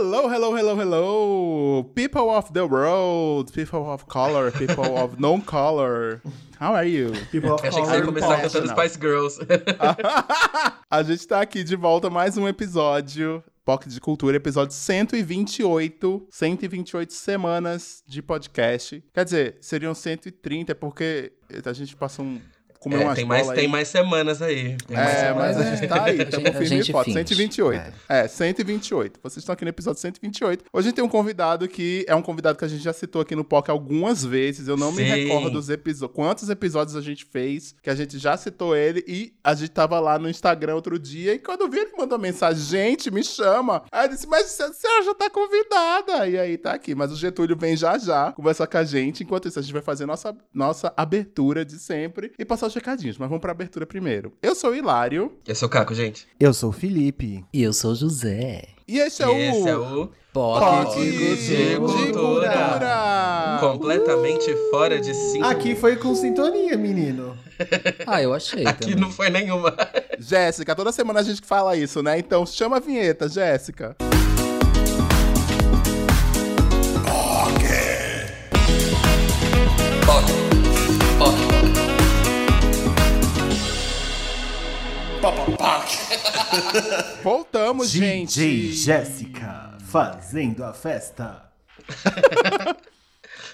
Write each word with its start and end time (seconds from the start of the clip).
Hello, 0.00 0.28
hello, 0.28 0.54
hello, 0.54 0.76
hello, 0.76 1.82
people 1.92 2.30
of 2.30 2.52
the 2.52 2.64
world, 2.64 3.52
people 3.52 3.80
of 3.90 4.06
color, 4.06 4.52
people 4.52 4.96
of 4.96 5.18
non-color. 5.20 6.22
How 6.60 6.72
are 6.72 6.84
you? 6.86 7.10
People 7.32 7.50
of 7.50 7.66
Achei 7.66 7.82
que 7.82 7.88
você 7.88 7.96
ia 7.96 8.00
color. 8.02 8.06
começar 8.06 8.40
cantando. 8.40 8.68
Spice 8.68 8.96
Girls. 8.96 9.40
A 10.88 11.02
gente 11.02 11.26
tá 11.26 11.40
aqui 11.40 11.64
de 11.64 11.74
volta 11.74 12.08
mais 12.08 12.36
um 12.38 12.46
episódio. 12.46 13.42
POC 13.64 13.88
de 13.88 14.00
Cultura, 14.00 14.36
episódio 14.36 14.72
128. 14.72 16.28
128 16.30 17.12
semanas 17.12 18.04
de 18.06 18.22
podcast. 18.22 19.02
Quer 19.12 19.24
dizer, 19.24 19.58
seriam 19.60 19.94
130, 19.94 20.76
porque 20.76 21.32
a 21.64 21.72
gente 21.72 21.96
passou 21.96 22.24
um. 22.24 22.40
Comeu 22.80 23.00
É, 23.00 23.04
umas 23.04 23.16
tem, 23.16 23.24
mais, 23.24 23.42
bolas 23.42 23.56
tem 23.56 23.66
aí. 23.66 23.70
mais 23.72 23.88
semanas 23.88 24.42
aí. 24.42 24.76
Tem 24.86 24.96
mais 24.96 25.08
É, 25.10 25.26
semanas. 25.28 25.56
mas 25.56 25.66
a 25.66 25.74
gente 25.76 25.88
tá 25.88 26.04
aí, 26.04 26.18
estamos 26.20 26.50
firme 26.58 26.78
e 26.80 26.92
forte. 26.92 27.04
finge. 27.06 27.18
128. 27.24 27.92
É. 28.08 28.28
128. 28.28 29.20
Vocês 29.22 29.38
estão 29.42 29.52
aqui 29.52 29.64
no 29.64 29.68
episódio 29.70 30.00
128. 30.00 30.64
Hoje 30.72 30.86
a 30.86 30.88
gente 30.88 30.94
tem 30.96 31.04
um 31.04 31.08
convidado 31.08 31.66
que 31.68 32.04
é 32.08 32.14
um 32.14 32.22
convidado 32.22 32.56
que 32.58 32.64
a 32.64 32.68
gente 32.68 32.82
já 32.82 32.92
citou 32.92 33.20
aqui 33.22 33.34
no 33.34 33.44
POC 33.44 33.70
algumas 33.70 34.24
vezes. 34.24 34.68
Eu 34.68 34.76
não 34.76 34.92
me 34.92 34.98
Sim. 35.04 35.10
recordo 35.10 35.50
dos 35.50 35.68
episódios. 35.68 36.14
Quantos 36.14 36.48
episódios 36.48 36.96
a 36.96 37.00
gente 37.00 37.24
fez 37.24 37.74
que 37.82 37.90
a 37.90 37.94
gente 37.94 38.18
já 38.18 38.36
citou 38.36 38.76
ele 38.76 39.04
e 39.06 39.34
a 39.42 39.54
gente 39.54 39.70
tava 39.70 39.98
lá 40.00 40.18
no 40.18 40.28
Instagram 40.28 40.74
outro 40.74 40.98
dia 40.98 41.34
e 41.34 41.38
quando 41.38 41.62
eu 41.62 41.70
vi 41.70 41.78
ele 41.78 41.92
mandou 41.98 42.18
mensagem, 42.18 42.62
gente, 42.62 43.10
me 43.10 43.22
chama. 43.24 43.82
Aí 43.90 44.06
eu 44.06 44.10
disse, 44.10 44.26
mas 44.26 44.60
a 44.60 44.72
senhora 44.72 45.02
já 45.04 45.14
tá 45.14 45.28
convidada. 45.30 46.28
E 46.28 46.38
aí 46.38 46.56
tá 46.56 46.72
aqui. 46.72 46.94
Mas 46.94 47.10
o 47.12 47.16
Getúlio 47.16 47.56
vem 47.56 47.76
já 47.76 47.98
já 47.98 48.32
conversar 48.32 48.66
com 48.66 48.78
a 48.78 48.84
gente. 48.84 49.22
Enquanto 49.24 49.48
isso, 49.48 49.58
a 49.58 49.62
gente 49.62 49.72
vai 49.72 49.82
fazer 49.82 50.06
nossa, 50.06 50.36
nossa 50.54 50.92
abertura 50.96 51.64
de 51.64 51.78
sempre 51.78 52.32
e 52.38 52.44
passar 52.44 52.67
os 52.68 52.74
recadinhos. 52.74 53.18
Mas 53.18 53.28
vamos 53.28 53.40
pra 53.42 53.50
abertura 53.52 53.86
primeiro. 53.86 54.32
Eu 54.42 54.54
sou 54.54 54.70
o 54.70 54.74
Hilário. 54.76 55.32
Eu 55.46 55.54
sou 55.54 55.66
o 55.68 55.70
Caco, 55.70 55.94
gente. 55.94 56.26
Eu 56.38 56.54
sou 56.54 56.70
o 56.70 56.72
Felipe. 56.72 57.44
E 57.52 57.62
eu 57.62 57.72
sou 57.72 57.92
o 57.92 57.94
José. 57.94 58.64
E 58.86 58.98
esse 58.98 59.22
é 59.22 59.26
E 59.26 59.28
o. 59.28 59.36
esse 59.36 59.68
é 59.68 59.76
o 59.76 60.10
POC 60.32 61.00
de 61.36 61.76
Cultura. 61.76 62.48
Cultura. 62.48 63.58
completamente 63.60 64.54
fora 64.70 65.00
de 65.00 65.12
cinco. 65.14 65.44
Aqui 65.46 65.74
foi 65.74 65.96
com 65.96 66.14
sintonia, 66.14 66.76
menino. 66.76 67.36
Ah, 68.06 68.22
eu 68.22 68.32
achei 68.32 68.64
Aqui 68.64 68.82
também. 68.90 68.96
não 69.00 69.10
foi 69.10 69.28
nenhuma. 69.30 69.74
Jéssica, 70.16 70.76
toda 70.76 70.92
semana 70.92 71.18
a 71.18 71.22
gente 71.24 71.40
fala 71.44 71.76
isso, 71.76 72.00
né? 72.04 72.16
Então 72.16 72.46
chama 72.46 72.76
a 72.76 72.80
vinheta, 72.80 73.28
Jéssica. 73.28 73.96
POC. 73.98 74.27
Voltamos, 87.22 87.90
DJ 87.92 88.00
gente. 88.00 88.72
Jéssica 88.72 89.76
fazendo 89.90 90.64
a 90.64 90.72
festa. 90.72 91.50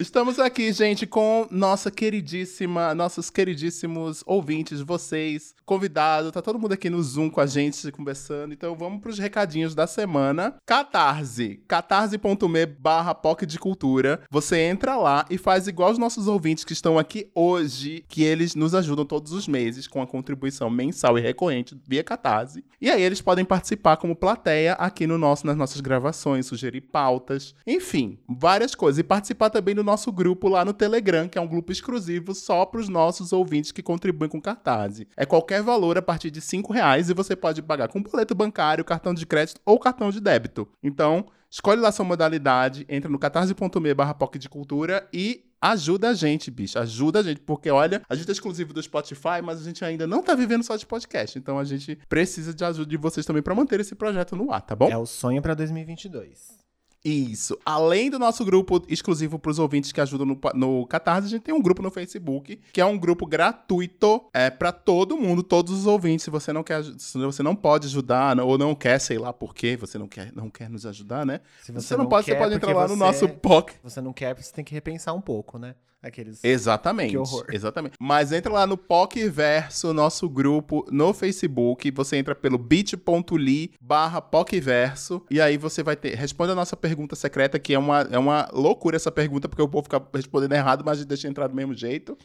Estamos 0.00 0.40
aqui, 0.40 0.72
gente, 0.72 1.06
com 1.06 1.46
nossa 1.52 1.88
queridíssima, 1.88 2.92
nossos 2.96 3.30
queridíssimos 3.30 4.24
ouvintes, 4.26 4.80
vocês, 4.80 5.54
convidados, 5.64 6.32
tá 6.32 6.42
todo 6.42 6.58
mundo 6.58 6.72
aqui 6.72 6.90
no 6.90 7.00
Zoom 7.00 7.30
com 7.30 7.40
a 7.40 7.46
gente 7.46 7.92
conversando. 7.92 8.52
Então 8.52 8.74
vamos 8.74 9.00
pros 9.00 9.20
recadinhos 9.20 9.72
da 9.72 9.86
semana. 9.86 10.56
Catarse, 10.66 11.62
catarse.me 11.68 12.66
barra 12.66 13.14
POC 13.14 13.46
de 13.46 13.56
Cultura. 13.56 14.20
Você 14.30 14.58
entra 14.62 14.96
lá 14.96 15.24
e 15.30 15.38
faz 15.38 15.68
igual 15.68 15.92
os 15.92 15.98
nossos 15.98 16.26
ouvintes 16.26 16.64
que 16.64 16.72
estão 16.72 16.98
aqui 16.98 17.30
hoje, 17.32 18.04
que 18.08 18.24
eles 18.24 18.56
nos 18.56 18.74
ajudam 18.74 19.06
todos 19.06 19.30
os 19.30 19.46
meses 19.46 19.86
com 19.86 20.02
a 20.02 20.06
contribuição 20.06 20.68
mensal 20.68 21.16
e 21.16 21.22
recorrente 21.22 21.80
via 21.86 22.02
Catarse. 22.02 22.64
E 22.80 22.90
aí 22.90 23.02
eles 23.02 23.20
podem 23.20 23.44
participar 23.44 23.96
como 23.96 24.16
plateia 24.16 24.72
aqui 24.72 25.06
no 25.06 25.18
nosso, 25.18 25.46
nas 25.46 25.56
nossas 25.56 25.80
gravações, 25.80 26.46
sugerir 26.46 26.80
pautas, 26.80 27.54
enfim, 27.64 28.18
várias 28.28 28.74
coisas. 28.74 28.98
E 28.98 29.04
participar 29.04 29.50
também 29.50 29.74
do 29.74 29.83
nosso 29.84 30.10
grupo 30.10 30.48
lá 30.48 30.64
no 30.64 30.72
Telegram, 30.72 31.28
que 31.28 31.38
é 31.38 31.40
um 31.40 31.46
grupo 31.46 31.70
exclusivo 31.70 32.34
só 32.34 32.64
para 32.64 32.80
os 32.80 32.88
nossos 32.88 33.32
ouvintes 33.32 33.70
que 33.70 33.82
contribuem 33.82 34.28
com 34.28 34.40
Catarse. 34.40 35.06
É 35.16 35.24
qualquer 35.24 35.62
valor 35.62 35.96
a 35.98 36.02
partir 36.02 36.30
de 36.30 36.40
5 36.40 36.72
reais 36.72 37.10
e 37.10 37.14
você 37.14 37.36
pode 37.36 37.62
pagar 37.62 37.88
com 37.88 38.02
boleto 38.02 38.34
bancário, 38.34 38.84
cartão 38.84 39.14
de 39.14 39.26
crédito 39.26 39.60
ou 39.64 39.78
cartão 39.78 40.10
de 40.10 40.20
débito. 40.20 40.68
Então, 40.82 41.26
escolhe 41.50 41.80
lá 41.80 41.92
sua 41.92 42.04
modalidade, 42.04 42.84
entra 42.88 43.10
no 43.10 43.18
catarse.me 43.18 43.94
barra 43.94 44.16
de 44.38 44.48
cultura 44.48 45.08
e 45.12 45.44
ajuda 45.60 46.10
a 46.10 46.14
gente, 46.14 46.50
bicho. 46.50 46.78
Ajuda 46.78 47.20
a 47.20 47.22
gente, 47.22 47.40
porque 47.40 47.70
olha, 47.70 48.02
a 48.08 48.14
gente 48.14 48.28
é 48.28 48.32
exclusivo 48.32 48.72
do 48.72 48.82
Spotify, 48.82 49.40
mas 49.42 49.60
a 49.60 49.64
gente 49.64 49.84
ainda 49.84 50.06
não 50.06 50.22
tá 50.22 50.34
vivendo 50.34 50.62
só 50.62 50.76
de 50.76 50.86
podcast. 50.86 51.38
Então 51.38 51.58
a 51.58 51.64
gente 51.64 51.98
precisa 52.08 52.52
de 52.52 52.64
ajuda 52.64 52.90
de 52.90 52.96
vocês 52.96 53.24
também 53.24 53.42
para 53.42 53.54
manter 53.54 53.80
esse 53.80 53.94
projeto 53.94 54.36
no 54.36 54.52
ar, 54.52 54.62
tá 54.62 54.74
bom? 54.76 54.90
É 54.90 54.96
o 54.96 55.06
sonho 55.06 55.40
pra 55.40 55.54
2022. 55.54 56.63
Isso. 57.04 57.58
Além 57.66 58.08
do 58.08 58.18
nosso 58.18 58.42
grupo 58.44 58.82
exclusivo 58.88 59.38
para 59.38 59.50
os 59.50 59.58
ouvintes 59.58 59.92
que 59.92 60.00
ajudam 60.00 60.24
no, 60.26 60.40
no 60.54 60.86
Catarse, 60.86 61.26
a 61.26 61.30
gente 61.30 61.42
tem 61.42 61.54
um 61.54 61.60
grupo 61.60 61.82
no 61.82 61.90
Facebook, 61.90 62.58
que 62.72 62.80
é 62.80 62.84
um 62.86 62.96
grupo 62.96 63.26
gratuito 63.26 64.24
é, 64.32 64.48
para 64.48 64.72
todo 64.72 65.16
mundo, 65.16 65.42
todos 65.42 65.72
os 65.72 65.86
ouvintes. 65.86 66.24
Se 66.24 66.30
você 66.30 66.50
não 66.52 66.62
quer, 66.62 66.82
se 66.82 67.18
você 67.18 67.42
não 67.42 67.54
pode 67.54 67.86
ajudar 67.88 68.38
ou 68.40 68.56
não 68.56 68.74
quer, 68.74 68.98
sei 68.98 69.18
lá 69.18 69.32
por 69.34 69.54
quê, 69.54 69.76
você 69.76 69.98
não 69.98 70.08
quer, 70.08 70.32
não 70.34 70.48
quer 70.48 70.70
nos 70.70 70.86
ajudar, 70.86 71.26
né? 71.26 71.40
Se 71.62 71.72
Você, 71.72 71.94
não, 71.96 72.06
pode, 72.06 72.24
você 72.24 72.32
quer 72.32 72.38
pode 72.38 72.54
entrar 72.54 72.74
lá 72.74 72.82
no 72.88 72.94
você- 72.94 72.96
nosso 72.96 73.28
POC. 73.28 73.74
Você 73.82 74.00
não 74.00 74.12
quer, 74.12 74.34
você 74.34 74.52
tem 74.52 74.64
que 74.64 74.72
repensar 74.72 75.12
um 75.12 75.20
pouco, 75.20 75.58
né? 75.58 75.74
Aqueles. 76.04 76.44
Exatamente. 76.44 77.12
Que 77.12 77.16
horror. 77.16 77.46
Exatamente. 77.50 77.94
Mas 77.98 78.30
entra 78.30 78.52
lá 78.52 78.66
no 78.66 78.76
POC 78.76 79.26
Verso, 79.30 79.94
nosso 79.94 80.28
grupo 80.28 80.86
no 80.92 81.14
Facebook. 81.14 81.90
Você 81.92 82.18
entra 82.18 82.34
pelo 82.34 82.58
bit.ly 82.58 83.72
barra 83.80 84.20
POCverso. 84.20 85.22
E 85.30 85.40
aí 85.40 85.56
você 85.56 85.82
vai 85.82 85.96
ter. 85.96 86.14
Responde 86.14 86.52
a 86.52 86.54
nossa 86.54 86.76
pergunta 86.76 87.16
secreta, 87.16 87.58
que 87.58 87.72
é 87.72 87.78
uma, 87.78 88.02
é 88.10 88.18
uma 88.18 88.50
loucura 88.52 88.96
essa 88.96 89.10
pergunta, 89.10 89.48
porque 89.48 89.62
eu 89.62 89.66
vou 89.66 89.82
ficar 89.82 90.02
respondendo 90.14 90.52
errado, 90.52 90.84
mas 90.84 90.98
a 90.98 91.00
gente 91.00 91.08
deixa 91.08 91.26
entrar 91.26 91.46
do 91.46 91.54
mesmo 91.54 91.72
jeito. 91.72 92.18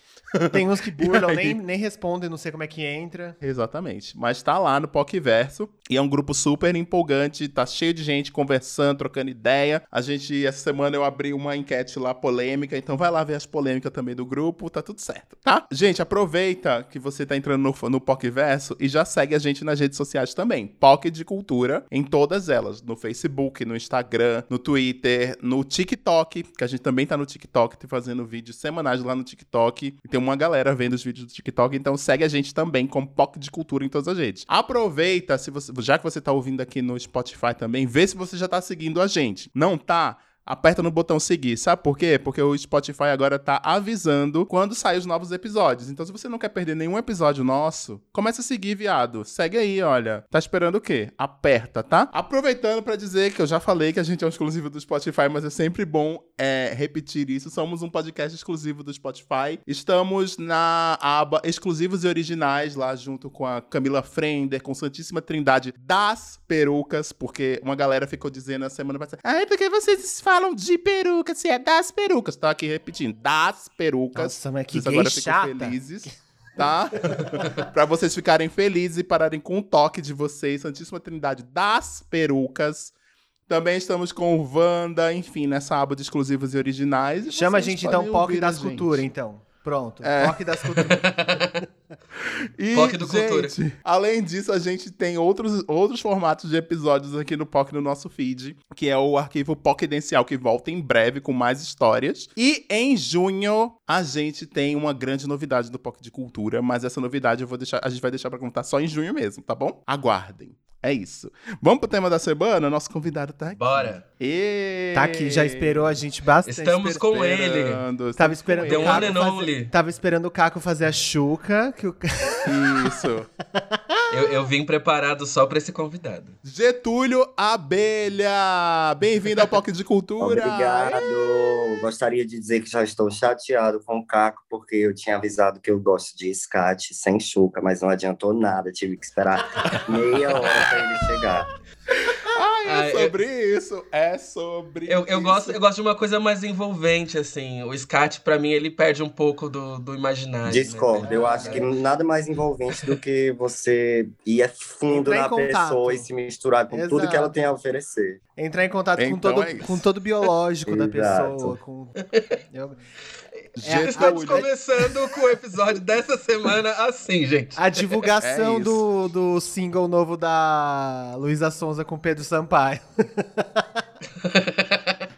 Tem 0.51 0.67
uns 0.67 0.81
que 0.81 0.91
burlam, 0.91 1.29
aí? 1.29 1.37
nem, 1.37 1.53
nem 1.53 1.77
respondem, 1.77 2.29
não 2.29 2.37
sei 2.37 2.51
como 2.51 2.63
é 2.63 2.67
que 2.67 2.83
entra. 2.83 3.37
Exatamente. 3.41 4.17
Mas 4.17 4.43
tá 4.43 4.59
lá 4.59 4.77
no 4.77 4.89
POC 4.89 5.21
Verso. 5.21 5.69
E 5.89 5.95
é 5.95 6.01
um 6.01 6.09
grupo 6.09 6.33
super 6.33 6.75
empolgante. 6.75 7.47
Tá 7.47 7.65
cheio 7.65 7.93
de 7.93 8.03
gente 8.03 8.29
conversando, 8.29 8.97
trocando 8.97 9.31
ideia. 9.31 9.81
A 9.89 10.01
gente, 10.01 10.45
essa 10.45 10.59
semana 10.59 10.97
eu 10.97 11.03
abri 11.05 11.33
uma 11.33 11.55
enquete 11.55 11.97
lá 11.97 12.13
polêmica. 12.13 12.77
Então 12.77 12.97
vai 12.97 13.09
lá 13.09 13.23
ver 13.23 13.35
as 13.35 13.45
polêmicas 13.45 13.68
também 13.91 14.15
do 14.15 14.25
grupo. 14.25 14.69
Tá 14.69 14.81
tudo 14.81 14.99
certo, 14.99 15.37
tá? 15.43 15.67
Gente, 15.71 16.01
aproveita 16.01 16.83
que 16.89 16.97
você 16.97 17.25
tá 17.25 17.35
entrando 17.35 17.61
no, 17.61 17.89
no 17.89 18.01
POC 18.01 18.29
Verso 18.29 18.75
e 18.79 18.87
já 18.87 19.05
segue 19.05 19.35
a 19.35 19.39
gente 19.39 19.63
nas 19.63 19.79
redes 19.79 19.97
sociais 19.97 20.33
também. 20.33 20.67
POC 20.67 21.11
de 21.11 21.23
Cultura, 21.25 21.85
em 21.91 22.03
todas 22.03 22.49
elas. 22.49 22.81
No 22.81 22.95
Facebook, 22.95 23.63
no 23.65 23.75
Instagram, 23.75 24.43
no 24.49 24.57
Twitter, 24.57 25.37
no 25.41 25.63
TikTok, 25.63 26.43
que 26.43 26.63
a 26.63 26.67
gente 26.67 26.81
também 26.81 27.05
tá 27.05 27.17
no 27.17 27.25
TikTok, 27.25 27.77
tá 27.77 27.87
fazendo 27.87 28.25
vídeos 28.25 28.57
semanais 28.57 29.03
lá 29.03 29.15
no 29.15 29.23
TikTok. 29.23 29.97
E 30.03 30.07
tem 30.07 30.19
uma 30.19 30.35
galera 30.35 30.73
vendo 30.73 30.93
os 30.93 31.03
vídeos 31.03 31.27
do 31.27 31.33
TikTok, 31.33 31.75
então 31.75 31.97
segue 31.97 32.23
a 32.23 32.27
gente 32.27 32.53
também 32.53 32.87
com 32.87 33.05
POC 33.05 33.37
de 33.37 33.51
Cultura 33.51 33.85
em 33.85 33.89
todas 33.89 34.07
as 34.07 34.17
redes. 34.17 34.45
Aproveita, 34.47 35.37
se 35.37 35.51
você, 35.51 35.71
já 35.79 35.97
que 35.97 36.03
você 36.03 36.21
tá 36.21 36.31
ouvindo 36.31 36.61
aqui 36.61 36.81
no 36.81 36.99
Spotify 36.99 37.53
também, 37.57 37.85
vê 37.85 38.07
se 38.07 38.15
você 38.15 38.37
já 38.37 38.47
tá 38.47 38.61
seguindo 38.61 39.01
a 39.01 39.07
gente. 39.07 39.51
Não 39.53 39.77
tá? 39.77 40.17
Aperta 40.49 40.81
no 40.81 40.89
botão 40.89 41.19
seguir, 41.19 41.57
sabe 41.57 41.83
por 41.83 41.95
quê? 41.95 42.17
Porque 42.17 42.41
o 42.41 42.57
Spotify 42.57 43.03
agora 43.03 43.37
tá 43.37 43.61
avisando 43.63 44.47
quando 44.47 44.73
saem 44.73 44.97
os 44.97 45.05
novos 45.05 45.31
episódios. 45.31 45.91
Então, 45.91 46.03
se 46.03 46.11
você 46.11 46.27
não 46.27 46.39
quer 46.39 46.49
perder 46.49 46.75
nenhum 46.75 46.97
episódio 46.97 47.43
nosso, 47.43 48.01
começa 48.11 48.41
a 48.41 48.43
seguir, 48.43 48.73
viado. 48.73 49.23
Segue 49.23 49.59
aí, 49.59 49.79
olha. 49.83 50.25
Tá 50.27 50.39
esperando 50.39 50.77
o 50.77 50.81
quê? 50.81 51.11
Aperta, 51.15 51.83
tá? 51.83 52.09
Aproveitando 52.11 52.81
pra 52.81 52.95
dizer 52.95 53.31
que 53.31 53.43
eu 53.43 53.45
já 53.45 53.59
falei 53.59 53.93
que 53.93 53.99
a 53.99 54.03
gente 54.03 54.23
é 54.23 54.25
um 54.25 54.29
exclusivo 54.29 54.71
do 54.71 54.81
Spotify, 54.81 55.29
mas 55.31 55.45
é 55.45 55.51
sempre 55.51 55.85
bom 55.85 56.17
é, 56.35 56.73
repetir 56.75 57.29
isso. 57.29 57.51
Somos 57.51 57.83
um 57.83 57.89
podcast 57.89 58.35
exclusivo 58.35 58.81
do 58.81 58.91
Spotify. 58.91 59.59
Estamos 59.67 60.39
na 60.39 60.97
aba 60.99 61.39
exclusivos 61.43 62.03
e 62.03 62.07
originais 62.07 62.75
lá 62.75 62.95
junto 62.95 63.29
com 63.29 63.45
a 63.45 63.61
Camila 63.61 64.01
Frender, 64.01 64.63
com 64.63 64.73
Santíssima 64.73 65.21
Trindade 65.21 65.75
das 65.77 66.39
perucas, 66.47 67.11
porque 67.11 67.59
uma 67.63 67.75
galera 67.75 68.07
ficou 68.07 68.31
dizendo 68.31 68.61
na 68.61 68.69
semana 68.69 68.97
passada, 68.97 69.21
ai, 69.23 69.45
porque 69.45 69.69
vocês 69.69 70.19
falam 70.19 70.38
de 70.55 70.77
peruca, 70.77 71.35
se 71.35 71.47
é 71.47 71.59
das 71.59 71.91
perucas. 71.91 72.35
Tô 72.35 72.47
aqui 72.47 72.67
repetindo, 72.67 73.15
das 73.15 73.67
perucas. 73.77 74.23
Nossa, 74.23 74.51
mas 74.51 74.65
que 74.65 74.73
Vocês 74.81 74.87
agora 74.87 75.09
ficam 75.09 75.33
chata. 75.33 75.65
felizes. 75.65 76.29
Tá? 76.57 76.91
pra 77.73 77.85
vocês 77.85 78.13
ficarem 78.13 78.49
felizes 78.49 78.97
e 78.97 79.03
pararem 79.03 79.39
com 79.39 79.59
o 79.59 79.61
toque 79.61 80.01
de 80.01 80.11
vocês, 80.13 80.61
Santíssima 80.61 80.99
Trindade 80.99 81.43
das 81.43 82.03
perucas. 82.09 82.91
Também 83.47 83.77
estamos 83.77 84.11
com 84.11 84.37
o 84.37 84.55
Wanda, 84.55 85.11
enfim, 85.13 85.47
nessa 85.47 85.75
aba 85.77 85.95
de 85.95 86.01
exclusivos 86.01 86.53
e 86.53 86.57
originais. 86.57 87.25
E 87.25 87.31
Chama 87.31 87.57
a 87.57 87.61
gente 87.61 87.87
então 87.87 88.01
a 88.15 88.27
das 88.39 88.57
gente. 88.57 88.67
culturas, 88.67 89.03
então. 89.03 89.41
Pronto. 89.63 90.03
É. 90.03 90.25
POC 90.27 90.43
das 90.45 90.61
culturas. 90.61 90.89
E, 92.57 92.75
POC 92.75 92.97
do 92.97 93.07
Cultura. 93.07 93.49
gente, 93.49 93.73
além 93.83 94.21
disso, 94.21 94.51
a 94.51 94.59
gente 94.59 94.91
tem 94.91 95.17
outros, 95.17 95.63
outros 95.67 95.99
formatos 95.99 96.49
de 96.49 96.57
episódios 96.57 97.15
aqui 97.15 97.35
no 97.35 97.45
POC 97.45 97.73
no 97.73 97.81
nosso 97.81 98.09
feed, 98.09 98.55
que 98.75 98.87
é 98.89 98.97
o 98.97 99.17
arquivo 99.17 99.55
Poquidencial, 99.55 100.23
que 100.23 100.37
volta 100.37 100.69
em 100.69 100.81
breve 100.81 101.19
com 101.19 101.33
mais 101.33 101.61
histórias. 101.61 102.27
E 102.37 102.65
em 102.69 102.95
junho, 102.95 103.73
a 103.89 104.03
gente 104.03 104.45
tem 104.45 104.75
uma 104.75 104.93
grande 104.93 105.27
novidade 105.27 105.71
do 105.71 105.79
POC 105.79 105.99
de 105.99 106.11
Cultura, 106.11 106.61
mas 106.61 106.83
essa 106.83 107.01
novidade 107.01 107.41
eu 107.41 107.47
vou 107.47 107.57
deixar, 107.57 107.81
a 107.83 107.89
gente 107.89 107.99
vai 107.99 108.11
deixar 108.11 108.29
pra 108.29 108.37
contar 108.37 108.61
só 108.61 108.79
em 108.79 108.87
junho 108.87 109.11
mesmo, 109.11 109.41
tá 109.41 109.55
bom? 109.55 109.81
Aguardem. 109.87 110.55
É 110.81 110.93
isso. 110.93 111.31
Vamos 111.59 111.79
pro 111.79 111.89
tema 111.89 112.07
da 112.07 112.19
semana? 112.19 112.69
Nosso 112.69 112.89
convidado 112.89 113.33
tá 113.33 113.47
aqui. 113.47 113.57
Bora. 113.57 114.05
E... 114.21 114.91
Tá 114.93 115.05
aqui, 115.05 115.31
já 115.31 115.43
esperou 115.43 115.87
a 115.87 115.93
gente 115.93 116.21
bastante. 116.21 116.59
Estamos 116.59 116.97
com 116.97 117.25
ele. 117.25 117.63
Esperando, 117.63 117.97
Tava 117.97 118.09
estamos 118.11 118.37
esperando 118.37 118.69
The 118.69 118.77
o 118.77 118.83
Caco 118.83 119.13
fazer... 119.13 119.69
Tava 119.69 119.89
esperando 119.89 120.25
o 120.25 120.31
Caco 120.31 120.59
fazer 120.59 120.85
a 120.85 120.91
chuca, 120.91 121.73
que 121.75 121.87
o... 121.87 121.95
Isso. 122.87 123.25
Eu, 124.13 124.31
eu 124.31 124.45
vim 124.45 124.65
preparado 124.65 125.25
só 125.25 125.45
pra 125.45 125.57
esse 125.57 125.71
convidado. 125.71 126.31
Getúlio 126.43 127.27
Abelha! 127.37 128.95
Bem-vindo 128.97 129.41
ao 129.41 129.47
POC 129.47 129.71
de 129.71 129.83
Cultura! 129.83 130.25
Obrigado. 130.25 131.03
Gostaria 131.81 132.25
de 132.25 132.39
dizer 132.39 132.61
que 132.61 132.69
já 132.69 132.83
estou 132.83 133.09
chateado 133.11 133.79
com 133.83 133.99
o 133.99 134.05
Caco, 134.05 134.41
porque 134.49 134.75
eu 134.75 134.93
tinha 134.93 135.17
avisado 135.17 135.59
que 135.59 135.69
eu 135.71 135.79
gosto 135.79 136.17
de 136.17 136.29
escate 136.29 136.93
sem 136.93 137.19
chuca, 137.19 137.61
mas 137.61 137.81
não 137.81 137.89
adiantou 137.89 138.33
nada. 138.33 138.71
Tive 138.71 138.97
que 138.97 139.05
esperar 139.05 139.45
meia 139.87 140.29
hora 140.29 140.41
para 140.41 140.79
ele 140.79 140.97
chegar. 141.07 141.47
Ai, 142.41 142.65
é 142.67 142.71
Ah, 142.71 142.89
eu- 142.89 142.99
sobre 143.01 143.55
isso! 143.57 143.85
É 143.91 144.17
sobre 144.17 144.85
Eu, 144.85 144.99
eu, 145.05 145.17
isso. 145.17 145.21
gosto, 145.21 145.51
eu 145.51 145.59
gosto 145.59 145.75
de 145.75 145.81
uma 145.81 145.95
coisa 145.95 146.19
mais 146.19 146.43
envolvente, 146.43 147.17
assim. 147.17 147.61
O 147.63 147.73
scat, 147.77 148.21
pra 148.21 148.39
mim, 148.39 148.51
ele 148.51 148.69
perde 148.71 149.03
um 149.03 149.09
pouco 149.09 149.49
do, 149.49 149.77
do 149.79 149.93
imaginário. 149.93 150.51
Discordo. 150.51 151.03
né? 151.09 151.15
Eu 151.15 151.25
acho 151.27 151.49
que 151.51 151.59
nada 151.59 152.03
mais 152.03 152.27
envolvente 152.27 152.85
do 152.85 152.95
que 152.97 153.31
você 153.33 154.07
ir 154.25 154.41
a 154.43 154.49
fundo 154.49 155.11
Entrar 155.11 155.23
na 155.23 155.29
contato. 155.29 155.47
pessoa 155.69 155.93
e 155.93 155.97
se 155.97 156.13
misturar 156.13 156.67
com 156.67 156.77
tudo 156.87 157.01
que 157.07 157.15
ela 157.15 157.25
Exato. 157.25 157.31
tem 157.33 157.43
a 157.45 157.51
oferecer. 157.51 158.21
Entrar 158.37 158.63
em 158.63 158.69
contato 158.69 158.99
com 158.99 159.05
Então 159.05 159.33
todo, 159.33 159.43
é 159.43 159.53
com 159.55 159.77
todo 159.77 159.97
o 159.97 160.01
biológico 160.01 160.75
da 160.75 160.85
Exato. 160.85 161.31
pessoa. 161.33 161.57
Com... 161.57 161.87
Eu- 162.53 162.71
Estamos 163.55 163.95
Getúlio. 163.95 164.27
começando 164.27 165.09
com 165.09 165.21
o 165.21 165.29
episódio 165.29 165.81
dessa 165.81 166.17
semana 166.17 166.71
assim, 166.87 167.25
gente. 167.25 167.59
A 167.59 167.69
divulgação 167.69 168.57
É 168.57 168.59
do, 168.59 169.07
do 169.07 169.41
single 169.41 169.87
novo 169.87 170.15
da 170.15 171.15
Luísa 171.17 171.49
Sonza 171.51 171.83
com 171.83 171.97
Pedro 171.97 172.23
Sampaio. 172.23 172.79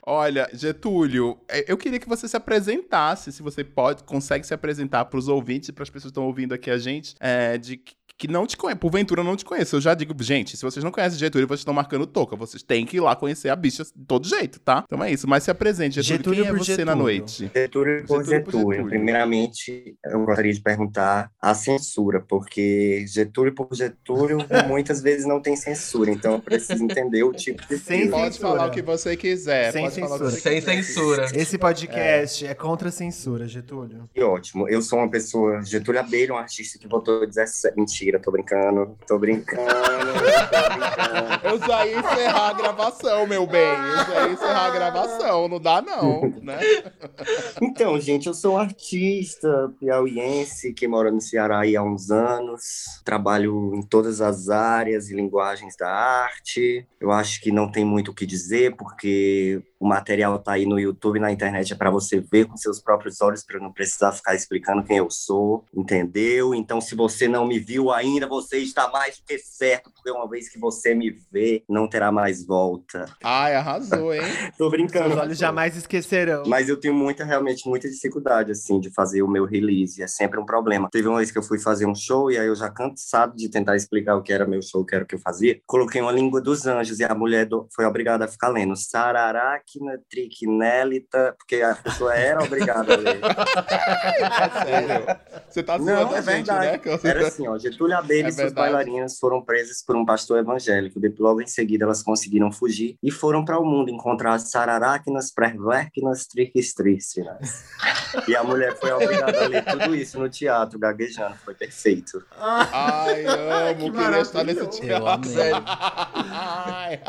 Olha, 0.06 0.50
Getúlio, 0.54 1.38
é, 1.48 1.72
eu 1.72 1.78
queria 1.78 2.00
que 2.00 2.10
você 2.10 2.28
se 2.28 2.36
apresentasse, 2.36 3.32
se 3.32 3.42
você 3.42 3.64
pode, 3.64 4.04
consegue 4.04 4.46
se 4.46 4.54
apresentar 4.54 5.06
para 5.06 5.18
os 5.18 5.28
ouvintes 5.28 5.70
e 5.70 5.72
para 5.72 5.84
as 5.84 5.90
pessoas 5.90 6.12
que 6.12 6.14
estão 6.14 6.26
ouvindo 6.26 6.54
aqui 6.54 6.70
a 6.70 6.78
gente, 6.78 7.16
é, 7.20 7.58
de 7.58 7.78
que 8.22 8.28
não 8.28 8.46
te 8.46 8.56
conhecem, 8.56 8.78
porventura 8.78 9.24
não 9.24 9.36
te 9.36 9.44
conhecem. 9.44 9.76
Eu 9.76 9.82
já 9.82 9.96
digo, 9.96 10.14
gente, 10.22 10.56
se 10.56 10.62
vocês 10.62 10.84
não 10.84 10.92
conhecem 10.92 11.18
Getúlio, 11.18 11.48
vocês 11.48 11.62
estão 11.62 11.74
marcando 11.74 12.06
toca. 12.06 12.36
Vocês 12.36 12.62
têm 12.62 12.86
que 12.86 12.98
ir 12.98 13.00
lá 13.00 13.16
conhecer 13.16 13.50
a 13.50 13.56
bicha 13.56 13.84
de 13.84 14.06
todo 14.06 14.28
jeito, 14.28 14.60
tá? 14.60 14.84
Então 14.86 15.04
é 15.04 15.12
isso. 15.12 15.28
Mas 15.28 15.44
se 15.44 15.50
apresente, 15.50 16.00
Getúlio. 16.04 16.44
Getúlio 16.44 16.44
quem 16.44 16.48
é 16.48 16.56
por 16.56 16.60
você 16.60 16.86
na 16.86 16.92
Getúlio. 16.92 17.04
noite? 17.04 17.52
Getúlio 17.52 18.06
por 18.06 18.24
Getúlio 18.24 18.44
por 18.44 18.52
Getúlio. 18.52 18.72
Getúlio. 18.74 18.90
Primeiramente, 18.90 19.96
eu 20.06 20.24
gostaria 20.24 20.54
de 20.54 20.62
perguntar 20.62 21.32
a 21.42 21.56
censura, 21.56 22.22
porque 22.22 23.06
Getúlio 23.08 23.56
por 23.56 23.74
Getúlio 23.74 24.38
muitas 24.68 25.02
vezes 25.02 25.26
não 25.26 25.42
tem 25.42 25.56
censura, 25.56 26.12
então 26.12 26.34
eu 26.34 26.40
preciso 26.40 26.84
entender 26.84 27.24
o 27.24 27.34
tipo 27.34 27.68
de 27.68 27.80
Sem 27.80 28.02
filme. 28.02 28.12
Pode 28.12 28.36
censura. 28.36 28.52
falar 28.52 28.68
o 28.68 28.72
que 28.72 28.84
você 28.84 29.18
quiser. 29.18 29.72
Sem 29.72 29.90
censura. 29.90 30.30
Sem 30.30 30.60
quiser. 30.60 30.84
censura. 30.84 31.28
Esse 31.34 31.58
podcast 31.58 32.46
é, 32.46 32.54
contra 32.54 32.90
a 32.90 32.92
censura, 32.92 33.48
Getúlio. 33.48 34.08
Que 34.14 34.22
ótimo. 34.22 34.70
Eu 34.70 34.84
sou 34.84 35.00
uma 35.00 35.10
pessoa, 35.10 35.64
Getúlio 35.64 36.00
Abelha, 36.00 36.36
um 36.36 36.38
artista 36.38 36.78
que 36.78 36.88
votou 36.88 37.26
17. 37.26 37.72
Mentira, 37.76 38.11
tô 38.20 38.32
brincando. 38.32 38.98
Tô 39.08 39.18
brincando. 39.18 39.66
tô 39.66 40.70
brincando. 40.74 41.42
Eu 41.44 41.60
já 41.60 41.86
ia 41.86 42.00
encerrar 42.00 42.50
a 42.50 42.54
gravação, 42.54 43.28
meu 43.28 43.46
bem. 43.46 43.62
Eu 43.62 44.06
já 44.06 44.28
ia 44.28 44.34
encerrar 44.34 44.66
a 44.66 44.70
gravação. 44.70 45.48
Não 45.48 45.60
dá, 45.60 45.82
não, 45.82 46.22
né? 46.42 46.60
Então, 47.62 48.00
gente, 48.00 48.28
eu 48.28 48.34
sou 48.34 48.56
um 48.56 48.58
artista 48.58 49.72
piauiense 49.80 50.74
que 50.74 50.88
mora 50.88 51.12
no 51.12 51.22
Ceará 51.22 51.62
aí 51.62 51.76
há 51.76 51.84
uns 51.84 52.10
anos. 52.10 53.02
Trabalho 53.04 53.74
em 53.76 53.82
todas 53.82 54.22
as 54.22 54.50
áreas 54.50 55.10
e 55.10 55.16
linguagens 55.16 55.76
da 55.78 55.90
arte. 55.90 56.88
Eu 57.00 57.12
acho 57.12 57.42
que 57.42 57.52
não 57.52 57.72
tem 57.72 57.86
muito 57.86 58.12
o 58.12 58.14
que 58.14 58.26
dizer, 58.26 58.76
porque 58.76 59.62
o 59.82 59.88
material 59.88 60.38
tá 60.38 60.52
aí 60.54 60.66
no 60.66 60.80
YouTube, 60.80 61.20
na 61.20 61.32
internet, 61.32 61.74
é 61.74 61.76
para 61.76 61.90
você 61.90 62.20
ver 62.20 62.46
com 62.46 62.56
seus 62.56 62.80
próprios 62.80 63.20
olhos, 63.20 63.44
para 63.44 63.60
não 63.60 63.74
precisar 63.74 64.12
ficar 64.12 64.36
explicando 64.36 64.84
quem 64.84 64.98
eu 64.98 65.10
sou, 65.10 65.66
entendeu? 65.76 66.54
Então, 66.54 66.80
se 66.80 66.94
você 66.96 67.28
não 67.28 67.48
me 67.48 67.58
viu 67.60 67.92
ainda, 67.92 68.28
você 68.28 68.58
está 68.60 68.88
mais 68.92 69.18
do 69.18 69.24
que 69.26 69.40
certo, 69.40 69.92
porque 69.92 70.12
uma 70.12 70.30
vez 70.30 70.48
que 70.50 70.60
você 70.60 70.94
me 70.94 71.10
vê, 71.32 71.64
não 71.68 71.88
terá 71.88 72.12
mais 72.12 72.46
volta. 72.46 73.06
Ai, 73.24 73.56
arrasou, 73.56 74.14
hein? 74.14 74.22
Tô 74.58 74.70
brincando. 74.70 75.10
Seus 75.10 75.20
olhos 75.20 75.38
jamais 75.40 75.76
esquecerão. 75.76 76.44
Mas 76.46 76.70
eu 76.70 76.80
tenho 76.80 76.94
muita, 76.94 77.26
realmente, 77.26 77.68
muita 77.68 77.90
dificuldade, 77.90 78.52
assim, 78.52 78.80
de 78.80 78.92
fazer 78.94 79.24
o 79.24 79.28
meu 79.28 79.46
release. 79.46 80.02
É 80.02 80.08
sempre 80.08 80.40
um 80.40 80.46
problema. 80.46 80.90
Teve 80.92 81.08
uma 81.08 81.18
vez 81.18 81.32
que 81.32 81.38
eu 81.40 81.44
fui 81.44 81.58
fazer 81.60 81.88
um 81.88 81.96
show 81.96 82.30
e 82.32 82.38
aí 82.38 82.46
eu 82.48 82.56
já 82.56 82.70
cansado 82.70 83.36
de 83.36 83.50
tentar 83.50 83.76
explicar 83.76 84.16
o 84.16 84.22
que 84.22 84.32
era 84.32 84.46
meu 84.46 84.62
show, 84.62 84.82
o 84.82 84.86
que 84.86 84.94
era 84.94 85.04
o 85.04 85.08
que 85.08 85.16
eu 85.16 85.20
fazia. 85.20 85.60
Coloquei 85.66 86.02
uma 86.02 86.12
língua 86.12 86.40
dos 86.40 86.68
anjos 86.68 87.00
e 87.00 87.04
a 87.04 87.16
mulher 87.16 87.46
do- 87.48 87.68
foi 87.76 87.86
obrigada 87.86 88.26
a 88.26 88.28
ficar 88.28 88.50
lendo 88.50 88.76
Sararáquina, 89.72 90.00
Triquinélita, 90.10 91.36
porque 91.38 91.62
a 91.62 91.76
pessoa 91.76 92.14
era 92.16 92.44
obrigada 92.44 92.94
a 92.94 92.98
ler. 92.98 93.20
É 93.22 94.66
sério. 94.66 95.06
Você 95.50 95.64
tá 95.64 95.78
zoando 95.78 95.92
Não, 95.92 96.12
a 96.12 96.18
é 96.18 96.22
gente, 96.22 96.26
verdade. 96.26 96.82
né? 96.88 97.00
Era 97.04 97.28
assim, 97.28 97.48
ó, 97.48 97.58
Getúlio 97.58 97.98
Abelha 97.98 98.28
É 98.28 98.30
e 98.30 98.34
suas 98.34 98.54
bailarinas 98.54 99.18
foram 99.20 99.42
presas 99.42 99.84
por 99.86 99.96
um 99.96 100.06
pastor 100.06 100.40
evangélico. 100.40 101.00
Depois, 101.00 101.20
logo 101.20 101.42
em 101.42 101.48
seguida, 101.48 101.86
elas 101.86 102.02
conseguiram 102.04 102.52
fugir 102.52 102.98
e 103.02 103.12
foram 103.12 103.44
para 103.46 103.60
o 103.60 103.66
mundo 103.66 103.90
encontrar 103.92 104.34
as 104.34 104.50
sararáquinas, 104.50 105.32
pervérquinas, 105.32 106.26
triquistrícinas. 106.28 107.64
e 108.28 108.36
a 108.36 108.44
mulher 108.44 108.76
foi 108.78 108.92
obrigada 108.92 109.46
a 109.46 109.48
ler 109.48 109.64
tudo 109.66 109.96
isso 109.96 110.20
no 110.20 110.30
teatro, 110.30 110.80
gaguejando. 110.80 111.36
Foi 111.46 111.54
perfeito. 111.54 112.24
Ai, 112.38 113.26
amo. 113.26 113.80
Que 113.80 113.92
queria 113.92 114.20
estar 114.22 114.44
nesse 114.44 114.68
teatro. 114.68 114.88
Eu 115.06 115.08
amei. 115.08 115.30
Sério. 115.32 115.64
Ai, 115.66 117.00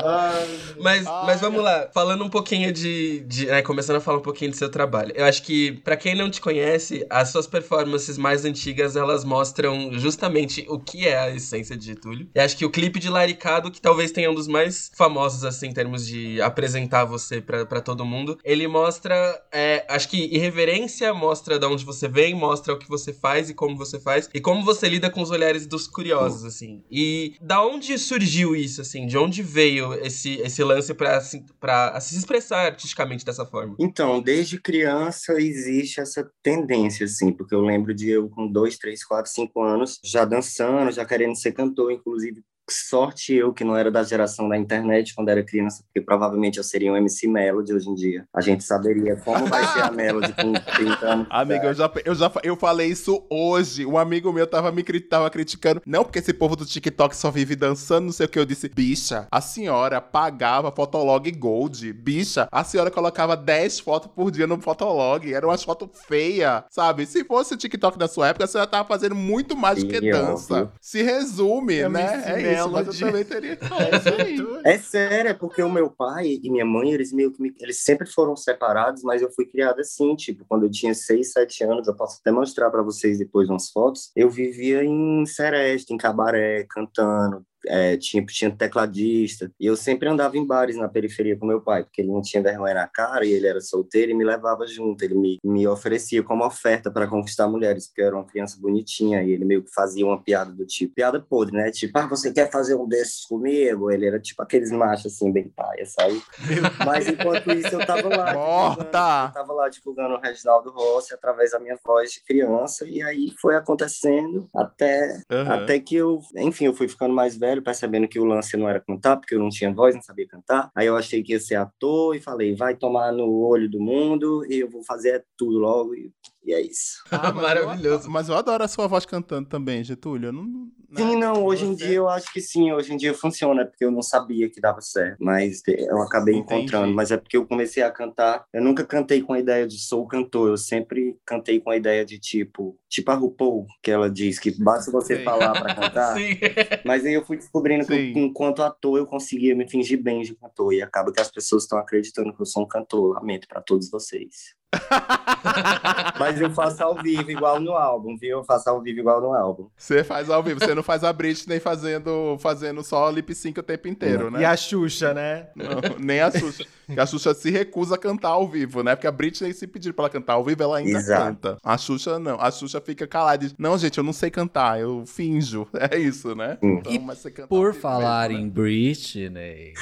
Mas, 0.80 1.06
Ai, 1.06 1.26
mas 1.26 1.40
vamos 1.40 1.62
lá, 1.62 1.88
falando 1.94 2.24
um 2.24 2.30
pouquinho 2.30 2.51
de, 2.72 3.20
de 3.20 3.46
né, 3.46 3.62
começando 3.62 3.96
a 3.96 4.00
falar 4.00 4.18
um 4.18 4.22
pouquinho 4.22 4.50
do 4.50 4.56
seu 4.56 4.68
trabalho. 4.68 5.12
Eu 5.14 5.24
acho 5.24 5.42
que, 5.42 5.72
pra 5.84 5.96
quem 5.96 6.14
não 6.14 6.30
te 6.30 6.40
conhece, 6.40 7.06
as 7.08 7.30
suas 7.30 7.46
performances 7.46 8.18
mais 8.18 8.44
antigas, 8.44 8.94
elas 8.94 9.24
mostram 9.24 9.90
justamente 9.94 10.66
o 10.68 10.78
que 10.78 11.08
é 11.08 11.18
a 11.18 11.34
essência 11.34 11.76
de 11.76 11.86
Getúlio. 11.86 12.28
E 12.34 12.40
acho 12.40 12.56
que 12.56 12.64
o 12.64 12.70
clipe 12.70 12.98
de 12.98 13.08
Laricado, 13.08 13.70
que 13.70 13.80
talvez 13.80 14.12
tenha 14.12 14.30
um 14.30 14.34
dos 14.34 14.46
mais 14.46 14.90
famosos, 14.94 15.44
assim, 15.44 15.68
em 15.68 15.72
termos 15.72 16.06
de 16.06 16.40
apresentar 16.42 17.04
você 17.04 17.40
pra 17.40 17.80
todo 17.80 18.04
mundo, 18.04 18.38
ele 18.44 18.68
mostra, 18.68 19.42
é, 19.50 19.86
acho 19.88 20.08
que 20.08 20.24
irreverência, 20.34 21.14
mostra 21.14 21.58
de 21.58 21.66
onde 21.66 21.84
você 21.84 22.06
vem, 22.06 22.34
mostra 22.34 22.74
o 22.74 22.78
que 22.78 22.88
você 22.88 23.12
faz 23.12 23.48
e 23.48 23.54
como 23.54 23.76
você 23.76 23.98
faz, 23.98 24.28
e 24.34 24.40
como 24.40 24.62
você 24.62 24.88
lida 24.88 25.08
com 25.08 25.22
os 25.22 25.30
olhares 25.30 25.66
dos 25.66 25.86
curiosos, 25.86 26.44
assim. 26.44 26.82
E 26.90 27.34
da 27.40 27.64
onde 27.64 27.96
surgiu 27.98 28.54
isso, 28.54 28.82
assim? 28.82 29.06
De 29.06 29.16
onde 29.16 29.42
veio 29.42 29.94
esse, 29.94 30.34
esse 30.40 30.62
lance 30.62 30.92
pra, 30.92 31.16
assim, 31.16 31.46
pra 31.58 31.98
se 32.00 32.16
expressar 32.16 32.41
artisticamente 32.50 33.24
dessa 33.24 33.44
forma? 33.46 33.76
Então, 33.78 34.20
desde 34.20 34.60
criança 34.60 35.34
existe 35.34 36.00
essa 36.00 36.28
tendência, 36.42 37.04
assim, 37.04 37.32
porque 37.32 37.54
eu 37.54 37.60
lembro 37.60 37.94
de 37.94 38.10
eu 38.10 38.28
com 38.28 38.50
dois, 38.50 38.78
três, 38.78 39.04
quatro, 39.04 39.30
cinco 39.30 39.62
anos, 39.62 40.00
já 40.02 40.24
dançando, 40.24 40.90
já 40.90 41.04
querendo 41.04 41.36
ser 41.36 41.52
cantor, 41.52 41.92
inclusive. 41.92 42.42
Sorte 42.72 43.34
eu 43.34 43.52
que 43.52 43.64
não 43.64 43.76
era 43.76 43.90
da 43.90 44.02
geração 44.02 44.48
da 44.48 44.56
internet 44.56 45.14
quando 45.14 45.28
era 45.28 45.42
criança, 45.42 45.82
porque 45.84 46.00
provavelmente 46.00 46.58
eu 46.58 46.64
seria 46.64 46.92
um 46.92 46.96
MC 46.96 47.28
Melody 47.28 47.72
hoje 47.74 47.88
em 47.88 47.94
dia. 47.94 48.26
A 48.34 48.40
gente 48.40 48.64
saberia 48.64 49.16
como 49.16 49.46
vai 49.46 49.66
ser 49.72 49.82
a 49.82 49.90
Melody 49.92 50.32
com 50.32 50.52
30 50.52 51.06
anos. 51.06 51.26
Amigo, 51.30 51.66
eu 51.66 51.74
já, 51.74 51.90
eu 52.04 52.14
já 52.14 52.32
eu 52.42 52.56
falei 52.56 52.88
isso 52.88 53.24
hoje. 53.30 53.84
Um 53.86 53.98
amigo 53.98 54.32
meu 54.32 54.46
tava 54.46 54.70
me 54.72 54.82
tava 55.00 55.30
criticando. 55.30 55.82
Não, 55.86 56.04
porque 56.04 56.18
esse 56.18 56.32
povo 56.32 56.56
do 56.56 56.66
TikTok 56.66 57.16
só 57.16 57.30
vive 57.30 57.56
dançando, 57.56 58.06
não 58.06 58.12
sei 58.12 58.26
o 58.26 58.28
que. 58.28 58.38
Eu 58.38 58.44
disse, 58.44 58.68
bicha, 58.68 59.26
a 59.30 59.40
senhora 59.40 60.00
pagava 60.00 60.72
Fotolog 60.72 61.30
Gold. 61.32 61.92
Bicha, 61.92 62.48
a 62.50 62.64
senhora 62.64 62.90
colocava 62.90 63.36
10 63.36 63.80
fotos 63.80 64.10
por 64.14 64.30
dia 64.30 64.46
no 64.46 64.60
Fotolog. 64.60 65.32
Era 65.32 65.46
umas 65.46 65.62
fotos 65.62 65.88
feias, 66.06 66.64
sabe? 66.70 67.06
Se 67.06 67.24
fosse 67.24 67.54
o 67.54 67.56
TikTok 67.56 67.98
da 67.98 68.08
sua 68.08 68.28
época, 68.28 68.44
a 68.44 68.48
senhora 68.48 68.68
tava 68.68 68.86
fazendo 68.86 69.14
muito 69.14 69.56
mais 69.56 69.82
do 69.82 69.88
que 69.88 70.00
dança. 70.10 70.70
Se 70.80 71.02
resume, 71.02 71.76
Eu 71.76 71.90
né? 71.90 72.16
me 72.16 72.32
É 72.32 72.54
isso, 72.54 72.61
mas 72.70 72.86
eu 72.86 73.06
também 73.06 73.24
teria. 73.24 73.58
É. 74.64 74.74
É 74.74 74.78
sério, 74.78 75.30
é 75.30 75.34
porque 75.34 75.62
o 75.62 75.70
meu 75.70 75.90
pai 75.90 76.38
e 76.42 76.50
minha 76.50 76.64
mãe, 76.64 76.92
eles 76.92 77.12
meio 77.12 77.32
que 77.32 77.40
me- 77.42 77.54
eles 77.60 77.82
sempre 77.82 78.06
foram 78.08 78.36
separados, 78.36 79.02
mas 79.02 79.20
eu 79.22 79.30
fui 79.32 79.44
criada 79.46 79.80
assim, 79.80 80.14
tipo, 80.14 80.44
quando 80.48 80.64
eu 80.64 80.70
tinha 80.70 80.94
6, 80.94 81.32
7 81.32 81.64
anos, 81.64 81.88
eu 81.88 81.94
posso 81.96 82.18
até 82.20 82.30
mostrar 82.30 82.70
para 82.70 82.82
vocês 82.82 83.18
depois 83.18 83.48
umas 83.48 83.70
fotos, 83.70 84.10
eu 84.14 84.30
vivia 84.30 84.84
em 84.84 85.24
seresta, 85.26 85.92
em 85.92 85.96
cabaré, 85.96 86.64
cantando, 86.70 87.44
é, 87.66 87.96
tinha, 87.96 88.24
tinha 88.26 88.50
tecladista. 88.50 89.50
E 89.58 89.66
eu 89.66 89.76
sempre 89.76 90.08
andava 90.08 90.36
em 90.36 90.46
bares 90.46 90.76
na 90.76 90.88
periferia 90.88 91.36
com 91.36 91.46
meu 91.46 91.60
pai, 91.60 91.84
porque 91.84 92.00
ele 92.00 92.10
não 92.10 92.22
tinha 92.22 92.42
vergonha 92.42 92.74
na 92.74 92.86
cara 92.86 93.24
e 93.24 93.32
ele 93.32 93.46
era 93.46 93.60
solteiro 93.60 94.10
e 94.10 94.14
me 94.14 94.24
levava 94.24 94.66
junto. 94.66 95.02
Ele 95.02 95.14
me, 95.14 95.38
me 95.44 95.66
oferecia 95.66 96.22
como 96.22 96.44
oferta 96.44 96.90
para 96.90 97.06
conquistar 97.06 97.48
mulheres, 97.48 97.86
porque 97.86 98.02
eu 98.02 98.06
era 98.06 98.16
uma 98.16 98.24
criança 98.24 98.58
bonitinha 98.60 99.22
e 99.22 99.30
ele 99.30 99.44
meio 99.44 99.62
que 99.62 99.72
fazia 99.72 100.06
uma 100.06 100.20
piada 100.22 100.52
do 100.52 100.66
tipo, 100.66 100.94
piada 100.94 101.20
podre, 101.20 101.56
né? 101.56 101.70
Tipo, 101.70 101.98
ah, 101.98 102.06
você 102.06 102.32
quer 102.32 102.50
fazer 102.50 102.74
um 102.74 102.86
desses 102.86 103.24
comigo? 103.24 103.90
Ele 103.90 104.06
era 104.06 104.20
tipo 104.20 104.42
aqueles 104.42 104.70
machos 104.70 105.14
assim, 105.14 105.32
bem 105.32 105.48
paia, 105.48 105.84
sabe? 105.86 106.22
Mas 106.84 107.08
enquanto 107.08 107.50
isso 107.52 107.74
eu 107.74 107.86
tava 107.86 108.08
lá. 108.08 108.32
Morta! 108.32 109.26
Eu 109.28 109.32
tava 109.32 109.52
lá 109.52 109.68
divulgando 109.68 110.14
o 110.14 110.20
Reginaldo 110.20 110.70
Rossi 110.70 111.14
através 111.14 111.52
da 111.52 111.58
minha 111.58 111.78
voz 111.84 112.12
de 112.12 112.22
criança, 112.22 112.86
e 112.86 113.02
aí 113.02 113.32
foi 113.40 113.56
acontecendo 113.56 114.48
até 114.54 115.22
Aham. 115.30 115.54
até 115.54 115.78
que 115.78 115.96
eu, 115.96 116.20
enfim, 116.36 116.66
eu 116.66 116.74
fui 116.74 116.88
ficando 116.88 117.14
mais 117.14 117.36
velho, 117.36 117.51
percebendo 117.60 118.08
que 118.08 118.18
o 118.18 118.24
lance 118.24 118.56
não 118.56 118.68
era 118.68 118.80
cantar, 118.80 119.16
porque 119.16 119.34
eu 119.34 119.38
não 119.38 119.48
tinha 119.48 119.74
voz, 119.74 119.94
não 119.94 120.02
sabia 120.02 120.26
cantar. 120.26 120.70
Aí 120.74 120.86
eu 120.86 120.96
achei 120.96 121.22
que 121.22 121.32
ia 121.32 121.40
ser 121.40 121.56
ator 121.56 122.14
e 122.16 122.20
falei, 122.20 122.54
vai 122.54 122.76
tomar 122.76 123.12
no 123.12 123.28
olho 123.40 123.68
do 123.68 123.80
mundo 123.80 124.46
e 124.48 124.60
eu 124.60 124.70
vou 124.70 124.84
fazer 124.84 125.24
tudo 125.36 125.58
logo. 125.58 125.94
E, 125.94 126.12
e 126.44 126.54
é 126.54 126.60
isso. 126.60 127.02
Ah, 127.10 127.32
Maravilhoso. 127.34 128.08
Mas 128.08 128.28
eu 128.28 128.36
adoro 128.36 128.64
a 128.64 128.68
sua 128.68 128.86
voz 128.86 129.04
cantando 129.04 129.48
também, 129.48 129.84
Getúlio. 129.84 130.28
Eu 130.28 130.32
não? 130.32 130.70
Sim, 130.94 131.16
não, 131.16 131.44
hoje 131.44 131.64
em 131.64 131.74
dia 131.74 131.94
eu 131.94 132.08
acho 132.08 132.32
que 132.32 132.40
sim, 132.40 132.72
hoje 132.72 132.92
em 132.92 132.96
dia 132.96 133.14
funciona, 133.14 133.64
porque 133.64 133.84
eu 133.84 133.90
não 133.90 134.02
sabia 134.02 134.50
que 134.50 134.60
dava 134.60 134.80
certo, 134.80 135.16
mas 135.20 135.62
eu 135.66 136.02
acabei 136.02 136.34
Entendi. 136.34 136.54
encontrando. 136.54 136.94
Mas 136.94 137.10
é 137.10 137.16
porque 137.16 137.36
eu 137.36 137.46
comecei 137.46 137.82
a 137.82 137.90
cantar, 137.90 138.44
eu 138.52 138.62
nunca 138.62 138.84
cantei 138.84 139.22
com 139.22 139.32
a 139.32 139.38
ideia 139.38 139.66
de 139.66 139.78
sou 139.78 140.06
cantor, 140.06 140.50
eu 140.50 140.56
sempre 140.56 141.16
cantei 141.24 141.60
com 141.60 141.70
a 141.70 141.76
ideia 141.76 142.04
de 142.04 142.18
tipo, 142.18 142.78
tipo 142.88 143.10
a 143.10 143.14
RuPaul, 143.14 143.66
que 143.82 143.90
ela 143.90 144.10
diz 144.10 144.38
que 144.38 144.50
basta 144.62 144.90
você 144.90 145.16
Sim. 145.16 145.24
falar 145.24 145.54
pra 145.54 145.74
cantar. 145.74 146.16
Sim. 146.16 146.38
Mas 146.84 147.04
aí 147.04 147.14
eu 147.14 147.24
fui 147.24 147.36
descobrindo 147.36 147.86
que, 147.86 147.94
Sim. 147.94 148.12
eu, 148.14 148.24
enquanto 148.24 148.62
ator, 148.62 148.98
eu 148.98 149.06
conseguia 149.06 149.54
me 149.54 149.68
fingir 149.68 150.02
bem 150.02 150.22
de 150.22 150.34
cantor. 150.34 150.72
E 150.72 150.82
acaba 150.82 151.12
que 151.12 151.20
as 151.20 151.30
pessoas 151.30 151.62
estão 151.62 151.78
acreditando 151.78 152.34
que 152.34 152.42
eu 152.42 152.46
sou 152.46 152.64
um 152.64 152.68
cantor. 152.68 153.14
Lamento 153.14 153.48
pra 153.48 153.60
todos 153.60 153.90
vocês. 153.90 154.54
Mas 156.18 156.40
eu 156.40 156.50
faço 156.50 156.82
ao 156.82 156.94
vivo, 157.02 157.30
igual 157.30 157.60
no 157.60 157.72
álbum, 157.72 158.16
viu? 158.16 158.38
Eu 158.38 158.44
faço 158.44 158.70
ao 158.70 158.80
vivo, 158.80 159.00
igual 159.00 159.20
no 159.20 159.32
álbum. 159.34 159.68
Você 159.76 160.04
faz 160.04 160.30
ao 160.30 160.42
vivo, 160.42 160.60
você 160.60 160.74
não 160.74 160.82
faz 160.82 161.04
a 161.04 161.12
Britney 161.12 161.58
fazendo, 161.60 162.36
fazendo 162.38 162.82
só 162.82 163.10
lip 163.10 163.34
sync 163.34 163.58
o 163.58 163.62
tempo 163.62 163.88
inteiro, 163.88 164.30
né? 164.30 164.40
E 164.40 164.44
a 164.44 164.56
Xuxa, 164.56 165.12
né? 165.12 165.48
Não, 165.54 165.66
nem 165.98 166.20
a 166.20 166.30
Xuxa. 166.30 166.64
Porque 166.86 167.00
a 167.00 167.06
Xuxa 167.06 167.34
se 167.34 167.50
recusa 167.50 167.94
a 167.96 167.98
cantar 167.98 168.28
ao 168.30 168.46
vivo, 168.48 168.82
né? 168.82 168.94
Porque 168.94 169.06
a 169.06 169.12
Britney, 169.12 169.52
se 169.52 169.66
pedir 169.66 169.92
pra 169.92 170.04
ela 170.04 170.10
cantar 170.10 170.34
ao 170.34 170.44
vivo, 170.44 170.62
ela 170.62 170.78
ainda 170.78 170.98
Exato. 170.98 171.24
canta. 171.24 171.56
A 171.62 171.76
Xuxa 171.76 172.18
não. 172.18 172.40
A 172.40 172.50
Xuxa 172.50 172.80
fica 172.80 173.06
calada 173.06 173.44
e 173.44 173.48
diz: 173.48 173.56
Não, 173.58 173.76
gente, 173.78 173.98
eu 173.98 174.04
não 174.04 174.12
sei 174.12 174.30
cantar, 174.30 174.80
eu 174.80 175.04
finjo. 175.06 175.66
É 175.92 175.98
isso, 175.98 176.34
né? 176.34 176.58
Hum. 176.62 176.76
Então, 176.78 176.92
E 176.92 176.98
mas 176.98 177.18
você 177.18 177.30
canta 177.30 177.42
ao 177.42 177.48
Por 177.48 177.74
falar 177.74 178.28
mesmo, 178.30 178.40
né? 178.42 178.46
em 178.46 178.50
Britney. 178.50 179.74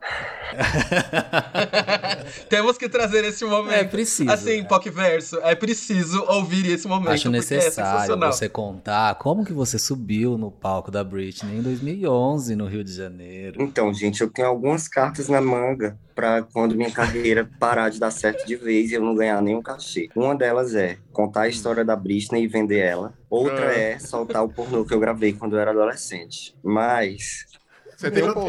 Temos 2.48 2.78
que 2.78 2.88
trazer 2.88 3.24
esse 3.24 3.44
momento. 3.44 3.74
É 3.74 3.84
preciso. 3.84 4.30
Assim, 4.30 4.64
POC 4.64 4.90
Verso, 4.90 5.38
é 5.42 5.54
preciso 5.54 6.24
ouvir 6.28 6.66
esse 6.70 6.86
momento. 6.88 7.10
Acho 7.10 7.24
porque 7.24 7.36
é 7.36 7.40
necessário 7.40 7.72
sensacional. 8.00 8.32
você 8.32 8.48
contar 8.48 9.14
como 9.16 9.44
que 9.44 9.52
você 9.52 9.78
subiu 9.78 10.38
no 10.38 10.50
palco 10.50 10.90
da 10.90 11.04
Britney 11.04 11.58
em 11.58 11.62
2011 11.62 12.56
no 12.56 12.66
Rio 12.66 12.82
de 12.84 12.92
Janeiro. 12.92 13.62
Então, 13.62 13.92
gente, 13.92 14.20
eu 14.20 14.30
tenho 14.30 14.48
algumas 14.48 14.88
cartas 14.88 15.28
na 15.28 15.40
manga 15.40 15.98
para 16.14 16.42
quando 16.42 16.74
minha 16.74 16.90
carreira 16.90 17.48
parar 17.60 17.90
de 17.90 18.00
dar 18.00 18.10
certo 18.10 18.44
de 18.46 18.56
vez 18.56 18.90
e 18.90 18.94
eu 18.94 19.02
não 19.02 19.14
ganhar 19.14 19.40
nenhum 19.42 19.62
cachê. 19.62 20.08
Uma 20.16 20.34
delas 20.34 20.74
é 20.74 20.96
contar 21.12 21.42
a 21.42 21.48
história 21.48 21.84
da 21.84 21.94
Britney 21.94 22.44
e 22.44 22.48
vender 22.48 22.78
ela. 22.78 23.12
Outra 23.30 23.68
Ah. 23.68 23.74
é 23.78 23.98
soltar 23.98 24.42
o 24.42 24.48
pornô 24.48 24.84
que 24.84 24.94
eu 24.94 25.00
gravei 25.00 25.32
quando 25.32 25.54
eu 25.56 25.60
era 25.60 25.70
adolescente. 25.70 26.56
Mas 26.62 27.46
Você 27.96 28.10
tem 28.10 28.24
um 28.24 28.32
porno. 28.32 28.48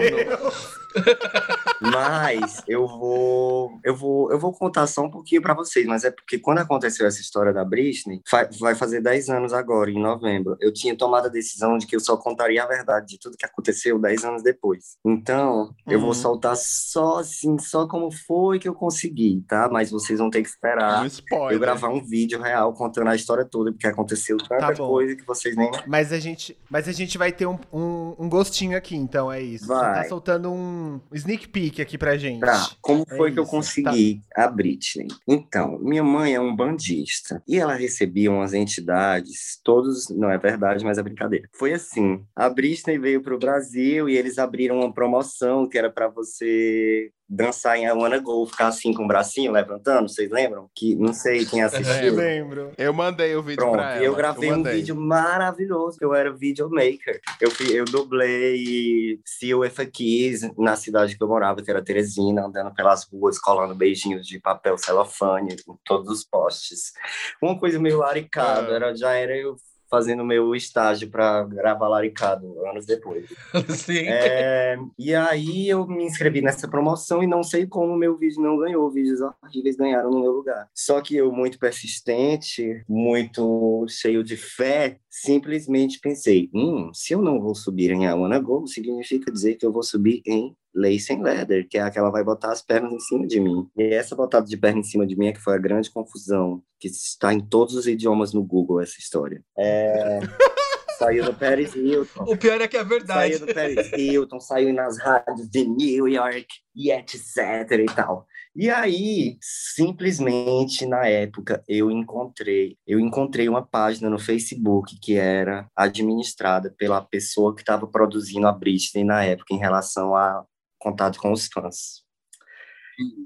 Mas 1.82 2.62
eu 2.68 2.88
vou, 2.88 3.80
eu 3.84 3.96
vou, 3.96 4.32
eu 4.32 4.40
vou 4.40 4.52
contar 4.54 4.86
só 4.88 5.02
um 5.04 5.10
pouquinho 5.10 5.42
pra 5.42 5.54
vocês, 5.54 5.86
mas 5.86 6.04
é 6.04 6.12
porque 6.12 6.38
quando 6.38 6.60
aconteceu 6.60 7.08
essa 7.08 7.22
história 7.22 7.54
da 7.54 7.64
Britney, 7.64 8.22
fa- 8.28 8.50
vai 8.60 8.76
fazer 8.76 9.02
10 9.02 9.30
anos 9.30 9.54
agora, 9.54 9.90
em 9.90 10.02
novembro. 10.02 10.58
Eu 10.60 10.74
tinha 10.74 10.96
tomado 10.98 11.28
a 11.28 11.30
decisão 11.30 11.78
de 11.78 11.88
que 11.88 11.96
eu 11.96 12.00
só 12.00 12.18
contaria 12.18 12.64
a 12.64 12.68
verdade 12.68 13.08
de 13.08 13.20
tudo 13.20 13.38
que 13.38 13.46
aconteceu 13.46 13.98
10 14.00 14.26
anos 14.26 14.44
depois. 14.44 14.98
Então, 15.06 15.74
eu 15.88 16.00
vou 16.00 16.10
Uhum. 16.10 16.14
soltar 16.14 16.56
só 16.58 17.20
assim, 17.20 17.58
só 17.60 17.88
como 17.88 18.12
foi 18.12 18.60
que 18.60 18.68
eu 18.68 18.74
consegui, 18.74 19.44
tá? 19.48 19.70
Mas 19.72 19.90
vocês 19.92 20.20
vão 20.20 20.30
ter 20.30 20.42
que 20.42 20.50
esperar 20.50 21.04
Um 21.04 21.06
spoiler. 21.06 21.54
eu 21.54 21.60
gravar 21.60 21.90
um 21.90 22.04
vídeo 22.04 22.42
real 22.42 22.74
contando 22.74 23.08
a 23.10 23.16
história 23.16 23.46
toda, 23.46 23.72
porque 23.72 23.88
aconteceu 23.88 24.38
tanta 24.38 24.60
Tá 24.70 24.76
coisa 24.76 25.16
que 25.16 25.26
vocês 25.26 25.56
nem 25.56 25.70
Mas 25.88 26.12
a 26.12 26.20
gente, 26.20 26.58
mas 26.70 26.88
a 26.88 26.92
gente 26.92 27.18
vai 27.18 27.32
ter 27.32 27.46
um, 27.46 27.58
um, 27.72 28.16
um 28.20 28.30
gostinho 28.30 28.78
aqui, 28.78 28.96
então 28.96 29.32
é 29.32 29.42
isso. 29.42 29.66
Você 29.66 29.74
Vai. 29.74 30.04
tá 30.04 30.10
soltando 30.10 30.52
um 30.52 30.79
sneak 31.14 31.48
peek 31.50 31.82
aqui 31.82 31.98
pra 31.98 32.18
gente. 32.18 32.42
Tá, 32.42 32.70
como 32.82 33.06
É 33.10 33.16
foi 33.16 33.32
que 33.32 33.40
eu 33.40 33.44
isso, 33.44 33.52
consegui 33.52 34.22
a 34.36 34.48
Britney? 34.48 35.08
Então, 35.28 35.80
minha 35.80 36.04
mãe 36.04 36.34
é 36.34 36.42
um 36.42 36.56
bandista 36.56 37.42
e 37.48 37.58
ela 37.58 37.74
recebia 37.74 38.32
umas 38.32 38.54
entidades, 38.54 39.60
todos, 39.64 40.10
não 40.10 40.30
é 40.30 40.38
verdade, 40.38 40.84
mas 40.84 40.98
é 40.98 41.04
brincadeira. 41.04 41.50
Foi 41.54 41.74
assim, 41.74 42.24
a 42.36 42.50
Britney 42.50 42.98
veio 42.98 43.22
pro 43.22 43.40
Brasil 43.40 44.10
e 44.10 44.18
eles 44.18 44.38
abriram 44.38 44.80
uma 44.80 44.94
promoção 44.94 45.68
que 45.68 45.78
era 45.78 45.90
para 45.90 46.08
você 46.08 47.12
dançar 47.30 47.78
em 47.78 47.86
I 47.86 47.92
Wanna 47.92 48.18
Go, 48.18 48.46
ficar 48.48 48.68
assim 48.70 48.92
com 48.94 49.04
o 49.06 49.08
bracinho 49.08 49.52
levantando, 49.52 50.10
vocês 50.10 50.30
lembram? 50.32 50.70
Que 50.76 50.96
não 50.96 51.14
sei 51.14 51.46
quem 51.46 51.60
Eu 51.60 51.68
assistiu. 51.68 52.16
lembro. 52.16 52.72
Eu 52.78 52.92
mandei 52.94 53.36
o 53.36 53.44
vídeo 53.44 53.58
Pronto, 53.58 53.74
pra 53.74 53.96
ela. 53.96 54.04
eu 54.04 54.16
gravei 54.16 54.52
um 54.52 54.58
mandei. 54.58 54.74
vídeo 54.76 54.96
maravilhoso. 54.96 55.98
Eu 56.02 56.14
era 56.16 56.32
videomaker. 56.34 57.20
Eu, 57.40 57.52
eu 57.72 57.86
dublei 57.86 59.20
Seal 59.26 59.60
with 59.60 59.74
a 59.78 59.86
Kiss 59.86 60.52
na 60.58 60.76
cidade 60.76 61.18
que 61.18 61.24
eu 61.24 61.28
morava, 61.28 61.62
que 61.62 61.70
era 61.70 61.84
Teresina, 61.84 62.46
andando 62.46 62.74
pelas 62.74 63.04
ruas, 63.12 63.38
colando 63.40 63.76
beijinhos 63.76 64.26
de 64.26 64.40
papel 64.40 64.78
celofane 64.78 65.54
em 65.54 65.78
todos 65.86 66.10
os 66.10 66.24
postes. 66.26 66.94
Uma 67.42 67.58
coisa 67.60 67.80
meio 67.80 67.98
laricado, 68.00 68.72
Ah. 68.72 68.76
era, 68.76 68.96
já 68.96 69.14
era 69.14 69.36
eu 69.38 69.56
fazendo 69.90 70.24
meu 70.24 70.56
estágio 70.56 71.10
para 71.10 71.44
gravar 71.44 71.88
laricado 71.88 72.66
anos 72.68 72.86
depois. 72.86 73.26
Sim. 73.70 74.08
É, 74.08 74.78
e 74.98 75.14
aí 75.16 75.68
eu 75.68 75.88
me 75.88 76.04
inscrevi 76.04 76.42
nessa 76.42 76.68
promoção 76.68 77.24
e 77.24 77.28
não 77.28 77.44
sei 77.44 77.66
como 77.66 77.96
meu 77.96 78.18
vídeo 78.18 78.42
não 78.42 78.58
ganhou. 78.58 78.90
Vídeos 78.90 79.20
horríveis 79.22 79.76
ganharam 79.76 80.12
no 80.12 80.22
meu 80.22 80.32
lugar. 80.32 80.70
Só 80.74 81.02
que 81.02 81.16
eu, 81.16 81.32
muito 81.32 81.58
persistente, 81.60 82.84
muito 82.88 83.86
cheio 83.88 84.24
de 84.24 84.38
fé, 84.38 85.00
simplesmente 85.10 86.00
pensei: 86.00 86.50
hum, 86.54 86.92
se 86.94 87.14
eu 87.14 87.22
não 87.22 87.42
vou 87.42 87.56
subir 87.56 87.92
em 87.92 88.06
I 88.06 88.14
Wanna 88.14 88.40
Go, 88.40 88.68
significa 88.68 89.32
dizer 89.32 89.56
que 89.56 89.66
eu 89.66 89.72
vou 89.72 89.84
subir 89.84 90.22
em 90.26 90.56
Lace 90.80 91.14
and 91.14 91.22
Leather, 91.22 91.68
que 91.70 91.78
é 91.78 91.82
a 91.82 91.92
que 91.92 92.00
ela 92.00 92.10
vai 92.10 92.24
botar 92.24 92.52
as 92.52 92.62
pernas 92.62 92.94
em 92.94 93.00
cima 93.00 93.28
de 93.28 93.40
mim. 93.40 93.68
E 93.78 93.94
essa 93.94 94.16
botada 94.16 94.46
de 94.46 94.58
perna 94.58 94.80
em 94.80 94.84
cima 94.84 95.06
de 95.06 95.18
mim 95.18 95.28
é 95.28 95.34
que 95.34 95.42
foi 95.42 95.56
a 95.56 95.60
grande 95.60 95.90
confusão, 95.92 96.62
que 96.80 96.88
está 96.88 97.34
em 97.34 97.40
todos 97.40 97.76
os 97.76 97.88
idiomas 97.88 98.34
no 98.34 98.44
Google, 98.44 98.82
essa 98.82 99.00
história. 99.00 99.44
É... 99.58 100.20
Saiu 100.98 101.24
do 101.24 101.34
Paris 101.34 101.74
Hilton. 101.74 102.24
O 102.24 102.36
pior 102.36 102.60
é 102.60 102.68
que 102.68 102.76
é 102.76 102.84
verdade. 102.84 103.38
Saiu 103.38 103.48
do 103.48 103.54
Paris 103.54 103.92
Hilton, 103.94 104.40
saiu 104.42 104.74
nas 104.74 105.00
rádios 105.00 105.50
de 105.50 105.66
New 105.66 106.10
York 106.10 106.48
e 106.76 106.92
etc 106.92 107.26
e 107.72 107.86
tal. 107.86 108.28
E 108.54 108.70
aí, 108.70 109.38
simplesmente 109.42 110.86
na 110.86 111.08
época, 111.08 111.64
eu 111.70 111.90
encontrei, 111.90 112.76
eu 112.86 113.00
encontrei 113.00 113.48
uma 113.48 113.66
página 113.66 114.10
no 114.10 114.20
Facebook 114.20 115.00
que 115.02 115.16
era 115.16 115.68
administrada 115.74 116.74
pela 116.78 117.00
pessoa 117.00 117.56
que 117.56 117.62
estava 117.62 117.88
produzindo 117.88 118.48
a 118.48 118.52
Britney 118.52 119.06
na 119.06 119.24
época 119.24 119.54
em 119.54 119.60
relação 119.60 120.14
a 120.14 120.44
contato 120.80 121.20
com 121.20 121.32
os 121.32 121.48
fãs. 121.48 122.08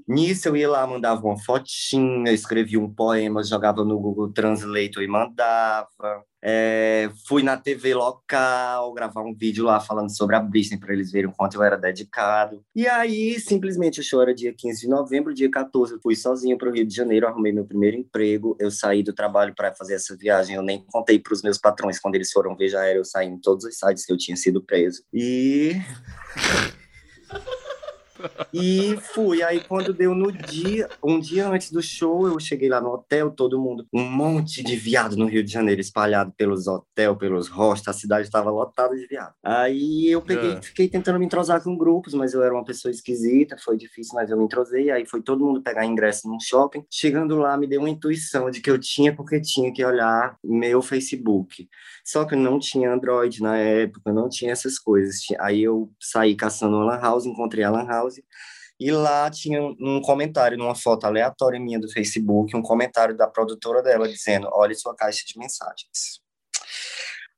Nisso 0.06 0.48
eu 0.48 0.56
ia 0.56 0.68
lá, 0.68 0.86
mandava 0.86 1.26
uma 1.26 1.38
fotinha, 1.38 2.30
escrevia 2.32 2.78
um 2.78 2.92
poema, 2.92 3.42
jogava 3.42 3.84
no 3.84 3.98
Google 3.98 4.32
Translator 4.32 5.02
e 5.02 5.08
mandava. 5.08 5.88
É, 6.46 7.10
fui 7.26 7.42
na 7.42 7.56
TV 7.56 7.94
local 7.94 8.92
gravar 8.92 9.22
um 9.22 9.34
vídeo 9.34 9.64
lá 9.64 9.80
falando 9.80 10.14
sobre 10.14 10.36
a 10.36 10.40
Britney 10.40 10.78
para 10.78 10.92
eles 10.92 11.10
verem 11.10 11.30
o 11.30 11.32
quanto 11.32 11.56
eu 11.56 11.62
era 11.62 11.76
dedicado. 11.76 12.62
E 12.74 12.86
aí, 12.86 13.40
simplesmente, 13.40 13.98
o 13.98 14.02
show 14.02 14.20
era 14.20 14.34
dia 14.34 14.54
15 14.56 14.82
de 14.82 14.88
novembro, 14.88 15.34
dia 15.34 15.50
14, 15.50 15.94
eu 15.94 16.00
fui 16.00 16.14
sozinho 16.14 16.58
para 16.58 16.68
o 16.68 16.72
Rio 16.72 16.86
de 16.86 16.94
Janeiro, 16.94 17.26
arrumei 17.26 17.50
meu 17.50 17.64
primeiro 17.64 17.96
emprego. 17.96 18.56
Eu 18.60 18.70
saí 18.70 19.02
do 19.02 19.14
trabalho 19.14 19.54
para 19.56 19.74
fazer 19.74 19.94
essa 19.94 20.14
viagem. 20.16 20.54
Eu 20.54 20.62
nem 20.62 20.84
contei 20.84 21.18
para 21.18 21.32
os 21.32 21.42
meus 21.42 21.58
patrões 21.58 21.98
quando 21.98 22.14
eles 22.14 22.30
foram 22.30 22.54
ver, 22.54 22.68
já 22.68 22.84
era 22.84 22.98
eu 22.98 23.04
saí 23.04 23.26
em 23.26 23.40
todos 23.40 23.64
os 23.64 23.76
sites 23.76 24.04
que 24.04 24.12
eu 24.12 24.18
tinha 24.18 24.36
sido 24.36 24.62
preso. 24.62 25.02
E 25.12 25.80
E 28.52 28.96
fui. 29.12 29.42
Aí 29.42 29.60
quando 29.60 29.92
deu 29.92 30.14
no 30.14 30.30
dia, 30.32 30.88
um 31.02 31.18
dia 31.18 31.48
antes 31.48 31.70
do 31.70 31.82
show, 31.82 32.26
eu 32.26 32.38
cheguei 32.38 32.68
lá 32.68 32.80
no 32.80 32.90
hotel, 32.90 33.30
todo 33.30 33.60
mundo, 33.60 33.86
um 33.92 34.02
monte 34.04 34.62
de 34.62 34.76
viado 34.76 35.16
no 35.16 35.26
Rio 35.26 35.42
de 35.44 35.50
Janeiro, 35.52 35.80
espalhado 35.80 36.32
pelos 36.36 36.66
hotéis, 36.66 37.16
pelos 37.18 37.48
hostels, 37.48 37.96
a 37.96 37.98
cidade 37.98 38.26
estava 38.26 38.50
lotada 38.50 38.94
de 38.96 39.06
viado. 39.06 39.34
Aí 39.42 40.06
eu 40.08 40.22
peguei, 40.22 40.52
É. 40.52 40.62
fiquei 40.62 40.88
tentando 40.88 41.18
me 41.18 41.26
entrosar 41.26 41.62
com 41.62 41.76
grupos, 41.76 42.14
mas 42.14 42.32
eu 42.34 42.42
era 42.42 42.54
uma 42.54 42.64
pessoa 42.64 42.90
esquisita, 42.90 43.56
foi 43.58 43.76
difícil, 43.76 44.14
mas 44.14 44.30
eu 44.30 44.36
me 44.38 44.44
entrosei. 44.44 44.90
Aí 44.90 45.04
foi 45.06 45.20
todo 45.22 45.44
mundo 45.44 45.62
pegar 45.62 45.84
ingresso 45.84 46.28
num 46.28 46.38
shopping. 46.40 46.84
Chegando 46.90 47.36
lá, 47.36 47.56
me 47.56 47.66
deu 47.66 47.80
uma 47.80 47.90
intuição 47.90 48.50
de 48.50 48.60
que 48.60 48.70
eu 48.70 48.78
tinha, 48.78 49.14
porque 49.14 49.40
tinha 49.40 49.72
que 49.72 49.84
olhar 49.84 50.36
meu 50.44 50.80
Facebook. 50.80 51.68
Só 52.04 52.24
que 52.24 52.34
eu 52.34 52.38
não 52.38 52.58
tinha 52.58 52.92
Android 52.92 53.42
na 53.42 53.56
época, 53.56 54.12
não 54.12 54.28
tinha 54.28 54.52
essas 54.52 54.78
coisas. 54.78 55.20
Aí 55.40 55.62
eu 55.62 55.90
saí 56.00 56.34
caçando 56.34 56.76
uma 56.76 56.84
Lan 56.84 57.00
House, 57.00 57.26
encontrei 57.26 57.64
a 57.64 57.70
Lan 57.70 57.86
House, 57.86 58.13
e 58.78 58.90
lá 58.90 59.30
tinha 59.30 59.62
um- 59.62 60.00
comentário 60.00 60.58
numa 60.58 60.74
foto 60.74 61.04
aleatória 61.04 61.60
minha 61.60 61.78
do 61.78 61.88
Facebook, 61.90 62.56
um 62.56 62.62
comentário 62.62 63.16
da 63.16 63.26
produtora 63.26 63.82
dela 63.82 64.08
dizendo: 64.08 64.48
olha 64.52 64.74
sua 64.74 64.94
caixa 64.94 65.24
de 65.26 65.38
mensagens. 65.38 66.20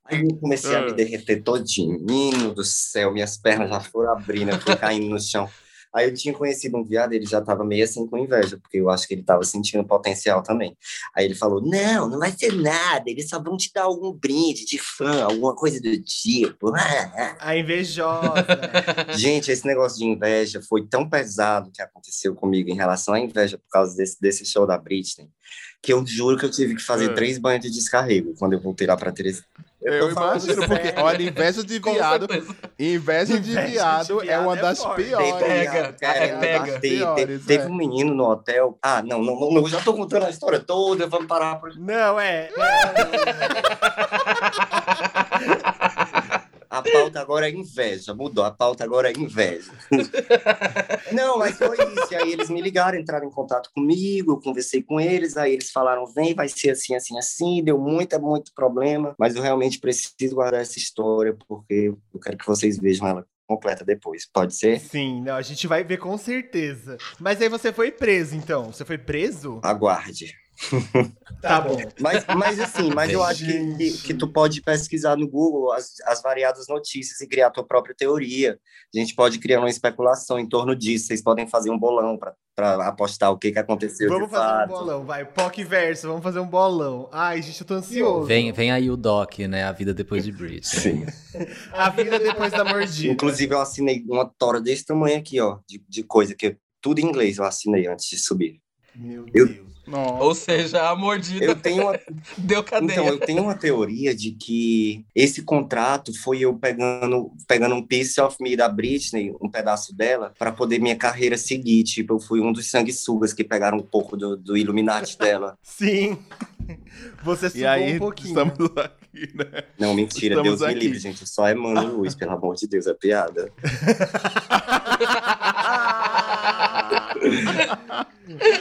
Aí 0.04 0.21
eu 0.23 0.37
comecei 0.38 0.75
a 0.75 0.83
me 0.83 0.92
Ah. 0.92 0.95
derreter 0.95 1.42
todinho. 1.42 1.99
Menino 2.00 2.54
do 2.54 2.62
céu, 2.64 3.12
minhas 3.12 3.37
pernas 3.37 3.68
já 3.68 3.80
foram 3.80 4.12
abrindo, 4.12 4.50
eu 4.52 4.61
fui 4.61 4.76
caindo 4.76 5.09
no 5.09 5.21
chão. 5.21 5.50
Aí 5.95 6.09
eu 6.09 6.14
tinha 6.14 6.35
conhecido 6.35 6.76
um 6.76 6.85
viado, 6.85 7.12
ele 7.12 7.26
já 7.26 7.38
estava 7.38 7.64
meio 7.64 7.85
assim 7.85 8.07
com 8.07 8.19
inveja, 8.19 8.59
porque 8.59 8.78
eu 8.78 8.90
acho 8.90 9.07
que 9.07 9.14
ele 9.14 9.23
estava 9.23 9.43
sentindo 9.45 9.85
potencial 9.85 10.43
também. 10.43 10.76
Aí 11.14 11.25
ele 11.25 11.35
falou: 11.35 11.61
Não, 11.61 12.09
não 12.09 12.19
vai 12.19 12.33
ser 12.33 12.52
nada, 12.55 13.05
eles 13.07 13.28
só 13.28 13.43
vão 13.43 13.57
te 13.57 13.71
dar 13.73 13.85
algum 13.85 14.12
brinde 14.12 14.64
de 14.64 14.78
fã, 14.78 15.25
alguma 15.25 15.55
coisa 15.55 15.81
do 15.81 16.02
tipo. 16.02 16.73
A 17.40 17.57
invejosa. 17.57 18.47
Gente, 19.16 19.50
esse 19.50 19.66
negócio 19.66 19.99
de 19.99 20.05
inveja 20.05 20.61
foi 20.69 20.87
tão 20.87 21.09
pesado 21.09 21.71
que 21.73 21.83
aconteceu 21.83 22.35
comigo 22.35 22.71
em 22.71 22.76
relação 22.76 23.14
à 23.14 23.21
inveja 23.21 23.59
por 23.59 23.69
causa 23.71 23.97
desse, 23.97 24.21
desse 24.21 24.45
show 24.45 24.66
da 24.66 24.78
Britney, 24.78 25.28
que 25.83 25.93
eu 25.93 26.05
juro 26.07 26.38
que 26.38 26.45
eu 26.45 26.50
tive 26.50 26.75
que 26.75 26.83
fazer 26.83 27.14
três 27.14 27.38
banhos 27.38 27.62
de 27.62 27.71
descarrego 27.71 28.35
quando 28.38 28.52
eu 28.52 28.61
voltei 28.61 28.87
lá 28.87 28.97
pra 28.97 29.12
Teresina. 29.12 29.47
Eu 29.83 30.11
falando 30.14 30.42
imagino, 30.42 30.66
porque, 30.66 30.87
sério. 30.88 31.02
olha, 31.04 31.23
inveja 31.23 31.62
de 31.62 31.78
viado. 31.78 32.26
Inveja 32.78 33.38
de 33.38 33.50
Inveja 33.50 33.66
de 33.66 33.73
viado 33.73 34.23
é 34.28 34.38
uma 34.38 34.56
é 34.56 34.61
das 34.62 34.83
forte. 34.83 35.04
piores. 35.04 35.33
Pega, 35.35 35.92
cara, 35.92 36.18
é 36.18 36.37
pega. 36.38 36.80
Te- 36.80 36.88
Piores, 36.88 37.45
teve 37.47 37.64
é. 37.64 37.66
um 37.66 37.75
menino 37.75 38.14
no 38.14 38.25
hotel. 38.25 38.78
Ah, 38.83 39.02
não, 39.02 39.23
não, 39.23 39.38
não, 39.38 39.62
eu 39.62 39.68
já 39.68 39.80
tô 39.80 39.92
contando 39.95 40.25
a 40.25 40.30
história 40.30 40.59
toda, 40.59 41.06
vamos 41.06 41.26
parar 41.26 41.56
por 41.56 41.76
Não, 41.76 42.18
é. 42.18 42.49
A 46.78 46.83
pauta 46.83 47.21
agora 47.21 47.49
é 47.49 47.52
inveja, 47.52 48.14
mudou. 48.14 48.45
A 48.45 48.50
pauta 48.50 48.85
agora 48.85 49.11
é 49.11 49.12
inveja. 49.16 49.73
Não, 51.12 51.38
mas 51.38 51.56
foi 51.56 51.76
isso. 51.76 52.12
E 52.12 52.16
aí 52.16 52.33
eles 52.33 52.50
me 52.50 52.61
ligaram, 52.61 52.99
entraram 52.99 53.26
em 53.26 53.30
contato 53.30 53.71
comigo, 53.75 54.33
eu 54.33 54.40
conversei 54.40 54.83
com 54.83 55.00
eles, 55.00 55.37
aí 55.37 55.52
eles 55.52 55.71
falaram: 55.71 56.06
vem, 56.06 56.35
vai 56.35 56.49
ser 56.49 56.71
assim, 56.71 56.95
assim, 56.95 57.16
assim. 57.18 57.64
Deu 57.64 57.78
muita, 57.78 58.18
muito 58.18 58.52
problema, 58.54 59.14
mas 59.18 59.37
eu 59.37 59.42
realmente 59.42 59.78
preciso 59.78 60.35
guardar 60.35 60.61
essa 60.61 60.78
história, 60.78 61.37
porque 61.49 61.95
eu 62.12 62.21
quero 62.21 62.37
que 62.37 62.47
vocês 62.47 62.78
vejam 62.78 63.06
ela 63.06 63.26
completa 63.47 63.85
depois. 63.85 64.28
Pode 64.30 64.54
ser? 64.54 64.80
Sim, 64.80 65.23
não, 65.23 65.37
a 65.37 65.42
gente 65.42 65.66
vai 65.66 65.85
ver 65.85 65.99
com 65.99 66.18
certeza. 66.18 66.99
Mas 67.18 67.40
aí 67.40 67.49
você 67.49 67.73
foi 67.73 67.90
preso, 67.90 68.35
então. 68.37 68.73
Você 68.73 68.85
foi 68.85 68.99
preso? 68.99 69.61
Aguarde. 69.62 70.35
Tá 71.42 71.60
bom. 71.60 71.76
Mas, 72.00 72.25
mas 72.34 72.58
assim, 72.58 72.90
mas 72.94 73.12
eu 73.12 73.22
acho 73.22 73.44
que, 73.44 73.76
que, 73.76 73.98
que 73.98 74.14
tu 74.14 74.26
pode 74.26 74.62
pesquisar 74.62 75.16
no 75.16 75.28
Google 75.28 75.70
as, 75.72 75.92
as 76.06 76.20
variadas 76.22 76.66
notícias 76.66 77.20
e 77.20 77.28
criar 77.28 77.48
a 77.48 77.50
tua 77.50 77.64
própria 77.64 77.94
teoria. 77.94 78.58
A 78.94 78.98
gente 78.98 79.14
pode 79.14 79.38
criar 79.38 79.60
uma 79.60 79.68
especulação 79.68 80.38
em 80.38 80.48
torno 80.48 80.75
disso. 80.75 81.06
Vocês 81.06 81.22
podem 81.22 81.46
fazer 81.46 81.70
um 81.70 81.78
bolão 81.78 82.18
para 82.18 82.86
apostar 82.88 83.30
o 83.30 83.38
que, 83.38 83.52
que 83.52 83.58
aconteceu 83.58 84.08
Vamos 84.08 84.28
de 84.28 84.34
fazer 84.34 84.46
um 84.46 84.58
fato. 84.58 84.68
bolão, 84.70 85.04
vai. 85.04 85.25
POC 85.26 85.62
verso, 85.64 86.08
vamos 86.08 86.22
fazer 86.22 86.40
um 86.40 86.46
bolão. 86.48 87.08
Ai, 87.12 87.42
gente, 87.42 87.60
eu 87.60 87.66
tô 87.66 87.75
ansioso. 87.75 88.26
Vem, 88.26 88.50
vem 88.50 88.72
aí 88.72 88.90
o 88.90 88.96
Doc, 88.96 89.38
né? 89.40 89.64
A 89.64 89.72
vida 89.72 89.92
depois 89.92 90.25
de 90.25 90.32
Britney. 90.32 90.62
Sim. 90.62 91.06
A 91.72 91.90
vida 91.90 92.18
depois 92.18 92.50
da 92.50 92.64
mordida. 92.64 93.12
Inclusive, 93.12 93.54
eu 93.54 93.60
assinei 93.60 94.02
uma 94.08 94.25
tora 94.38 94.60
desse 94.60 94.84
tamanho 94.86 95.18
aqui, 95.18 95.38
ó, 95.38 95.58
de, 95.68 95.84
de 95.86 96.02
coisa 96.02 96.34
que 96.34 96.46
eu- 96.46 96.56
tudo 96.80 96.98
em 96.98 97.04
inglês 97.04 97.36
eu 97.36 97.44
assinei 97.44 97.86
antes 97.86 98.06
de 98.08 98.18
subir. 98.18 98.60
Meu 98.94 99.26
Eu- 99.34 99.46
Deus. 99.48 99.75
Nossa. 99.87 100.25
Ou 100.25 100.35
seja, 100.35 100.90
a 100.90 100.97
mordida 100.97 101.45
Eu 101.45 101.55
tenho 101.55 101.83
uma, 101.85 101.99
deu 102.37 102.62
cadeia. 102.64 102.93
Então, 102.93 103.07
eu 103.07 103.19
tenho 103.21 103.43
uma 103.43 103.55
teoria 103.55 104.14
de 104.14 104.33
que 104.33 105.05
esse 105.14 105.43
contrato 105.43 106.12
foi 106.23 106.40
eu 106.40 106.55
pegando, 106.55 107.31
pegando 107.47 107.75
um 107.75 107.87
piece 107.87 108.21
of 108.21 108.37
me 108.40 108.57
da 108.57 108.69
Britney, 108.69 109.33
um 109.40 109.50
pedaço 109.50 109.95
dela, 109.97 110.33
para 110.38 110.50
poder 110.52 110.81
minha 110.81 110.97
carreira 110.97 111.37
seguir. 111.38 111.85
Tipo, 111.85 112.14
eu 112.14 112.21
fui 112.21 112.40
um 112.40 112.52
dos 112.52 112.69
sanguessugas 112.71 113.33
que 113.33 113.45
pegaram 113.45 113.78
um 113.78 113.83
pouco 113.83 114.16
do, 114.16 114.37
do 114.37 114.57
Illuminati 114.57 115.16
dela. 115.19 115.57
Sim. 115.62 116.19
Você 117.23 117.47
E 117.47 117.50
sugou 117.50 117.69
aí, 117.69 117.95
um 117.95 117.99
pouquinho. 117.99 118.28
estamos 118.28 118.55
aqui, 118.76 119.31
né? 119.37 119.62
Não, 119.78 119.95
mentira, 119.95 120.35
Estamos 120.35 120.59
Deus 120.59 120.69
me 120.69 120.75
aqui. 120.76 120.85
livre, 120.85 120.99
gente. 120.99 121.21
Eu 121.21 121.26
só 121.28 121.49
emano 121.49 121.99
luz, 121.99 122.14
pelo 122.16 122.33
amor 122.33 122.57
de 122.57 122.66
Deus, 122.66 122.88
é 122.88 122.95
piada. 122.95 123.52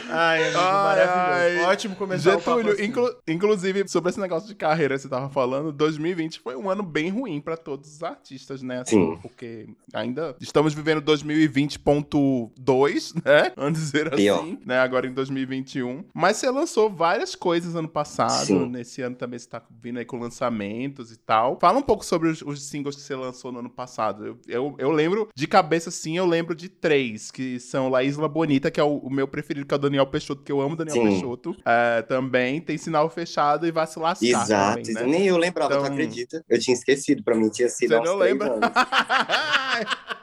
Ai, 0.10 0.44
amigo, 0.44 0.58
Ai, 0.60 0.98
maravilhoso. 0.98 1.66
ai. 1.66 1.72
Ótimo 1.72 1.96
começar 1.96 2.32
Getúlio, 2.38 2.74
assim. 2.74 2.86
inclu- 2.86 3.16
inclusive, 3.28 3.88
sobre 3.88 4.10
esse 4.12 4.20
negócio 4.20 4.48
de 4.48 4.56
carreira 4.56 4.96
que 4.96 5.02
você 5.02 5.10
tava 5.10 5.30
falando, 5.30 5.72
2020 5.72 6.40
foi 6.40 6.56
um 6.56 6.70
ano 6.70 6.84
bem 6.84 7.10
ruim 7.10 7.42
pra 7.42 7.58
todos 7.58 7.96
os 7.96 8.04
artistas, 8.04 8.62
né? 8.62 8.82
Assim, 8.82 8.96
Sim. 9.14 9.20
Porque 9.22 9.68
ainda 9.94 10.36
estamos 10.40 10.74
vivendo 10.74 11.02
2020.2, 11.02 13.14
né? 13.24 13.52
Dizer 13.72 14.10
Pior. 14.16 14.40
assim, 14.40 14.60
né? 14.66 14.80
Agora 14.80 15.08
em 15.08 15.14
2021. 15.14 16.04
Mas 16.14 16.38
você 16.38 16.50
lançou 16.50 16.90
várias 16.90 17.36
coisas 17.36 17.76
ano 17.76 17.90
passado. 17.90 18.46
Sim. 18.46 18.70
Nesse 18.70 19.02
ano 19.02 19.16
também 19.16 19.38
você 19.40 19.48
tá 19.50 19.62
vindo 19.82 20.00
aí 20.00 20.06
com 20.06 20.18
lançamentos 20.20 21.12
e 21.12 21.18
tal. 21.18 21.58
Fala 21.60 21.80
um 21.80 21.84
pouco 21.84 22.06
sobre 22.06 22.30
os, 22.30 22.42
os 22.42 22.64
singles 22.64 22.96
que 22.96 23.02
você 23.02 23.16
lançou 23.16 23.52
no 23.52 23.60
ano 23.60 23.70
passado. 23.70 24.26
Eu, 24.26 24.38
eu, 24.48 24.76
eu 24.78 24.92
lembro, 24.92 25.28
de 25.36 25.48
cabeça 25.48 25.90
assim, 25.90 26.18
eu 26.18 26.26
lembro 26.26 26.56
de 26.56 26.70
três, 26.70 27.32
que 27.32 27.60
são 27.60 27.90
La 27.90 28.04
Isla 28.04 28.28
Bonita, 28.28 28.70
que 28.72 28.80
é 28.80 28.84
o, 28.84 28.98
o 28.98 29.10
meu 29.10 29.28
preferido, 29.28 29.55
que 29.64 29.74
é 29.74 29.78
o 29.78 29.80
Daniel 29.80 30.08
Peixoto, 30.08 30.42
que 30.42 30.52
eu 30.52 30.60
amo 30.60 30.74
o 30.74 30.76
Daniel 30.76 30.96
Sim. 30.96 31.04
Peixoto. 31.04 31.56
É, 31.64 32.02
também 32.02 32.60
tem 32.60 32.78
Sinal 32.78 33.10
Fechado 33.10 33.68
e 33.68 33.72
Vai 33.72 33.86
Se 33.86 34.00
Lascar 34.00 34.26
Exato. 34.26 34.82
também, 34.82 34.94
né? 34.96 35.04
Nem 35.06 35.28
eu 35.28 35.38
lembrava, 35.38 35.76
tu 35.76 35.80
Então- 35.82 35.94
acredita? 35.94 36.44
Eu 36.50 36.60
tinha 36.60 36.74
esquecido, 36.76 37.24
pra 37.24 37.36
mim 37.36 37.48
tinha 37.50 37.70
sido 37.70 37.96
Você 37.96 38.00
não 38.04 38.16
lembra? 38.18 38.60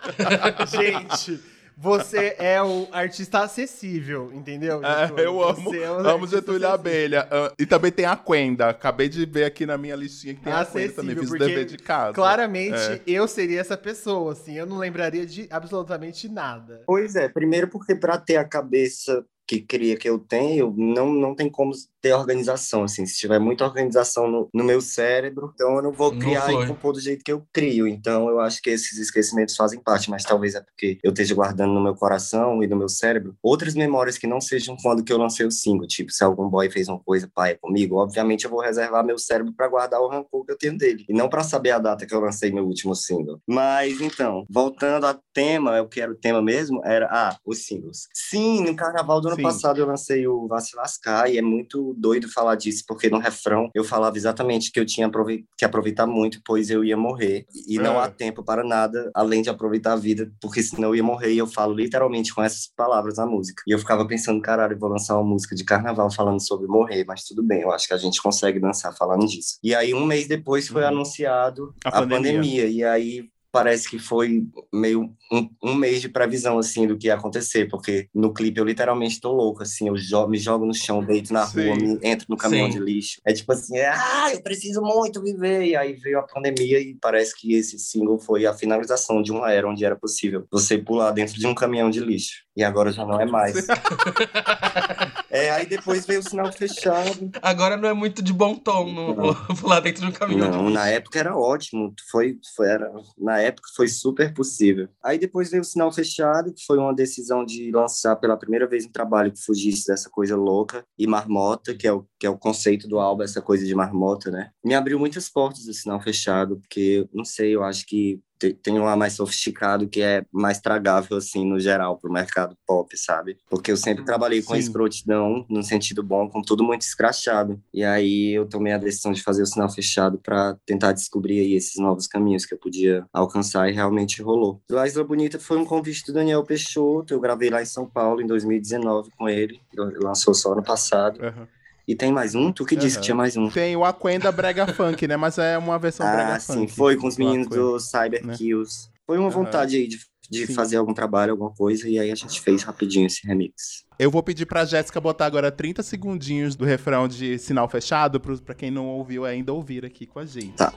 Gente, 0.67 1.41
você 1.83 2.37
é 2.39 2.63
o 2.63 2.87
artista 2.93 3.41
acessível, 3.41 4.31
entendeu? 4.33 4.81
É, 4.85 5.09
Getúlio? 5.09 5.25
eu 5.25 5.43
amo, 5.43 5.71
Você 5.71 5.83
é 5.83 5.91
o 5.91 5.95
amo 6.09 6.27
Getúlio 6.27 6.69
acessível. 6.69 6.71
Abelha. 6.73 7.29
Ah, 7.31 7.53
e 7.59 7.67
também 7.67 7.91
tem 7.91 8.05
a 8.05 8.17
Quenda. 8.17 8.69
Acabei 8.69 9.09
de 9.09 9.27
ver 9.27 9.45
aqui 9.45 9.67
na 9.67 9.77
minha 9.77 9.97
listinha 9.97 10.35
que 10.35 10.41
tem 10.41 10.53
a 10.53 10.65
Quenda 10.65 10.93
também. 10.93 11.15
Acessível, 11.17 11.23
Fiz 11.39 11.39
dever 11.49 11.65
de 11.65 11.77
casa. 11.79 12.13
Claramente, 12.15 12.77
É. 12.77 13.01
eu 13.07 13.27
seria 13.27 13.61
essa 13.61 13.77
pessoa, 13.77 14.33
assim. 14.33 14.55
Eu 14.57 14.67
não 14.67 14.79
lembraria 14.79 15.27
de 15.27 15.49
absolutamente 15.51 16.29
nada. 16.29 16.83
Pois 16.87 17.17
é, 17.17 17.29
primeiro 17.29 17.67
porque 17.69 17.95
para 17.97 18.17
ter 18.17 18.37
a 18.37 18.45
cabeça 18.45 19.25
que 19.47 19.61
cria 19.61 19.97
que 19.97 20.09
eu 20.09 20.19
tenho, 20.19 20.73
não, 20.77 21.13
não 21.13 21.35
tem 21.35 21.51
como 21.51 21.73
ter 22.03 22.13
organização, 22.13 22.83
assim, 22.83 23.07
se 23.07 23.17
tiver 23.17 23.39
muita 23.39 23.65
organização 23.65 24.29
no, 24.29 24.49
no 24.53 24.65
meu 24.65 24.81
cérebro, 24.81 25.53
então 25.55 25.77
eu 25.77 25.83
não 25.83 25.93
vou 25.93 26.13
Não 26.13 26.19
criar 26.19 26.43
flui. 26.43 26.65
e 26.65 26.67
compor 26.67 26.93
do 26.93 27.01
jeito 27.01 27.25
que 27.25 27.33
eu 27.33 27.47
crio, 27.53 27.87
então 27.87 28.29
eu 28.29 28.41
acho 28.41 28.61
que 28.61 28.71
esses 28.71 28.99
esquecimentos 28.99 29.57
fazem 29.57 29.81
parte, 29.81 30.11
mas 30.11 30.25
talvez 30.25 30.55
é 30.57 30.61
porque 30.61 30.99
eu 31.03 31.11
esteja 31.11 31.35
guardando 31.35 31.73
no 31.73 31.83
meu 31.83 31.95
coração 31.95 32.63
e 32.63 32.67
no 32.67 32.77
meu 32.77 32.89
cérebro 32.89 33.37
outras 33.43 33.75
memórias 33.75 34.19
que 34.19 34.27
não 34.27 34.41
sejam 34.41 34.77
quando 34.83 35.05
que 35.05 35.13
eu 35.13 35.19
lancei 35.19 35.47
o 35.47 35.51
single, 35.51 35.87
tipo, 35.87 36.11
se 36.11 36.25
algum 36.25 36.49
boy 36.49 36.69
fez 36.71 36.89
uma 36.89 36.99
coisa 36.99 37.31
paia 37.33 37.57
comigo, 37.61 37.97
obviamente 37.97 38.45
eu 38.45 38.51
vou 38.51 38.61
reservar 38.61 39.05
meu 39.05 39.19
cérebro 39.19 39.53
para 39.57 39.69
guardar 39.69 40.01
o 40.01 40.09
rancor 40.09 40.45
que 40.45 40.53
eu 40.53 40.59
tenho 40.59 40.77
dele, 40.77 41.05
e 41.09 41.13
não 41.15 41.29
para 41.29 41.45
saber 41.45 41.71
a 41.71 41.79
data 41.79 42.05
que 42.05 42.15
eu 42.15 42.21
lancei 42.21 42.51
meu 42.51 42.67
último 42.67 42.97
single. 42.97 43.41
Mas, 43.47 44.01
então, 44.01 44.45
voltando 44.51 45.07
ao 45.07 45.15
tema, 45.33 45.77
eu 45.77 45.87
quero 45.89 46.13
o 46.13 46.17
tema 46.17 46.43
mesmo, 46.43 46.81
era, 46.85 47.07
ah, 47.11 47.37
os 47.47 47.65
singles. 47.65 48.09
Sim, 48.13 48.65
no 48.65 48.75
carnaval 48.75 49.21
do 49.21 49.29
ano 49.29 49.37
Sim. 49.37 49.43
passado 49.43 49.79
eu 49.81 49.87
lancei 49.87 50.27
o 50.27 50.49
Vá 50.49 50.61
Se 50.61 50.75
Lascar, 50.75 51.31
e 51.31 51.39
é 51.39 51.43
muito 51.43 51.92
doido 51.97 52.29
falar 52.29 52.55
disso, 52.57 52.85
porque 52.87 53.09
no 53.09 53.19
refrão 53.19 53.69
eu 53.75 53.85
falava 53.85 54.17
exatamente 54.17 54.71
que 54.73 54.79
eu 54.81 54.87
tinha 54.87 55.11
que 55.59 55.65
aproveitar 55.65 56.07
muito, 56.07 56.41
pois 56.45 56.71
eu 56.71 56.85
ia 56.85 56.97
morrer, 56.97 57.45
e 57.69 57.79
não 57.79 57.95
É. 58.01 58.05
há 58.05 58.11
tempo 58.11 58.43
para 58.45 58.65
nada, 58.65 59.11
além 59.15 59.43
de 59.43 59.51
aproveitar 59.51 59.93
a 59.93 59.97
vida, 59.97 60.31
porque 60.41 60.63
senão 60.63 60.89
eu 60.91 60.97
ia 60.97 61.03
morrer, 61.03 61.33
e 61.33 61.39
eu 61.39 61.47
falo 61.47 61.75
literalmente 61.75 62.35
com 62.35 62.43
essas 62.43 62.67
palavras 62.77 63.17
na 63.17 63.27
música. 63.27 63.63
E 63.67 63.73
eu 63.73 63.79
ficava 63.79 64.07
pensando, 64.07 64.41
caralho, 64.43 64.75
eu 64.75 64.79
vou 64.79 64.89
lançar 64.89 65.17
uma 65.17 65.25
música 65.29 65.55
de 65.55 65.65
carnaval 65.65 66.11
falando 66.11 66.41
sobre 66.41 66.67
morrer, 66.67 67.05
mas 67.07 67.25
tudo 67.25 67.43
bem, 67.43 67.63
eu 67.63 67.71
acho 67.73 67.87
que 67.89 67.95
a 67.95 67.99
gente 67.99 68.21
consegue 68.23 68.59
dançar 68.61 68.95
falando 68.97 69.27
disso. 69.27 69.59
E 69.63 69.75
aí, 69.75 69.95
um 69.95 70.05
mês 70.05 70.27
depois, 70.27 70.69
foi 70.69 70.83
Uhum. 70.83 70.89
anunciado 70.89 71.75
A 71.85 71.89
a, 71.89 71.93
pandemia. 71.93 72.33
pandemia. 72.33 72.67
e 72.67 72.85
aí 72.85 73.25
parece 73.53 73.89
que 73.89 73.99
foi 73.99 74.47
meio 74.73 75.15
um, 75.31 75.49
um, 75.63 75.75
mês 75.75 76.01
de 76.01 76.09
previsão, 76.09 76.59
assim, 76.59 76.87
do 76.87 76.97
que 76.97 77.09
ia 77.09 77.15
acontecer, 77.15 77.69
porque 77.69 78.09
no 78.15 78.33
clipe 78.33 78.59
eu 78.59 78.65
literalmente 78.65 79.21
tô 79.21 79.31
louco, 79.31 79.63
assim, 79.63 79.89
eu 79.89 79.97
jo 79.97 80.27
me 80.27 80.39
jogo 80.39 80.65
no 80.65 80.75
chão, 80.75 81.05
deito 81.05 81.33
na 81.33 81.47
Sim. 81.47 81.67
rua, 81.67 81.77
me, 81.77 81.99
entro 82.03 82.27
no 82.29 82.37
caminhão 82.37 82.73
Sim. 82.73 82.79
de 82.79 82.85
lixo. 82.85 83.21
É 83.27 83.33
tipo 83.33 83.53
assim, 83.53 83.77
é, 83.77 83.89
ah, 83.89 84.31
eu 84.33 84.43
preciso 84.43 84.81
muito 84.81 85.23
viver. 85.23 85.67
E 85.67 85.77
aí 85.77 85.93
veio 85.95 86.19
a 86.19 86.23
pandemia 86.23 86.81
e 86.81 86.95
parece 86.95 87.39
que 87.39 87.55
esse 87.55 87.79
single 87.79 88.19
foi 88.19 88.47
a 88.47 88.55
finalização 88.55 89.23
de 89.23 89.31
uma 89.31 89.53
era 89.53 89.69
onde 89.69 89.85
era 89.85 89.97
possível 89.97 90.47
você 90.51 90.79
pular 90.79 91.11
dentro 91.11 91.35
de 91.35 91.47
um 91.47 91.55
caminhão 91.55 91.91
de 91.91 92.01
lixo. 92.01 92.45
E 92.55 92.63
agora 92.63 92.93
já 92.93 93.05
não 93.05 93.19
é 93.19 93.25
mais. 93.25 93.55
é, 95.31 95.51
aí 95.51 95.67
depois 95.67 96.05
veio 96.05 96.21
o 96.21 96.23
sinal 96.23 96.53
fechado. 96.53 97.31
Agora 97.41 97.79
não 97.79 97.89
é 97.89 97.95
muito 97.95 98.23
de 98.23 98.33
bom 98.33 98.55
tom 98.55 98.93
no, 98.93 99.35
pular 99.57 99.81
dentro 99.81 100.03
de 100.03 100.09
um 100.09 100.13
caminhão. 100.13 100.51
Não, 100.51 100.71
na 100.71 100.87
época 100.89 101.19
era 101.19 101.35
ótimo. 101.35 101.95
Foi, 102.11 102.39
foi, 102.55 102.69
era, 102.69 102.93
na 103.17 103.41
época 103.41 103.69
foi 103.75 103.89
super 103.89 104.35
possível. 104.35 104.89
Aí 105.03 105.19
depois 105.19 105.51
veio 105.51 105.63
o 105.63 105.65
sinal 105.65 105.91
fechado, 105.91 106.53
que 106.53 106.65
foi 106.67 106.77
uma 106.77 106.95
decisão 106.95 107.45
de 107.45 107.71
lançar 107.73 108.17
pela 108.17 108.37
primeira 108.37 108.69
vez 108.69 108.85
um 108.85 108.93
trabalho 108.93 109.33
que 109.33 109.43
fugisse 109.43 109.87
dessa 109.87 110.11
coisa 110.11 110.37
louca 110.37 110.85
e 110.99 111.07
marmota, 111.07 111.75
que 111.75 111.87
é 111.87 111.93
o, 111.93 112.07
que 112.23 112.27
é 112.27 112.31
o 112.31 112.39
conceito 112.39 112.87
do 112.87 113.01
álbum, 113.01 113.25
essa 113.25 113.43
coisa 113.43 113.67
de 113.67 113.75
marmota, 113.75 114.31
né? 114.31 114.53
Me 114.65 114.77
abriu 114.77 114.97
muitas 114.97 115.29
portas 115.29 115.67
o 115.67 115.75
sinal 115.75 116.01
fechado, 116.01 116.57
porque, 116.57 117.05
não 117.13 117.25
sei, 117.25 117.57
eu 117.57 117.65
acho 117.65 117.85
que 117.85 118.21
tem 118.63 118.79
um 118.79 118.85
lá 118.85 118.95
mais 118.95 119.15
sofisticado 119.15 119.89
que 119.89 120.01
é 120.01 120.25
mais 120.33 120.61
tragável, 120.61 121.17
assim, 121.17 121.45
no 121.45 121.59
geral, 121.59 121.99
pro 121.99 122.13
mercado 122.13 122.57
pop, 122.65 122.97
sabe? 122.97 123.39
Porque 123.51 123.73
eu 123.73 123.77
sempre 123.77 124.05
trabalhei 124.05 124.41
com 124.41 124.55
escrotidão, 124.55 125.45
no 125.49 125.65
sentido 125.65 126.01
bom, 126.01 126.29
com 126.29 126.41
tudo 126.41 126.63
muito 126.63 126.83
escrachado. 126.83 127.61
E 127.75 127.83
aí 127.83 128.33
eu 128.33 128.49
tomei 128.49 128.73
a 128.73 128.79
decisão 128.79 129.11
de 129.11 129.21
fazer 129.21 129.43
o 129.43 129.47
sinal 129.47 129.69
fechado 129.69 130.19
para 130.19 130.57
tentar 130.65 130.93
descobrir 130.93 131.41
aí 131.41 131.55
esses 131.55 131.81
novos 131.81 132.07
caminhos 132.07 132.47
que 132.47 132.55
eu 132.55 132.59
podia 132.59 133.05
alcançar 133.13 133.69
e 133.69 133.73
realmente 133.73 134.23
rolou. 134.23 134.63
A 134.73 134.87
Isla 134.87 135.03
Bonita 135.03 135.41
foi 135.41 135.59
um 135.59 135.65
convite 135.65 136.07
do 136.07 136.13
Daniel 136.13 136.45
Peixoto, 136.45 137.15
eu 137.15 137.21
gravei 137.21 137.51
lá 137.51 137.61
em 137.61 137.67
São 137.67 137.85
Paulo 137.85 138.21
em 138.21 138.27
2019 138.29 139.11
com 139.19 139.29
ele, 139.29 139.61
lançou 140.01 140.35
só 140.35 140.53
ano 140.53 140.63
passado. 140.63 141.21
Uhum. 141.21 141.47
E 141.87 141.97
tem 141.97 142.13
mais 142.13 142.35
um? 142.35 142.53
Tu 142.53 142.65
que 142.65 142.77
disse 142.77 142.97
que 142.99 143.05
tinha 143.05 143.15
mais 143.15 143.37
um? 143.37 143.49
Tem 143.51 143.77
o 143.77 143.85
Aquenda 143.85 144.31
Brega 144.31 144.67
Funk, 144.69 145.07
né? 145.09 145.17
Mas 145.17 145.37
é 145.39 145.59
uma 145.59 145.79
versão 145.79 146.07
ah, 146.09 146.13
Brega 146.13 146.41
sim, 146.41 146.53
Funk. 146.53 146.71
sim, 146.71 146.77
foi 146.77 146.97
com 146.97 147.09
os 147.09 147.17
meninos 147.17 147.49
do 147.49 147.79
Cyber 147.81 148.25
né? 148.25 148.37
Kills. 148.37 148.89
Foi 149.05 149.19
uma 149.19 149.31
vontade 149.31 149.77
aí 149.77 149.89
de, 149.89 149.99
de 150.31 150.47
fazer 150.47 150.77
algum 150.77 150.95
trabalho, 150.95 151.33
alguma 151.33 151.51
coisa, 151.51 151.89
e 151.89 151.99
aí 151.99 152.11
a 152.11 152.15
gente 152.15 152.41
fez 152.41 152.63
rapidinho 152.63 153.07
esse 153.07 153.27
remix. 153.27 153.85
Eu 153.99 154.11
vou 154.11 154.23
pedir 154.23 154.47
pra 154.47 154.65
Jéssica 154.65 155.01
botar 155.01 155.27
agora 155.27 155.51
30 155.51 155.83
segundinhos 155.83 156.55
do 156.55 156.65
refrão 156.65 157.09
de 157.09 157.37
Sinal 157.39 157.69
Fechado, 157.69 158.21
pro, 158.21 158.41
pra 158.41 158.55
quem 158.55 158.71
não 158.71 158.87
ouviu 158.87 159.25
ainda 159.25 159.53
ouvir 159.53 159.85
aqui 159.85 160.07
com 160.07 160.21
a 160.21 160.25
gente. 160.25 160.55
Tá. 160.55 160.73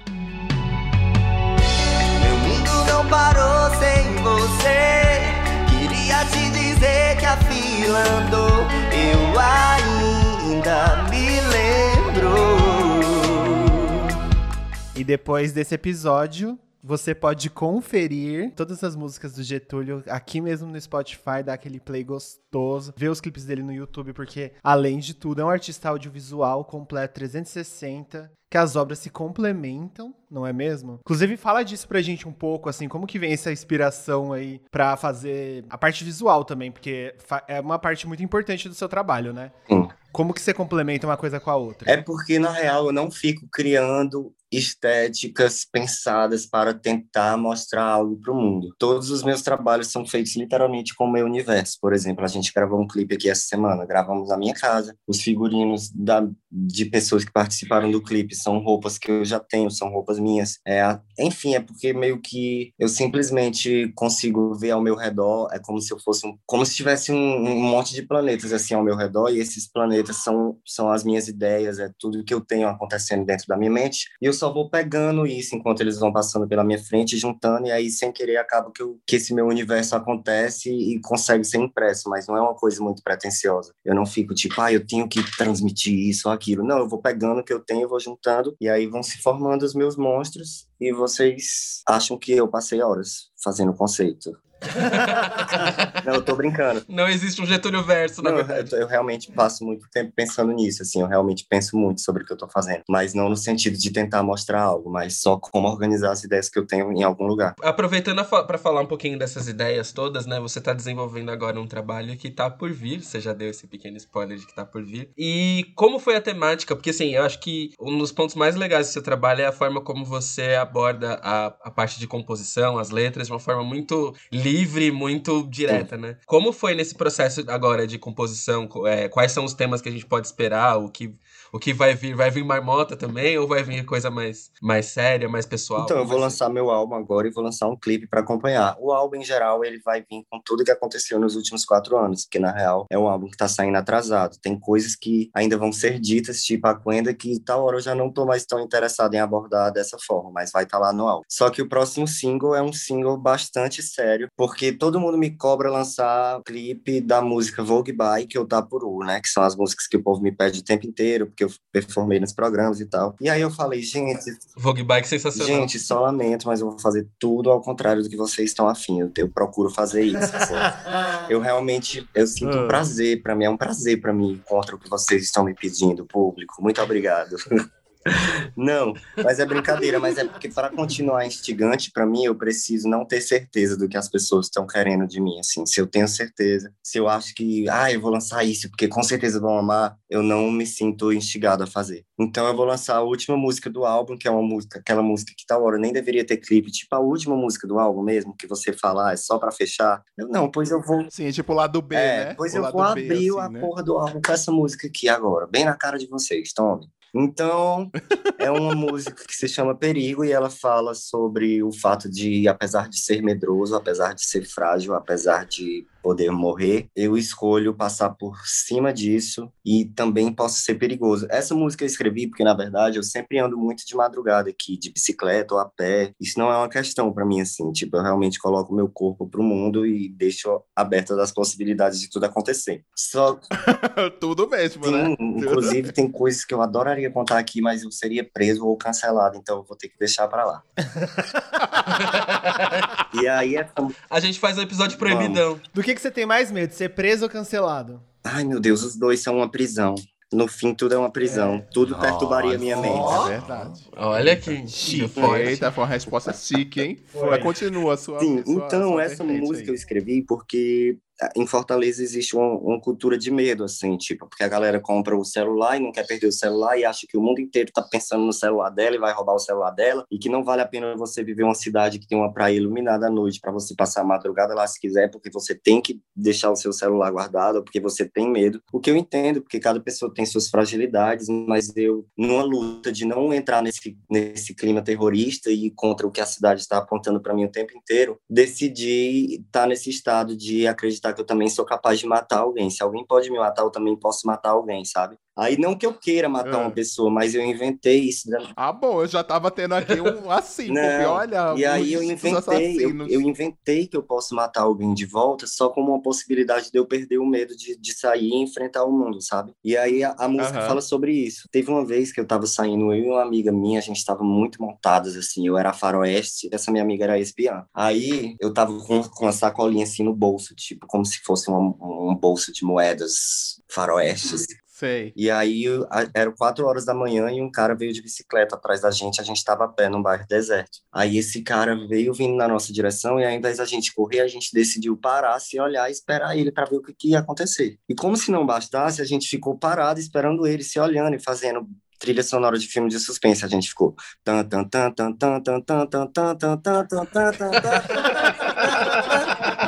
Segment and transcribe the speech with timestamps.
[2.20, 5.22] Meu mundo não parou sem você.
[5.70, 8.66] Queria te dizer que a fila andou.
[8.92, 10.25] Eu ainda
[10.56, 12.36] ainda me lembro.
[14.96, 20.80] E depois desse episódio, você pode conferir todas as músicas do Getúlio aqui mesmo no
[20.80, 25.42] Spotify, dar aquele play gostoso, ver os clipes dele no YouTube, porque, além de tudo,
[25.42, 31.00] é um artista audiovisual completo 360 que as obras se complementam, não é mesmo?
[31.02, 34.96] Inclusive, fala disso pra gente um pouco, assim, como que vem essa inspiração aí pra
[34.96, 37.14] fazer a parte visual também, porque
[37.50, 39.52] é uma parte muito importante do seu trabalho, né?
[39.68, 39.90] Sim.
[40.16, 41.92] Como que você complementa uma coisa com a outra?
[41.92, 48.32] É porque, na real, eu não fico criando estéticas pensadas para tentar mostrar algo para
[48.32, 48.74] o mundo.
[48.78, 51.78] Todos os meus trabalhos são feitos literalmente com o meu universo.
[51.82, 54.96] Por exemplo, a gente gravou um clipe aqui essa semana, gravamos na minha casa.
[55.08, 59.70] Os figurinos da, de pessoas que participaram do clipe são roupas que eu já tenho,
[59.70, 60.60] são roupas minhas.
[60.68, 60.82] É,
[61.20, 65.94] enfim, é porque meio que eu simplesmente consigo ver ao meu redor, é como se
[65.94, 69.30] eu fosse um, como se tivesse um, um monte de planetas assim ao meu redor
[69.30, 73.46] e esses planetas são são as minhas ideias, é tudo que eu tenho acontecendo dentro
[73.48, 74.08] da minha mente.
[74.22, 77.72] E eu só vou pegando isso enquanto eles vão passando pela minha frente, juntando e
[77.72, 82.10] aí sem querer acaba que, eu, que esse meu universo acontece e consegue ser impresso,
[82.10, 83.74] mas não é uma coisa muito pretensiosa.
[83.84, 86.64] Eu não fico tipo, ah, eu tenho que transmitir isso ou aquilo.
[86.64, 89.64] Não, eu vou pegando o que eu tenho, vou juntando e aí vão se formando
[89.64, 94.32] os meus monstros e vocês acham que eu passei horas fazendo conceito.
[96.06, 96.84] Não, eu tô brincando.
[96.88, 98.74] Não existe um Getúlio verso, na não, verdade.
[98.74, 102.26] Eu, eu, realmente passo muito tempo pensando nisso, assim, eu realmente penso muito sobre o
[102.26, 102.84] que eu tô fazendo.
[102.90, 106.58] Mas não no sentido de tentar mostrar algo, mas só como organizar as ideias que
[106.58, 107.56] eu tenho em algum lugar.
[107.62, 110.40] Aproveitando para falar um pouquinho dessas ideias todas, né?
[110.40, 113.98] Você tá desenvolvendo agora um trabalho que tá por vir, você já deu esse pequeno
[113.98, 115.10] spoiler de que tá por vir.
[115.18, 116.76] E como foi a temática?
[116.76, 119.52] Porque, assim, eu acho que um dos pontos mais legais do seu trabalho é a
[119.52, 124.14] forma como você aborda a, a parte de composição, as letras, de uma forma muito
[124.32, 124.55] livre,
[124.92, 126.18] muito direta, né?
[126.26, 128.70] Como foi nesse processo agora de composição?
[128.86, 130.78] É, quais são os temas que a gente pode esperar?
[130.78, 131.14] O que
[131.52, 132.16] o que vai vir?
[132.16, 135.84] Vai vir marmota também ou vai vir coisa mais, mais séria, mais pessoal?
[135.84, 138.76] Então, eu vou lançar meu álbum agora e vou lançar um clipe para acompanhar.
[138.80, 142.24] O álbum, em geral, ele vai vir com tudo que aconteceu nos últimos quatro anos,
[142.24, 144.38] porque, na real, é um álbum que tá saindo atrasado.
[144.42, 147.96] Tem coisas que ainda vão ser ditas, tipo a Quenda, que tal hora eu já
[147.96, 151.08] não tô mais tão interessado em abordar dessa forma, mas vai estar tá lá no
[151.08, 151.24] álbum.
[151.30, 155.70] Só que o próximo single é um single bastante sério, porque todo mundo me cobra
[155.70, 159.20] lançar clipe da música Vogue By, que eu dá por U, né?
[159.22, 162.20] Que são as músicas que o povo me pede o tempo inteiro, porque eu performei
[162.20, 163.16] nos programas e tal.
[163.20, 164.32] E aí eu falei, gente.
[164.56, 165.48] Vogue Bike sensacional.
[165.48, 169.02] Gente, só lamento, mas eu vou fazer tudo ao contrário do que vocês estão afim.
[169.02, 170.36] Eu, eu procuro fazer isso.
[170.36, 170.54] Assim.
[171.30, 172.68] eu realmente eu sinto um ah.
[172.68, 176.06] prazer, para mim é um prazer para mim encontrar o que vocês estão me pedindo,
[176.06, 176.62] público.
[176.62, 177.36] Muito obrigado.
[178.56, 183.06] Não, mas é brincadeira, mas é porque para continuar instigante para mim eu preciso não
[183.06, 185.66] ter certeza do que as pessoas estão querendo de mim, assim.
[185.66, 189.02] Se eu tenho certeza, se eu acho que, ah, eu vou lançar isso porque com
[189.02, 192.04] certeza vão amar, eu não me sinto instigado a fazer.
[192.20, 195.34] Então eu vou lançar a última música do álbum, que é uma música, aquela música
[195.36, 198.48] que tal hora nem deveria ter clipe, tipo a última música do álbum mesmo, que
[198.48, 200.04] você falar ah, é só para fechar.
[200.18, 202.34] Eu não, pois eu vou Sim, tipo o lado B, é, né?
[202.36, 203.60] Pois o eu vou abrir B, assim, a né?
[203.60, 206.88] porra do álbum com essa música aqui agora, bem na cara de vocês, tome.
[207.16, 207.90] Então,
[208.38, 212.90] é uma música que se chama Perigo e ela fala sobre o fato de, apesar
[212.90, 218.38] de ser medroso, apesar de ser frágil, apesar de poder morrer, eu escolho passar por
[218.46, 221.26] cima disso e também posso ser perigoso.
[221.32, 224.92] Essa música eu escrevi porque, na verdade, eu sempre ando muito de madrugada aqui, de
[224.92, 226.12] bicicleta ou a pé.
[226.22, 227.72] Isso não é uma questão para mim, assim.
[227.72, 232.08] Tipo, eu realmente coloco o meu corpo pro mundo e deixo abertas as possibilidades de
[232.08, 232.84] tudo acontecer.
[232.96, 233.40] Só.
[234.20, 235.16] Tudo mesmo, tem, né?
[235.20, 239.58] Inclusive, tem coisas que eu adoraria contar aqui, mas eu seria preso ou cancelado, então
[239.58, 240.64] eu vou ter que deixar para lá.
[243.22, 243.68] e aí é.
[244.10, 245.60] A gente faz um episódio proibidão.
[245.74, 246.74] Do que, que você tem mais medo?
[246.74, 248.02] Ser preso ou cancelado?
[248.24, 249.96] Ai, meu Deus, os dois são uma prisão.
[250.34, 251.64] No fim, tudo é uma prisão.
[251.72, 252.98] Tudo perturbaria minha mente.
[253.26, 253.86] É verdade.
[253.96, 255.08] Olha que chique.
[255.08, 255.44] forte.
[255.44, 257.00] Eita, foi uma resposta chique, hein?
[257.14, 258.20] Mas continua a sua.
[258.20, 259.68] Sim, sua- então sua essa música aí.
[259.70, 260.98] eu escrevi porque
[261.36, 265.24] em Fortaleza existe uma, uma cultura de medo, assim, tipo, porque a galera compra o
[265.24, 268.26] celular e não quer perder o celular e acha que o mundo inteiro tá pensando
[268.26, 270.96] no celular dela e vai roubar o celular dela e que não vale a pena
[270.98, 274.06] você viver uma cidade que tem uma praia iluminada à noite para você passar a
[274.06, 278.06] madrugada lá se quiser, porque você tem que deixar o seu celular guardado, porque você
[278.06, 278.62] tem medo.
[278.74, 283.06] O que eu entendo, porque cada pessoa tem suas fragilidades, mas eu, numa luta de
[283.06, 287.34] não entrar nesse, nesse clima terrorista e contra o que a cidade está apontando para
[287.34, 292.00] mim o tempo inteiro, decidi estar nesse estado de acreditar que eu também sou capaz
[292.00, 292.70] de matar alguém.
[292.70, 295.18] Se alguém pode me matar, eu também posso matar alguém, sabe?
[295.38, 296.62] Aí não que eu queira matar É.
[296.62, 298.30] uma pessoa, mas eu inventei isso.
[298.30, 301.54] da- Ah, bom, eu já tava tendo aqui um assim, porque olha.
[301.58, 305.68] E aí eu inventei, eu, eu inventei que eu posso matar alguém de volta só
[305.70, 309.22] como uma possibilidade de eu perder o medo de, de sair e enfrentar o mundo,
[309.22, 309.52] sabe?
[309.64, 310.68] E aí a, a música Aham.
[310.68, 311.50] fala sobre isso.
[311.52, 314.24] Teve uma vez que eu tava saindo, eu e uma amiga minha, a gente tava
[314.24, 317.66] muito montadas, assim, eu era faroeste, essa minha amiga era espiã.
[317.74, 321.76] Aí eu tava com, com uma sacolinha assim no bolso, tipo, como se fosse um,
[321.82, 324.46] um bolso de moedas faroestes.
[324.66, 325.12] Sei.
[325.16, 328.80] E aí a- eram quatro horas da manhã e um cara veio de bicicleta atrás
[328.82, 329.20] da gente.
[329.20, 330.80] A gente estava a pé num bairro deserto.
[330.94, 334.28] Aí esse cara veio vindo na nossa direção e ao invés da gente correr, a
[334.28, 337.78] gente decidiu parar, se olhar e esperar ele para ver o que, que ia acontecer.
[337.90, 341.68] E como se não bastasse, a gente ficou parado esperando ele, se olhando e fazendo
[341.98, 343.44] trilha sonora de filme de suspense.
[343.46, 343.96] A gente ficou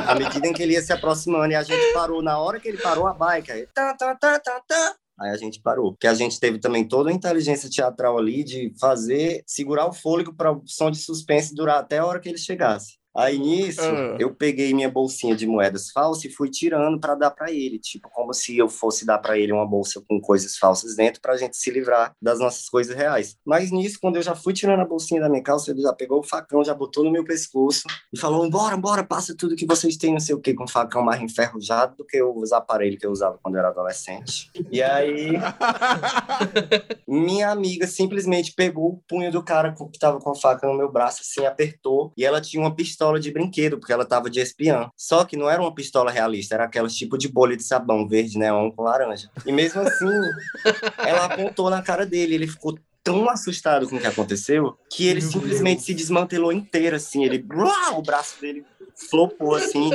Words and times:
à 0.08 0.14
medida 0.14 0.46
em 0.46 0.52
que 0.52 0.62
ele 0.62 0.72
ia 0.72 0.82
se 0.82 0.92
aproximando 0.92 1.52
e 1.52 1.54
a 1.54 1.62
gente 1.62 1.92
parou, 1.92 2.22
na 2.22 2.38
hora 2.38 2.58
que 2.58 2.68
ele 2.68 2.78
parou 2.78 3.06
a 3.06 3.12
bike, 3.12 3.52
aí, 3.52 3.66
tá, 3.74 3.94
tá, 3.94 4.14
tá, 4.14 4.38
tá, 4.38 4.62
tá, 4.66 4.96
Aí 5.20 5.30
a 5.30 5.36
gente 5.36 5.60
parou. 5.60 5.92
Porque 5.92 6.06
a 6.06 6.14
gente 6.14 6.38
teve 6.38 6.58
também 6.58 6.86
toda 6.86 7.10
a 7.10 7.12
inteligência 7.12 7.68
teatral 7.68 8.18
ali 8.18 8.44
de 8.44 8.72
fazer, 8.80 9.42
segurar 9.46 9.86
o 9.86 9.92
fôlego 9.92 10.32
para 10.34 10.52
o 10.52 10.62
som 10.66 10.90
de 10.90 10.98
suspense 10.98 11.54
durar 11.54 11.78
até 11.78 11.98
a 11.98 12.06
hora 12.06 12.20
que 12.20 12.28
ele 12.28 12.38
chegasse. 12.38 12.97
Aí 13.16 13.38
nisso, 13.38 13.80
Ah. 13.82 14.16
eu 14.18 14.32
peguei 14.34 14.72
minha 14.72 14.88
bolsinha 14.90 15.34
de 15.34 15.46
moedas 15.46 15.90
falsas 15.90 16.24
e 16.24 16.30
fui 16.30 16.48
tirando 16.50 17.00
para 17.00 17.14
dar 17.14 17.30
para 17.30 17.50
ele, 17.50 17.78
tipo, 17.78 18.08
como 18.10 18.32
se 18.32 18.56
eu 18.56 18.68
fosse 18.68 19.04
dar 19.04 19.18
para 19.18 19.36
ele 19.38 19.52
uma 19.52 19.66
bolsa 19.66 20.00
com 20.08 20.20
coisas 20.20 20.56
falsas 20.56 20.94
dentro 20.94 21.20
para 21.20 21.32
a 21.32 21.36
gente 21.36 21.56
se 21.56 21.70
livrar 21.70 22.12
das 22.22 22.38
nossas 22.38 22.68
coisas 22.68 22.94
reais. 22.94 23.36
Mas 23.44 23.70
nisso, 23.72 23.98
quando 24.00 24.16
eu 24.16 24.22
já 24.22 24.34
fui 24.36 24.52
tirando 24.52 24.80
a 24.80 24.84
bolsinha 24.84 25.20
da 25.20 25.28
minha 25.28 25.42
calça, 25.42 25.70
ele 25.72 25.80
já 25.82 25.92
pegou 25.92 26.20
o 26.20 26.22
facão, 26.22 26.62
já 26.62 26.74
botou 26.74 27.02
no 27.02 27.10
meu 27.10 27.24
pescoço 27.24 27.82
e 28.12 28.18
falou: 28.18 28.48
bora, 28.48 28.76
bora, 28.76 29.02
passa 29.02 29.34
tudo 29.36 29.56
que 29.56 29.66
vocês 29.66 29.96
têm, 29.96 30.12
não 30.12 30.20
sei 30.20 30.34
o 30.34 30.40
que, 30.40 30.54
com 30.54 30.68
facão 30.68 31.02
mais 31.02 31.20
enferrujado 31.20 31.96
do 31.96 32.04
que 32.04 32.22
os 32.22 32.52
aparelhos 32.52 33.00
que 33.00 33.06
eu 33.06 33.10
usava 33.10 33.38
quando 33.42 33.54
eu 33.56 33.60
era 33.60 33.68
adolescente. 33.68 34.50
E 34.70 34.80
aí, 34.82 35.32
minha 37.06 37.50
amiga 37.50 37.86
simplesmente 37.86 38.52
pegou 38.54 38.88
o 38.90 39.02
punho 39.08 39.32
do 39.32 39.42
cara 39.42 39.74
que 39.74 39.98
tava 39.98 40.20
com 40.20 40.30
a 40.30 40.34
faca 40.34 40.66
no 40.66 40.74
meu 40.76 40.90
braço, 40.90 41.22
assim, 41.22 41.46
apertou, 41.46 42.12
e 42.16 42.24
ela 42.24 42.40
tinha 42.40 42.62
uma 42.62 42.74
pistola 42.74 42.97
de 43.20 43.30
brinquedo, 43.30 43.78
porque 43.78 43.92
ela 43.92 44.04
tava 44.04 44.28
de 44.28 44.40
espiã. 44.40 44.90
Só 44.96 45.24
que 45.24 45.36
não 45.36 45.48
era 45.48 45.60
uma 45.62 45.74
pistola 45.74 46.10
realista, 46.10 46.54
era 46.54 46.64
aquelas 46.64 46.94
tipo 46.94 47.16
de 47.16 47.28
bolha 47.28 47.56
de 47.56 47.62
sabão, 47.62 48.08
verde 48.08 48.38
neon 48.38 48.70
com 48.70 48.82
laranja. 48.82 49.30
E 49.46 49.52
mesmo 49.52 49.80
assim, 49.80 50.06
ela 50.98 51.26
apontou 51.26 51.70
na 51.70 51.82
cara 51.82 52.04
dele, 52.04 52.34
ele 52.34 52.46
ficou 52.46 52.78
tão 53.02 53.30
assustado 53.30 53.88
com 53.88 53.96
o 53.96 54.00
que 54.00 54.06
aconteceu, 54.06 54.76
que 54.90 55.06
ele 55.06 55.22
simplesmente 55.22 55.82
se 55.82 55.94
desmantelou 55.94 56.52
inteiro, 56.52 56.96
assim, 56.96 57.24
ele... 57.24 57.42
Uau! 57.54 58.00
O 58.00 58.02
braço 58.02 58.40
dele 58.40 58.64
flopou, 59.08 59.54
assim, 59.54 59.90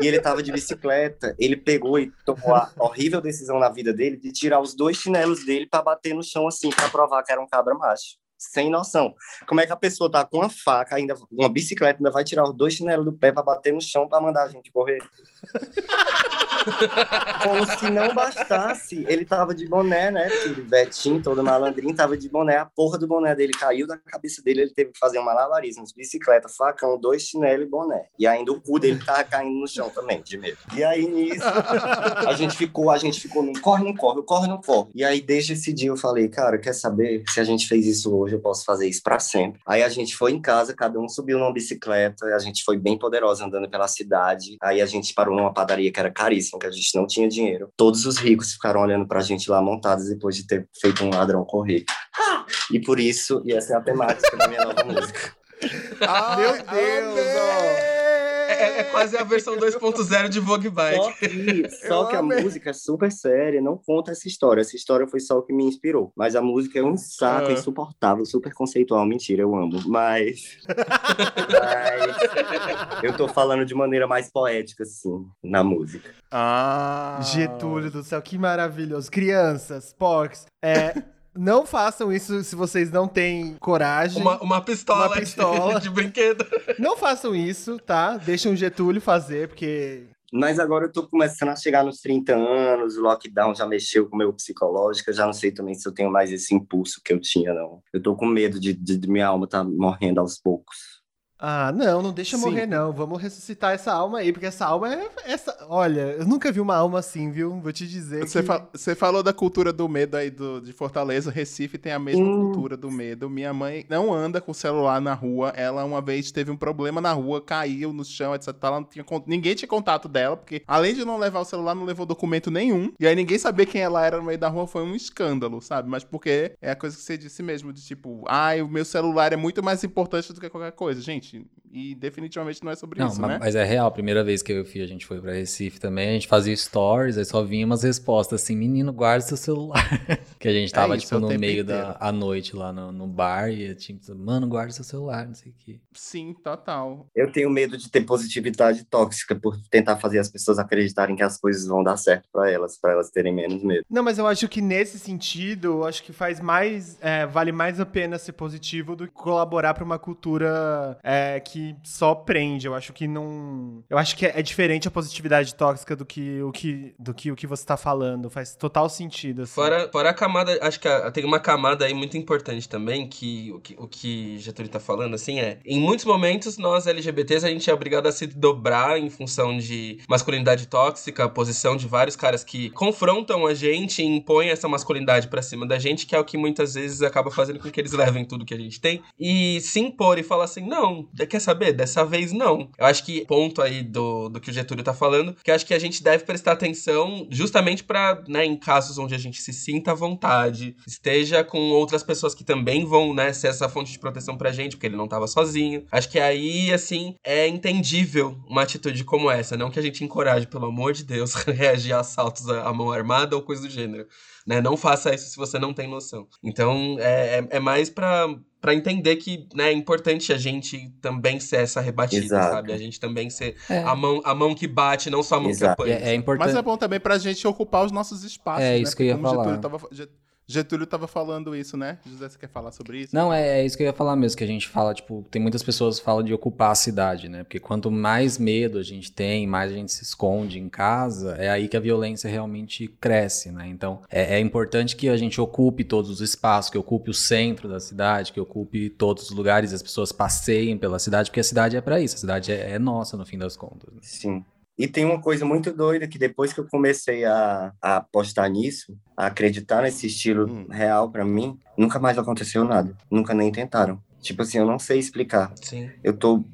e 0.00 0.06
ele 0.06 0.20
tava 0.20 0.42
de 0.42 0.52
bicicleta, 0.52 1.34
ele 1.38 1.56
pegou 1.56 1.98
e 1.98 2.12
tomou 2.26 2.54
a 2.54 2.70
horrível 2.78 3.20
decisão 3.20 3.58
na 3.58 3.68
vida 3.68 3.92
dele 3.92 4.16
de 4.16 4.32
tirar 4.32 4.60
os 4.60 4.74
dois 4.74 4.96
chinelos 4.96 5.46
dele 5.46 5.66
para 5.66 5.82
bater 5.82 6.14
no 6.14 6.22
chão 6.22 6.46
assim, 6.48 6.70
para 6.70 6.88
provar 6.88 7.22
que 7.22 7.32
era 7.32 7.40
um 7.40 7.46
cabra 7.46 7.74
macho. 7.74 8.16
Sem 8.50 8.68
noção. 8.68 9.14
Como 9.46 9.60
é 9.60 9.66
que 9.66 9.72
a 9.72 9.76
pessoa 9.76 10.10
tá 10.10 10.24
com 10.24 10.38
uma 10.38 10.50
faca, 10.50 10.96
ainda 10.96 11.14
uma 11.30 11.48
bicicleta, 11.48 12.00
ainda 12.00 12.10
vai 12.10 12.24
tirar 12.24 12.42
os 12.42 12.54
dois 12.54 12.74
chinelos 12.74 13.04
do 13.04 13.12
pé 13.12 13.30
para 13.30 13.42
bater 13.42 13.72
no 13.72 13.80
chão 13.80 14.08
para 14.08 14.20
mandar 14.20 14.42
a 14.42 14.48
gente 14.48 14.70
correr? 14.72 14.98
Como 17.42 17.66
se 17.78 17.90
não 17.90 18.14
bastasse, 18.14 19.04
ele 19.08 19.24
tava 19.24 19.54
de 19.54 19.66
boné, 19.66 20.10
né? 20.10 20.28
Filho, 20.28 20.64
Betinho, 20.64 21.22
todo 21.22 21.42
malandrinho, 21.42 21.94
tava 21.94 22.16
de 22.16 22.28
boné. 22.28 22.56
A 22.56 22.66
porra 22.66 22.98
do 22.98 23.06
boné 23.06 23.34
dele 23.34 23.52
caiu 23.52 23.86
da 23.86 23.96
cabeça 23.98 24.42
dele, 24.42 24.62
ele 24.62 24.72
teve 24.72 24.92
que 24.92 24.98
fazer 24.98 25.18
um 25.18 25.24
malabarismo. 25.24 25.84
de 25.84 25.94
Bicicleta, 25.94 26.48
facão, 26.48 26.98
dois 26.98 27.22
chinelos 27.22 27.66
e 27.66 27.70
boné. 27.70 28.04
E 28.18 28.26
ainda 28.26 28.52
o 28.52 28.60
cu 28.60 28.78
dele 28.78 29.00
tava 29.04 29.24
caindo 29.24 29.58
no 29.58 29.66
chão 29.66 29.90
também, 29.90 30.22
de 30.22 30.38
medo. 30.38 30.58
E 30.76 30.84
aí 30.84 31.06
nisso, 31.06 31.44
a 32.26 32.34
gente 32.34 32.56
ficou, 32.56 32.90
a 32.90 32.98
gente 32.98 33.20
ficou 33.20 33.42
no 33.42 33.58
corre, 33.60 33.84
não 33.84 33.94
corre, 33.94 34.22
corre, 34.22 34.48
não 34.48 34.60
corre. 34.60 34.90
E 34.94 35.04
aí, 35.04 35.20
desde 35.20 35.52
esse 35.54 35.72
dia, 35.72 35.88
eu 35.88 35.96
falei, 35.96 36.28
cara, 36.28 36.58
quer 36.58 36.72
saber? 36.72 37.22
Se 37.28 37.40
a 37.40 37.44
gente 37.44 37.66
fez 37.66 37.86
isso 37.86 38.14
hoje, 38.14 38.34
eu 38.34 38.40
posso 38.40 38.64
fazer 38.64 38.88
isso 38.88 39.02
pra 39.02 39.18
sempre. 39.18 39.60
Aí 39.66 39.82
a 39.82 39.88
gente 39.88 40.16
foi 40.16 40.32
em 40.32 40.40
casa, 40.40 40.74
cada 40.74 40.98
um 40.98 41.08
subiu 41.08 41.38
numa 41.38 41.52
bicicleta, 41.52 42.26
a 42.26 42.38
gente 42.38 42.64
foi 42.64 42.78
bem 42.78 42.98
poderosa 42.98 43.44
andando 43.44 43.68
pela 43.68 43.88
cidade. 43.88 44.56
Aí 44.60 44.80
a 44.80 44.86
gente 44.86 45.14
parou 45.14 45.36
numa 45.36 45.52
padaria 45.52 45.92
que 45.92 46.00
era 46.00 46.10
caríssima, 46.10 46.51
que 46.58 46.66
a 46.66 46.70
gente 46.70 46.94
não 46.94 47.06
tinha 47.06 47.28
dinheiro. 47.28 47.70
Todos 47.76 48.06
os 48.06 48.16
ricos 48.16 48.52
ficaram 48.52 48.80
olhando 48.80 49.06
pra 49.06 49.20
gente 49.20 49.50
lá 49.50 49.60
montados 49.62 50.08
depois 50.08 50.36
de 50.36 50.46
ter 50.46 50.68
feito 50.80 51.04
um 51.04 51.10
ladrão 51.10 51.44
correr. 51.44 51.84
E 52.70 52.80
por 52.80 52.98
isso, 52.98 53.42
e 53.44 53.52
essa 53.52 53.74
é 53.74 53.76
a 53.76 53.80
temática 53.80 54.36
da 54.36 54.48
minha 54.48 54.64
nova 54.64 54.84
música. 54.84 55.36
Ai, 56.00 56.36
Meu 56.36 56.52
Deus, 56.52 56.66
amei! 56.66 57.91
É, 58.62 58.80
é 58.80 58.84
quase 58.84 59.16
a 59.16 59.24
versão 59.24 59.54
2.0 59.56 60.28
de 60.28 60.40
Vogue 60.40 60.68
Só 60.68 60.74
Bike. 60.74 61.18
que, 61.18 61.68
só 61.86 62.04
que 62.06 62.14
a 62.16 62.22
música 62.22 62.70
é 62.70 62.72
super 62.72 63.10
séria, 63.12 63.60
não 63.60 63.76
conta 63.76 64.12
essa 64.12 64.26
história. 64.28 64.60
Essa 64.60 64.76
história 64.76 65.06
foi 65.06 65.20
só 65.20 65.38
o 65.38 65.42
que 65.42 65.52
me 65.52 65.64
inspirou. 65.64 66.12
Mas 66.16 66.36
a 66.36 66.42
música 66.42 66.78
é 66.78 66.82
um 66.82 66.96
saco 66.96 67.48
Ah. 67.48 67.52
insuportável, 67.52 68.24
super 68.24 68.52
conceitual. 68.54 69.04
Mentira, 69.06 69.42
eu 69.42 69.54
amo. 69.54 69.80
Mas. 69.86 70.58
mas 70.66 73.02
eu 73.02 73.16
tô 73.16 73.28
falando 73.28 73.64
de 73.64 73.74
maneira 73.74 74.06
mais 74.06 74.30
poética, 74.30 74.82
assim, 74.84 75.26
na 75.42 75.62
música. 75.64 76.10
Ah. 76.30 77.18
Getúlio 77.22 77.90
do 77.90 78.02
céu, 78.02 78.20
que 78.22 78.38
maravilhoso. 78.38 79.10
Crianças, 79.10 79.94
porcs, 79.98 80.46
é, 80.62 80.94
não 81.34 81.66
façam 81.66 82.12
isso 82.12 82.42
se 82.44 82.54
vocês 82.54 82.90
não 82.90 83.08
têm 83.08 83.56
coragem. 83.58 84.20
Uma, 84.20 84.40
uma 84.42 84.60
pistola, 84.60 85.06
Uma 85.06 85.16
pistola. 85.16 85.74
De, 85.80 85.82
de 85.88 85.90
brinquedo. 85.90 86.44
Não 86.78 86.96
façam 86.96 87.34
isso, 87.34 87.78
tá? 87.78 88.16
Deixem 88.16 88.52
o 88.52 88.56
Getúlio 88.56 89.00
fazer, 89.00 89.48
porque 89.48 90.04
Mas 90.32 90.58
agora 90.58 90.86
eu 90.86 90.92
tô 90.92 91.06
começando 91.06 91.50
a 91.50 91.56
chegar 91.56 91.84
nos 91.84 92.00
30 92.00 92.34
anos, 92.34 92.96
o 92.96 93.02
lockdown 93.02 93.54
já 93.54 93.66
mexeu 93.66 94.08
com 94.08 94.16
o 94.16 94.18
meu 94.18 94.32
psicológico, 94.32 95.10
eu 95.10 95.14
já 95.14 95.26
não 95.26 95.32
sei 95.32 95.52
também 95.52 95.74
se 95.74 95.88
eu 95.88 95.92
tenho 95.92 96.10
mais 96.10 96.30
esse 96.30 96.54
impulso 96.54 97.00
que 97.04 97.12
eu 97.12 97.20
tinha, 97.20 97.54
não. 97.54 97.82
Eu 97.92 98.02
tô 98.02 98.14
com 98.14 98.26
medo 98.26 98.60
de, 98.60 98.72
de, 98.72 98.96
de 98.96 99.08
minha 99.08 99.26
alma 99.26 99.46
tá 99.46 99.64
morrendo 99.64 100.20
aos 100.20 100.38
poucos. 100.38 100.91
Ah, 101.44 101.72
não, 101.72 102.00
não 102.00 102.12
deixa 102.12 102.36
Sim. 102.36 102.44
morrer, 102.44 102.66
não. 102.66 102.92
Vamos 102.92 103.20
ressuscitar 103.20 103.72
essa 103.72 103.92
alma 103.92 104.18
aí, 104.18 104.32
porque 104.32 104.46
essa 104.46 104.64
alma 104.64 104.94
é. 104.94 105.08
Essa... 105.24 105.66
Olha, 105.68 106.12
eu 106.18 106.24
nunca 106.24 106.52
vi 106.52 106.60
uma 106.60 106.76
alma 106.76 107.00
assim, 107.00 107.32
viu? 107.32 107.58
Vou 107.60 107.72
te 107.72 107.84
dizer. 107.88 108.20
Você, 108.24 108.40
que... 108.42 108.46
fa- 108.46 108.68
você 108.72 108.94
falou 108.94 109.24
da 109.24 109.32
cultura 109.32 109.72
do 109.72 109.88
medo 109.88 110.16
aí 110.16 110.30
do, 110.30 110.60
de 110.60 110.72
Fortaleza. 110.72 111.32
Recife 111.32 111.78
tem 111.78 111.90
a 111.92 111.98
mesma 111.98 112.22
Hum. 112.24 112.44
cultura 112.52 112.76
do 112.76 112.88
medo. 112.92 113.28
Minha 113.28 113.52
mãe 113.52 113.84
não 113.88 114.14
anda 114.14 114.40
com 114.40 114.52
o 114.52 114.54
celular 114.54 115.00
na 115.00 115.14
rua. 115.14 115.52
Ela 115.56 115.84
uma 115.84 116.00
vez 116.00 116.30
teve 116.30 116.48
um 116.52 116.56
problema 116.56 117.00
na 117.00 117.12
rua, 117.12 117.40
caiu 117.40 117.92
no 117.92 118.04
chão, 118.04 118.32
etc. 118.36 118.54
Ela 118.62 118.76
não 118.80 118.84
tinha, 118.84 119.04
ninguém 119.26 119.56
tinha 119.56 119.68
contato 119.68 120.08
dela, 120.08 120.36
porque 120.36 120.62
além 120.64 120.94
de 120.94 121.04
não 121.04 121.18
levar 121.18 121.40
o 121.40 121.44
celular, 121.44 121.74
não 121.74 121.84
levou 121.84 122.06
documento 122.06 122.52
nenhum. 122.52 122.92
E 123.00 123.06
aí 123.06 123.16
ninguém 123.16 123.36
sabia 123.38 123.66
quem 123.66 123.80
ela 123.80 124.06
era 124.06 124.18
no 124.18 124.22
meio 124.22 124.38
da 124.38 124.48
rua. 124.48 124.68
Foi 124.68 124.84
um 124.84 124.94
escândalo, 124.94 125.60
sabe? 125.60 125.88
Mas 125.88 126.04
porque 126.04 126.52
é 126.62 126.70
a 126.70 126.76
coisa 126.76 126.96
que 126.96 127.02
você 127.02 127.18
disse 127.18 127.42
mesmo, 127.42 127.72
de 127.72 127.82
tipo, 127.84 128.22
ai, 128.28 128.62
o 128.62 128.68
meu 128.68 128.84
celular 128.84 129.32
é 129.32 129.36
muito 129.36 129.60
mais 129.60 129.82
importante 129.82 130.32
do 130.32 130.40
que 130.40 130.48
qualquer 130.48 130.70
coisa. 130.72 131.00
Gente, 131.00 131.31
e 131.70 131.94
definitivamente 131.94 132.62
não 132.62 132.70
é 132.70 132.74
sobre 132.76 132.98
Não, 133.00 133.08
isso, 133.08 133.20
ma- 133.20 133.28
né? 133.28 133.38
mas 133.40 133.54
é 133.54 133.64
real. 133.64 133.86
A 133.86 133.90
primeira 133.90 134.22
vez 134.22 134.42
que 134.42 134.52
eu 134.52 134.58
e 134.58 134.60
o 134.60 134.64
Fih, 134.64 134.82
a 134.82 134.86
gente 134.86 135.06
foi 135.06 135.20
pra 135.20 135.32
Recife 135.32 135.80
também, 135.80 136.10
a 136.10 136.12
gente 136.12 136.28
fazia 136.28 136.54
stories, 136.56 137.16
aí 137.16 137.24
só 137.24 137.42
vinha 137.42 137.64
umas 137.64 137.82
respostas 137.82 138.42
assim, 138.42 138.54
menino, 138.56 138.92
guarda 138.92 139.24
seu 139.24 139.36
celular. 139.36 139.82
que 140.38 140.48
a 140.48 140.52
gente 140.52 140.72
tava, 140.72 140.94
É 140.94 140.96
isso, 140.98 141.06
tipo, 141.06 141.16
é 141.16 141.20
no 141.20 141.28
meio 141.40 141.62
inteiro. 141.62 141.66
da 141.66 141.96
à 141.98 142.12
noite 142.12 142.54
lá 142.54 142.72
no, 142.72 142.92
no 142.92 143.06
bar 143.06 143.48
e 143.50 143.68
eu 143.70 143.74
tinha 143.76 143.94
que 143.96 144.02
dizer, 144.02 144.14
mano, 144.14 144.46
guarda 144.46 144.72
seu 144.72 144.84
celular, 144.84 145.26
não 145.26 145.34
sei 145.34 145.52
o 145.52 145.54
quê. 145.58 145.80
Sim, 145.94 146.34
total. 146.44 147.06
Eu 147.14 147.32
tenho 147.32 147.48
medo 147.48 147.78
de 147.78 147.90
ter 147.90 148.02
positividade 148.02 148.84
tóxica 148.84 149.34
por 149.34 149.56
tentar 149.70 149.96
fazer 149.96 150.18
as 150.18 150.28
pessoas 150.28 150.58
acreditarem 150.58 151.16
que 151.16 151.22
as 151.22 151.38
coisas 151.38 151.66
vão 151.66 151.82
dar 151.82 151.96
certo 151.96 152.28
pra 152.32 152.50
elas, 152.50 152.76
pra 152.78 152.92
elas 152.92 153.10
terem 153.10 153.32
menos 153.34 153.62
medo. 153.62 153.84
Não, 153.88 154.02
mas 154.02 154.18
eu 154.18 154.26
acho 154.26 154.46
que 154.48 154.60
nesse 154.60 154.98
sentido, 154.98 155.68
eu 155.68 155.84
acho 155.86 156.02
que 156.02 156.12
faz 156.12 156.38
mais. 156.40 156.98
é, 157.00 157.24
vale 157.26 157.50
mais 157.52 157.80
a 157.80 157.86
pena 157.86 158.18
ser 158.18 158.32
positivo 158.32 158.94
do 158.94 159.06
que 159.06 159.12
colaborar 159.14 159.72
pra 159.74 159.84
uma 159.84 159.98
cultura 159.98 160.98
é, 161.02 161.21
que 161.40 161.74
só 161.82 162.14
prende. 162.14 162.66
Eu 162.66 162.74
acho 162.74 162.92
que 162.92 163.06
não. 163.08 163.82
Eu 163.88 163.98
acho 163.98 164.16
que 164.16 164.26
é, 164.26 164.32
é 164.38 164.42
diferente 164.42 164.88
a 164.88 164.90
positividade 164.90 165.54
tóxica 165.54 165.94
do 165.96 166.04
que 166.04 166.42
o 166.42 166.52
que, 166.52 166.94
do 166.98 167.12
que, 167.14 167.30
o 167.30 167.36
que 167.36 167.46
você 167.46 167.64
tá 167.64 167.76
falando. 167.76 168.30
Faz 168.30 168.54
total 168.54 168.88
sentido. 168.88 169.42
Assim. 169.42 169.54
Fora, 169.54 169.88
fora 169.90 170.10
a 170.10 170.14
camada, 170.14 170.58
acho 170.62 170.78
que 170.80 170.88
a- 170.88 171.10
tem 171.10 171.24
uma 171.24 171.40
camada 171.40 171.84
aí 171.84 171.94
muito 171.94 172.16
importante 172.16 172.68
também, 172.68 173.08
que 173.08 173.52
o 173.52 173.60
que, 173.60 173.74
o 173.78 173.86
que 173.88 174.38
Getúlio 174.38 174.70
tá 174.70 174.80
falando, 174.80 175.14
assim, 175.14 175.40
é... 175.40 175.58
Em 175.64 175.80
muitos 175.80 176.04
momentos, 176.04 176.58
nós 176.58 176.86
LGBTs, 176.86 177.44
a 177.46 177.48
gente 177.50 177.68
é 177.68 177.74
obrigado 177.74 178.06
a 178.06 178.12
se 178.12 178.26
dobrar 178.26 178.98
em 178.98 179.10
função 179.10 179.56
de 179.56 179.98
masculinidade 180.08 180.66
tóxica, 180.66 181.28
posição 181.28 181.76
de 181.76 181.86
vários 181.86 182.16
caras 182.16 182.42
que 182.44 182.70
confrontam 182.70 183.46
a 183.46 183.54
gente 183.54 184.02
e 184.02 184.04
impõem 184.06 184.48
essa 184.50 184.68
masculinidade 184.68 185.28
pra 185.28 185.42
cima 185.42 185.66
da 185.66 185.78
gente, 185.78 186.06
que 186.06 186.14
é 186.14 186.18
o 186.18 186.24
que 186.24 186.36
muitas 186.36 186.74
vezes 186.74 187.02
acaba 187.02 187.30
fazendo 187.30 187.58
com 187.58 187.70
que 187.70 187.80
eles 187.80 187.92
levem 187.92 188.24
tudo 188.24 188.44
que 188.44 188.54
a 188.54 188.58
gente 188.58 188.80
tem. 188.80 189.02
E 189.18 189.60
se 189.60 189.80
impor 189.80 190.18
e 190.18 190.22
falar 190.22 190.44
assim, 190.44 190.66
não, 190.66 191.08
quer 191.28 191.40
saber? 191.40 191.72
Dessa 191.72 192.04
vez 192.04 192.32
não. 192.32 192.70
Eu 192.78 192.86
acho 192.86 193.04
que 193.04 193.24
ponto 193.26 193.60
aí 193.62 193.82
do, 193.82 194.28
do 194.28 194.40
que 194.40 194.50
o 194.50 194.52
Getúlio 194.52 194.84
tá 194.84 194.94
falando, 194.94 195.34
que 195.42 195.50
acho 195.50 195.66
que 195.66 195.74
a 195.74 195.78
gente 195.78 196.02
deve 196.02 196.24
prestar 196.24 196.52
atenção 196.52 197.26
justamente 197.30 197.82
pra, 197.82 198.22
né, 198.28 198.44
em 198.44 198.56
casos 198.56 198.98
onde 198.98 199.14
a 199.14 199.18
gente 199.18 199.40
se 199.40 199.52
sinta 199.52 199.92
à 199.92 199.94
vontade, 199.94 200.76
esteja 200.86 201.42
com 201.42 201.58
outras 201.70 202.02
pessoas 202.02 202.34
que 202.34 202.44
também 202.44 202.84
vão, 202.84 203.14
né, 203.14 203.32
ser 203.32 203.48
essa 203.48 203.68
fonte 203.68 203.92
de 203.92 203.98
proteção 203.98 204.36
pra 204.36 204.52
gente, 204.52 204.76
porque 204.76 204.86
ele 204.86 204.96
não 204.96 205.08
tava 205.08 205.26
sozinho. 205.26 205.84
Acho 205.90 206.08
que 206.08 206.18
aí, 206.18 206.72
assim, 206.72 207.14
é 207.24 207.46
entendível 207.46 208.38
uma 208.48 208.62
atitude 208.62 209.04
como 209.04 209.30
essa, 209.30 209.56
não 209.56 209.70
que 209.70 209.78
a 209.78 209.82
gente 209.82 210.04
encoraje, 210.04 210.46
pelo 210.46 210.66
amor 210.66 210.92
de 210.92 211.04
Deus, 211.04 211.34
reagir 211.46 211.92
a 211.92 212.00
assaltos 212.00 212.48
à 212.48 212.72
mão 212.72 212.92
armada 212.92 213.34
ou 213.34 213.42
coisa 213.42 213.62
do 213.62 213.70
gênero. 213.70 214.06
Né? 214.46 214.60
Não 214.60 214.76
faça 214.76 215.14
isso 215.14 215.26
se 215.30 215.36
você 215.36 215.58
não 215.58 215.72
tem 215.72 215.88
noção. 215.88 216.26
Então, 216.42 216.96
é, 216.98 217.38
é, 217.38 217.46
é 217.50 217.60
mais 217.60 217.88
pra, 217.88 218.28
pra 218.60 218.74
entender 218.74 219.16
que 219.16 219.46
né, 219.54 219.68
é 219.68 219.72
importante 219.72 220.32
a 220.32 220.36
gente 220.38 220.90
também 221.00 221.38
ser 221.38 221.56
essa 221.62 221.80
rebatida, 221.80 222.24
Exato. 222.24 222.54
sabe? 222.54 222.72
A 222.72 222.78
gente 222.78 222.98
também 222.98 223.30
ser 223.30 223.56
É, 223.70 223.78
a 223.82 223.94
mão, 223.94 224.20
a 224.24 224.34
mão 224.34 224.54
que 224.54 224.66
bate, 224.66 225.10
não 225.10 225.22
só 225.22 225.36
a 225.36 225.40
mão 225.40 225.50
Exato. 225.50 225.82
que 225.82 225.90
apanha. 225.90 226.04
é, 226.06 226.10
é 226.10 226.14
importante. 226.14 226.46
Mas 226.48 226.56
é 226.56 226.62
bom 226.62 226.76
também 226.76 226.98
pra 227.00 227.18
gente 227.18 227.46
ocupar 227.46 227.84
os 227.84 227.92
nossos 227.92 228.24
espaços. 228.24 228.62
É, 228.62 228.70
né? 228.70 228.78
isso 228.78 228.96
que 228.96 229.02
eu 229.02 229.06
ia 229.06 229.14
Porque 229.16 229.24
como 229.28 229.42
falar. 229.44 229.54
Getúlio 229.56 229.78
tava, 229.80 229.94
Getúlio 230.52 230.86
tava 230.86 231.06
falando 231.08 231.54
isso, 231.56 231.76
né? 231.76 231.98
José, 232.06 232.28
você 232.28 232.38
quer 232.38 232.48
falar 232.48 232.72
sobre 232.72 233.00
isso? 233.00 233.14
Não, 233.14 233.32
é, 233.32 233.60
é 233.60 233.66
isso 233.66 233.76
que 233.76 233.82
eu 233.82 233.86
ia 233.86 233.92
falar 233.92 234.14
mesmo, 234.16 234.36
que 234.36 234.44
a 234.44 234.46
gente 234.46 234.68
fala, 234.68 234.94
tipo, 234.94 235.24
tem 235.30 235.40
muitas 235.40 235.62
pessoas 235.62 235.98
que 235.98 236.04
falam 236.04 236.22
de 236.22 236.34
ocupar 236.34 236.70
a 236.70 236.74
cidade, 236.74 237.28
né? 237.28 237.42
Porque 237.44 237.58
quanto 237.58 237.90
mais 237.90 238.38
medo 238.38 238.78
a 238.78 238.82
gente 238.82 239.10
tem, 239.10 239.46
mais 239.46 239.72
a 239.72 239.74
gente 239.74 239.92
se 239.92 240.02
esconde 240.02 240.58
em 240.58 240.68
casa, 240.68 241.34
é 241.36 241.48
aí 241.50 241.68
que 241.68 241.76
a 241.76 241.80
violência 241.80 242.28
realmente 242.28 242.88
cresce, 243.00 243.50
né? 243.50 243.66
Então, 243.68 244.02
é, 244.10 244.36
é 244.36 244.40
importante 244.40 244.96
que 244.96 245.08
a 245.08 245.16
gente 245.16 245.40
ocupe 245.40 245.84
todos 245.84 246.10
os 246.10 246.20
espaços, 246.20 246.70
que 246.70 246.78
ocupe 246.78 247.10
o 247.10 247.14
centro 247.14 247.68
da 247.68 247.80
cidade, 247.80 248.32
que 248.32 248.40
ocupe 248.40 248.90
todos 248.90 249.24
os 249.24 249.30
lugares, 249.30 249.72
as 249.72 249.82
pessoas 249.82 250.12
passeiem 250.12 250.76
pela 250.76 250.98
cidade, 250.98 251.30
porque 251.30 251.40
a 251.40 251.44
cidade 251.44 251.76
é 251.76 251.80
pra 251.80 252.00
isso, 252.00 252.16
a 252.16 252.18
cidade 252.18 252.52
é, 252.52 252.72
é 252.72 252.78
nossa, 252.78 253.16
no 253.16 253.24
fim 253.24 253.38
das 253.38 253.56
contas. 253.56 253.92
né? 253.92 254.00
Sim. 254.02 254.44
E 254.82 254.88
tem 254.88 255.04
uma 255.04 255.20
coisa 255.20 255.44
muito 255.44 255.72
doida 255.72 256.08
que 256.08 256.18
depois 256.18 256.52
que 256.52 256.58
eu 256.58 256.66
comecei 256.68 257.24
a, 257.24 257.72
a 257.80 257.96
apostar 257.98 258.50
nisso, 258.50 258.98
a 259.16 259.26
acreditar 259.26 259.80
nesse 259.80 260.08
estilo 260.08 260.50
Hum. 260.50 260.66
real 260.68 261.08
pra 261.08 261.24
mim, 261.24 261.56
nunca 261.78 262.00
mais 262.00 262.18
aconteceu 262.18 262.64
nada. 262.64 262.92
Nunca 263.08 263.32
nem 263.32 263.52
tentaram. 263.52 264.02
Tipo 264.22 264.42
assim, 264.42 264.58
eu 264.58 264.66
não 264.66 264.78
sei 264.78 264.98
explicar. 264.98 265.52
Sim. 265.60 265.90
Eu 266.02 266.16
tô, 266.16 266.44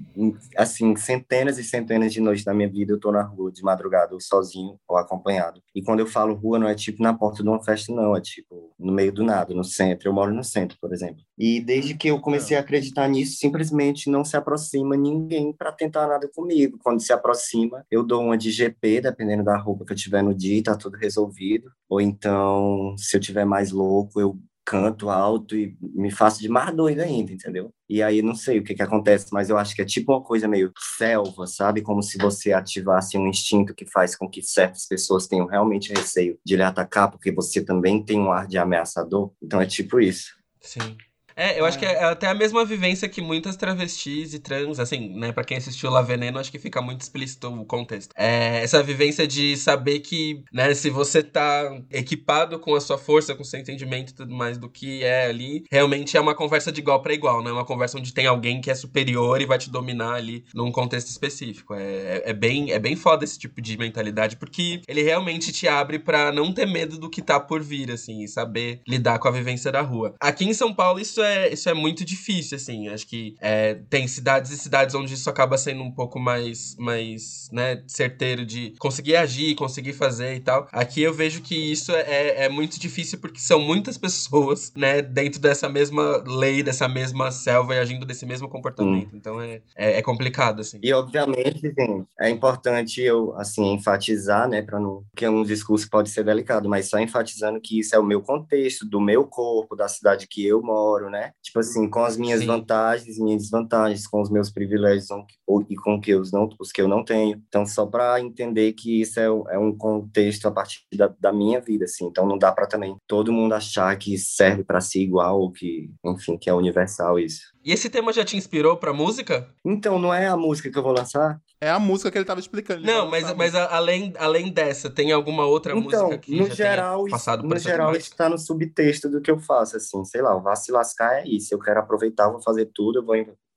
assim, 0.57 0.97
centenas 0.97 1.59
e 1.59 1.65
centenas 1.65 2.13
de 2.13 2.21
noites 2.21 2.45
da 2.45 2.55
minha 2.55 2.69
vida, 2.69 2.93
eu 2.93 2.99
tô 2.99 3.13
na 3.13 3.23
rua 3.23 3.53
de 3.53 3.63
madrugada, 3.63 4.15
ou 4.15 4.21
sozinho 4.21 4.79
ou 4.89 4.97
acompanhado. 4.97 5.63
E 5.75 5.83
quando 5.83 6.01
eu 6.01 6.07
falo 6.07 6.35
rua, 6.35 6.59
não 6.59 6.69
é 6.69 6.75
tipo 6.75 7.03
na 7.03 7.13
porta 7.13 7.43
de 7.43 7.49
uma 7.49 7.63
festa, 7.63 7.93
não. 7.93 8.17
É 8.17 8.21
tipo 8.21 8.75
no 8.79 8.93
meio 8.93 9.13
do 9.13 9.23
nada, 9.23 9.55
no 9.55 9.65
centro. 9.65 10.09
Eu 10.09 10.13
moro 10.13 10.33
no 10.33 10.43
centro, 10.43 10.79
por 10.81 10.93
exemplo. 10.93 11.23
E 11.37 11.61
desde 11.61 11.95
que 11.95 12.09
eu 12.09 12.21
comecei 12.21 12.57
a 12.57 12.61
acreditar 12.61 13.07
nisso, 13.09 13.37
simplesmente 13.37 14.11
não 14.11 14.25
se 14.25 14.37
aproxima 14.37 14.97
ninguém 14.97 15.53
para 15.53 15.71
tentar 15.71 16.07
nada 16.07 16.29
comigo. 16.35 16.79
Quando 16.83 17.03
se 17.03 17.13
aproxima, 17.13 17.85
eu 17.91 18.03
dou 18.03 18.23
uma 18.23 18.39
de 18.39 18.51
GP, 18.51 19.03
dependendo 19.03 19.45
da 19.45 19.57
roupa 19.57 19.85
que 19.85 19.93
eu 19.93 19.97
tiver 19.97 20.23
no 20.23 20.35
dia, 20.35 20.59
e 20.59 20.63
tá 20.63 20.77
tudo 20.77 20.97
resolvido. 20.97 21.71
Ou 21.89 22.01
então, 22.01 22.95
se 22.97 23.17
eu 23.17 23.21
tiver 23.21 23.45
mais 23.45 23.71
louco, 23.71 24.21
eu 24.21 24.39
canto 24.69 25.09
alto 25.09 25.57
e 25.57 25.75
me 25.81 26.11
faço 26.11 26.43
de 26.43 26.49
mais 26.49 26.77
doido 26.77 27.01
ainda, 27.01 27.33
entendeu? 27.33 27.73
E 27.89 28.03
aí 28.03 28.21
não 28.21 28.35
sei 28.35 28.59
o 28.59 28.63
que 28.63 28.75
que 28.75 28.83
acontece, 28.83 29.29
mas 29.33 29.49
eu 29.49 29.57
acho 29.57 29.75
que 29.75 29.81
é 29.81 29.85
tipo 29.85 30.13
uma 30.13 30.23
coisa 30.23 30.47
meio 30.47 30.71
selva, 30.79 31.47
sabe? 31.47 31.81
Como 31.81 32.03
se 32.03 32.19
você 32.19 32.53
ativasse 32.53 33.17
um 33.17 33.27
instinto 33.27 33.75
que 33.75 33.87
faz 33.87 34.15
com 34.15 34.29
que 34.29 34.43
certas 34.43 34.87
pessoas 34.87 35.27
tenham 35.27 35.47
realmente 35.47 35.91
receio 35.95 36.39
de 36.45 36.55
lhe 36.55 36.63
atacar, 36.63 37.11
porque 37.11 37.33
você 37.33 37.65
também 37.65 38.05
tem 38.05 38.21
um 38.21 38.31
ar 38.31 38.47
de 38.47 38.59
ameaçador. 38.59 39.33
Então 39.43 39.59
é 39.59 39.65
tipo 39.65 39.99
isso. 40.01 40.37
Sim. 40.61 40.99
É, 41.38 41.61
eu 41.61 41.64
acho 41.64 41.79
que 41.79 41.87
é 41.87 42.03
até 42.03 42.27
a 42.27 42.35
mesma 42.35 42.64
vivência 42.64 43.09
que 43.09 43.22
muitas 43.22 43.57
travestis 43.57 44.35
e 44.35 44.40
trans, 44.40 44.81
assim, 44.81 45.16
né, 45.16 45.31
pra 45.31 45.44
quem 45.44 45.57
assistiu 45.57 45.88
La 45.88 46.03
Veneno, 46.03 46.40
acho 46.40 46.51
que 46.51 46.59
fica 46.59 46.83
muito 46.83 47.03
explícito 47.03 47.46
o 47.48 47.64
contexto. 47.64 48.12
É 48.16 48.61
essa 48.61 48.83
vivência 48.83 49.24
de 49.24 49.57
saber 49.57 50.01
que, 50.01 50.42
né, 50.53 50.74
se 50.74 50.90
você 50.90 51.22
tá 51.22 51.81
equipado 51.92 52.59
com 52.59 52.74
a 52.74 52.81
sua 52.81 52.98
força, 52.98 53.37
com 53.37 53.42
o 53.42 53.44
seu 53.44 53.61
entendimento 53.61 54.11
e 54.11 54.14
tudo 54.14 54.35
mais 54.35 54.59
do 54.59 54.68
que 54.68 55.05
é 55.05 55.27
ali, 55.27 55.62
realmente 55.70 56.16
é 56.16 56.20
uma 56.20 56.35
conversa 56.35 56.72
de 56.72 56.81
igual 56.81 57.01
pra 57.03 57.14
igual, 57.14 57.40
né? 57.40 57.53
Uma 57.53 57.64
conversa 57.64 57.98
onde 57.98 58.12
tem 58.12 58.27
alguém 58.27 58.61
que 58.61 58.70
é 58.70 58.74
superior 58.74 59.40
e 59.40 59.46
vai 59.46 59.59
te 59.59 59.70
dominar 59.70 60.14
ali 60.14 60.44
num 60.53 60.72
contexto 60.72 61.07
específico. 61.07 61.72
É, 61.72 62.22
é, 62.24 62.33
bem, 62.33 62.72
é 62.72 62.81
bem 62.81 62.96
foda 62.96 63.22
esse 63.22 63.38
tipo 63.38 63.62
de 63.62 63.77
mentalidade, 63.79 64.37
porque 64.37 64.81
ele 64.88 65.03
realmente 65.03 65.53
te 65.53 65.68
abre 65.68 66.01
pra 66.01 66.33
não 66.33 66.53
ter 66.53 66.66
medo 66.66 66.98
do 66.98 67.09
que 67.09 67.22
tá 67.22 67.38
por 67.38 67.62
vir, 67.62 67.92
assim, 67.92 68.24
e 68.24 68.29
saber 68.29 68.81
lidar 68.88 69.20
com 69.20 69.29
a 69.29 69.31
vivência 69.31 69.70
da 69.70 69.83
rua. 69.83 70.14
Aqui 70.18 70.44
em 70.44 70.53
São 70.53 70.74
Paulo, 70.74 70.98
isso 70.98 71.22
é, 71.22 71.28
isso 71.53 71.69
é 71.69 71.75
muito 71.75 72.05
difícil, 72.05 72.57
assim. 72.57 72.88
Acho 72.88 73.07
que 73.07 73.37
é, 73.41 73.75
tem 73.88 74.07
cidades 74.07 74.51
e 74.51 74.59
cidades 74.59 74.95
onde 74.95 75.14
isso 75.14 75.29
acaba 75.29 75.57
sendo 75.59 75.83
um 75.83 75.91
pouco 75.91 76.19
mais, 76.19 76.77
mais, 76.79 77.49
né, 77.53 77.83
certeiro 77.87 78.45
de 78.45 78.75
conseguir 78.79 79.17
agir, 79.17 79.55
conseguir 79.55 79.93
fazer 79.93 80.35
e 80.35 80.41
tal. 80.41 80.69
Aqui 80.73 81.03
eu 81.03 81.12
vejo 81.12 81.43
que 81.43 81.55
isso 81.55 81.93
é, 81.93 82.45
é 82.45 82.49
muito 82.49 82.79
difícil 82.79 83.19
porque 83.19 83.41
são 83.41 83.61
muitas 83.61 83.99
pessoas, 83.99 84.73
né, 84.77 85.03
dentro 85.03 85.41
dessa 85.41 85.69
mesma 85.69 86.23
lei, 86.27 86.62
dessa 86.62 86.88
mesma 86.88 87.31
selva 87.31 87.75
e 87.75 87.79
agindo 87.79 88.07
desse 88.07 88.27
mesmo 88.27 88.49
comportamento. 88.49 89.14
Então 89.14 89.41
é, 89.41 89.61
é, 89.77 89.99
é 89.99 90.03
complicado, 90.03 90.61
assim. 90.61 90.79
E 90.83 90.93
obviamente, 90.93 91.61
gente, 91.61 92.07
é 92.21 92.31
importante 92.31 93.01
eu 93.01 93.35
assim 93.37 93.73
enfatizar, 93.73 94.49
né, 94.49 94.62
para 94.62 94.79
não 94.79 95.03
que 95.17 95.29
um 95.29 95.43
discurso 95.43 95.88
pode 95.91 96.11
ser 96.11 96.25
delicado, 96.25 96.69
mas 96.69 96.88
só 96.88 96.99
enfatizando 96.99 97.61
que 97.61 97.81
isso 97.81 97.95
é 97.95 97.99
o 97.99 98.05
meu 98.05 98.21
contexto, 98.23 98.87
do 98.87 99.01
meu 99.01 99.25
corpo, 99.25 99.77
da 99.77 99.88
cidade 99.88 100.27
que 100.27 100.47
eu 100.47 100.62
moro, 100.62 101.11
né? 101.11 101.18
Tipo 101.43 101.61
assim, 101.61 101.89
com 101.89 102.05
as 102.05 102.17
minhas 102.17 102.41
Sim. 102.41 102.47
vantagens, 102.47 103.19
minhas 103.19 103.43
desvantagens, 103.43 104.07
com 104.07 104.21
os 104.21 104.31
meus 104.31 104.51
privilégios 104.51 105.09
ou- 105.47 105.65
e 105.69 105.77
com 105.77 106.01
que 106.01 106.15
os 106.15 106.31
não 106.33 106.49
os 106.59 106.71
que 106.71 106.81
eu 106.81 106.89
não 106.89 107.05
tenho. 107.05 107.43
Então, 107.49 107.65
só 107.67 107.87
para 107.87 108.21
entender 108.21 108.73
que 108.73 109.01
isso 109.01 109.19
é, 109.19 109.25
é 109.27 109.59
um 109.59 109.77
contexto 109.77 110.47
a 110.47 110.51
partir 110.53 110.81
da, 110.95 111.13
da 111.19 111.33
minha 111.33 111.61
vida, 111.61 111.85
assim. 111.85 112.07
Então, 112.07 112.27
não 112.27 112.39
dá 112.39 112.53
para 112.53 112.67
também 112.67 112.97
todo 113.07 113.33
mundo 113.33 113.55
achar 113.55 113.97
que 113.99 114.17
serve 114.19 114.63
para 114.65 114.81
si 114.81 115.01
igual 115.03 115.41
ou 115.41 115.51
que, 115.53 115.91
enfim, 116.05 116.37
que 116.39 116.49
é 116.51 116.55
universal 116.55 117.19
isso. 117.19 117.41
E 117.69 117.73
esse 117.73 117.91
tema 117.91 118.15
já 118.15 118.25
te 118.25 118.35
inspirou 118.35 118.79
pra 118.79 118.95
música? 118.95 119.47
Então, 119.63 119.99
não 119.99 120.15
é 120.15 120.27
a 120.27 120.35
música 120.39 120.71
que 120.71 120.79
eu 120.79 120.83
vou 120.83 120.91
lançar? 120.91 121.39
É 121.61 121.69
a 121.69 121.79
música 121.79 122.11
que 122.11 122.17
ele 122.17 122.25
tava 122.25 122.41
explicando. 122.41 122.81
ele 122.81 122.91
Não, 122.91 123.07
mas, 123.11 123.31
mas 123.35 123.55
a- 123.55 123.77
além, 123.77 124.15
além 124.17 124.51
dessa, 124.51 124.89
tem 124.89 125.13
alguma 125.13 125.45
outra 125.45 125.77
Então, 125.77 126.05
música 126.05 126.17
que 126.17 126.35
no 126.35 126.47
já 126.47 126.55
geral, 126.55 127.01
tenha 127.05 127.11
passado 127.11 127.43
por 127.43 127.51
no 127.51 127.59
geral 127.59 127.95
isso 127.95 128.17
tá 128.17 128.27
no 128.27 128.39
subtexto 128.39 129.11
do 129.11 129.21
que 129.21 129.31
eu 129.31 129.39
faço, 129.39 129.77
assim, 129.77 130.03
sei 130.07 130.23
lá, 130.23 130.35
o 130.35 130.41
vá 130.41 130.57
se 130.57 130.73
lascar 130.73 131.17
é 131.21 131.29
isso, 131.29 131.53
eu 131.53 131.59
quero 131.59 131.79
aproveitar, 131.81 132.25
eu 132.29 132.33
vou 132.33 132.41
fazer 132.43 132.71
tudo, 132.73 133.01
eu 133.01 133.05
vou... 133.05 133.15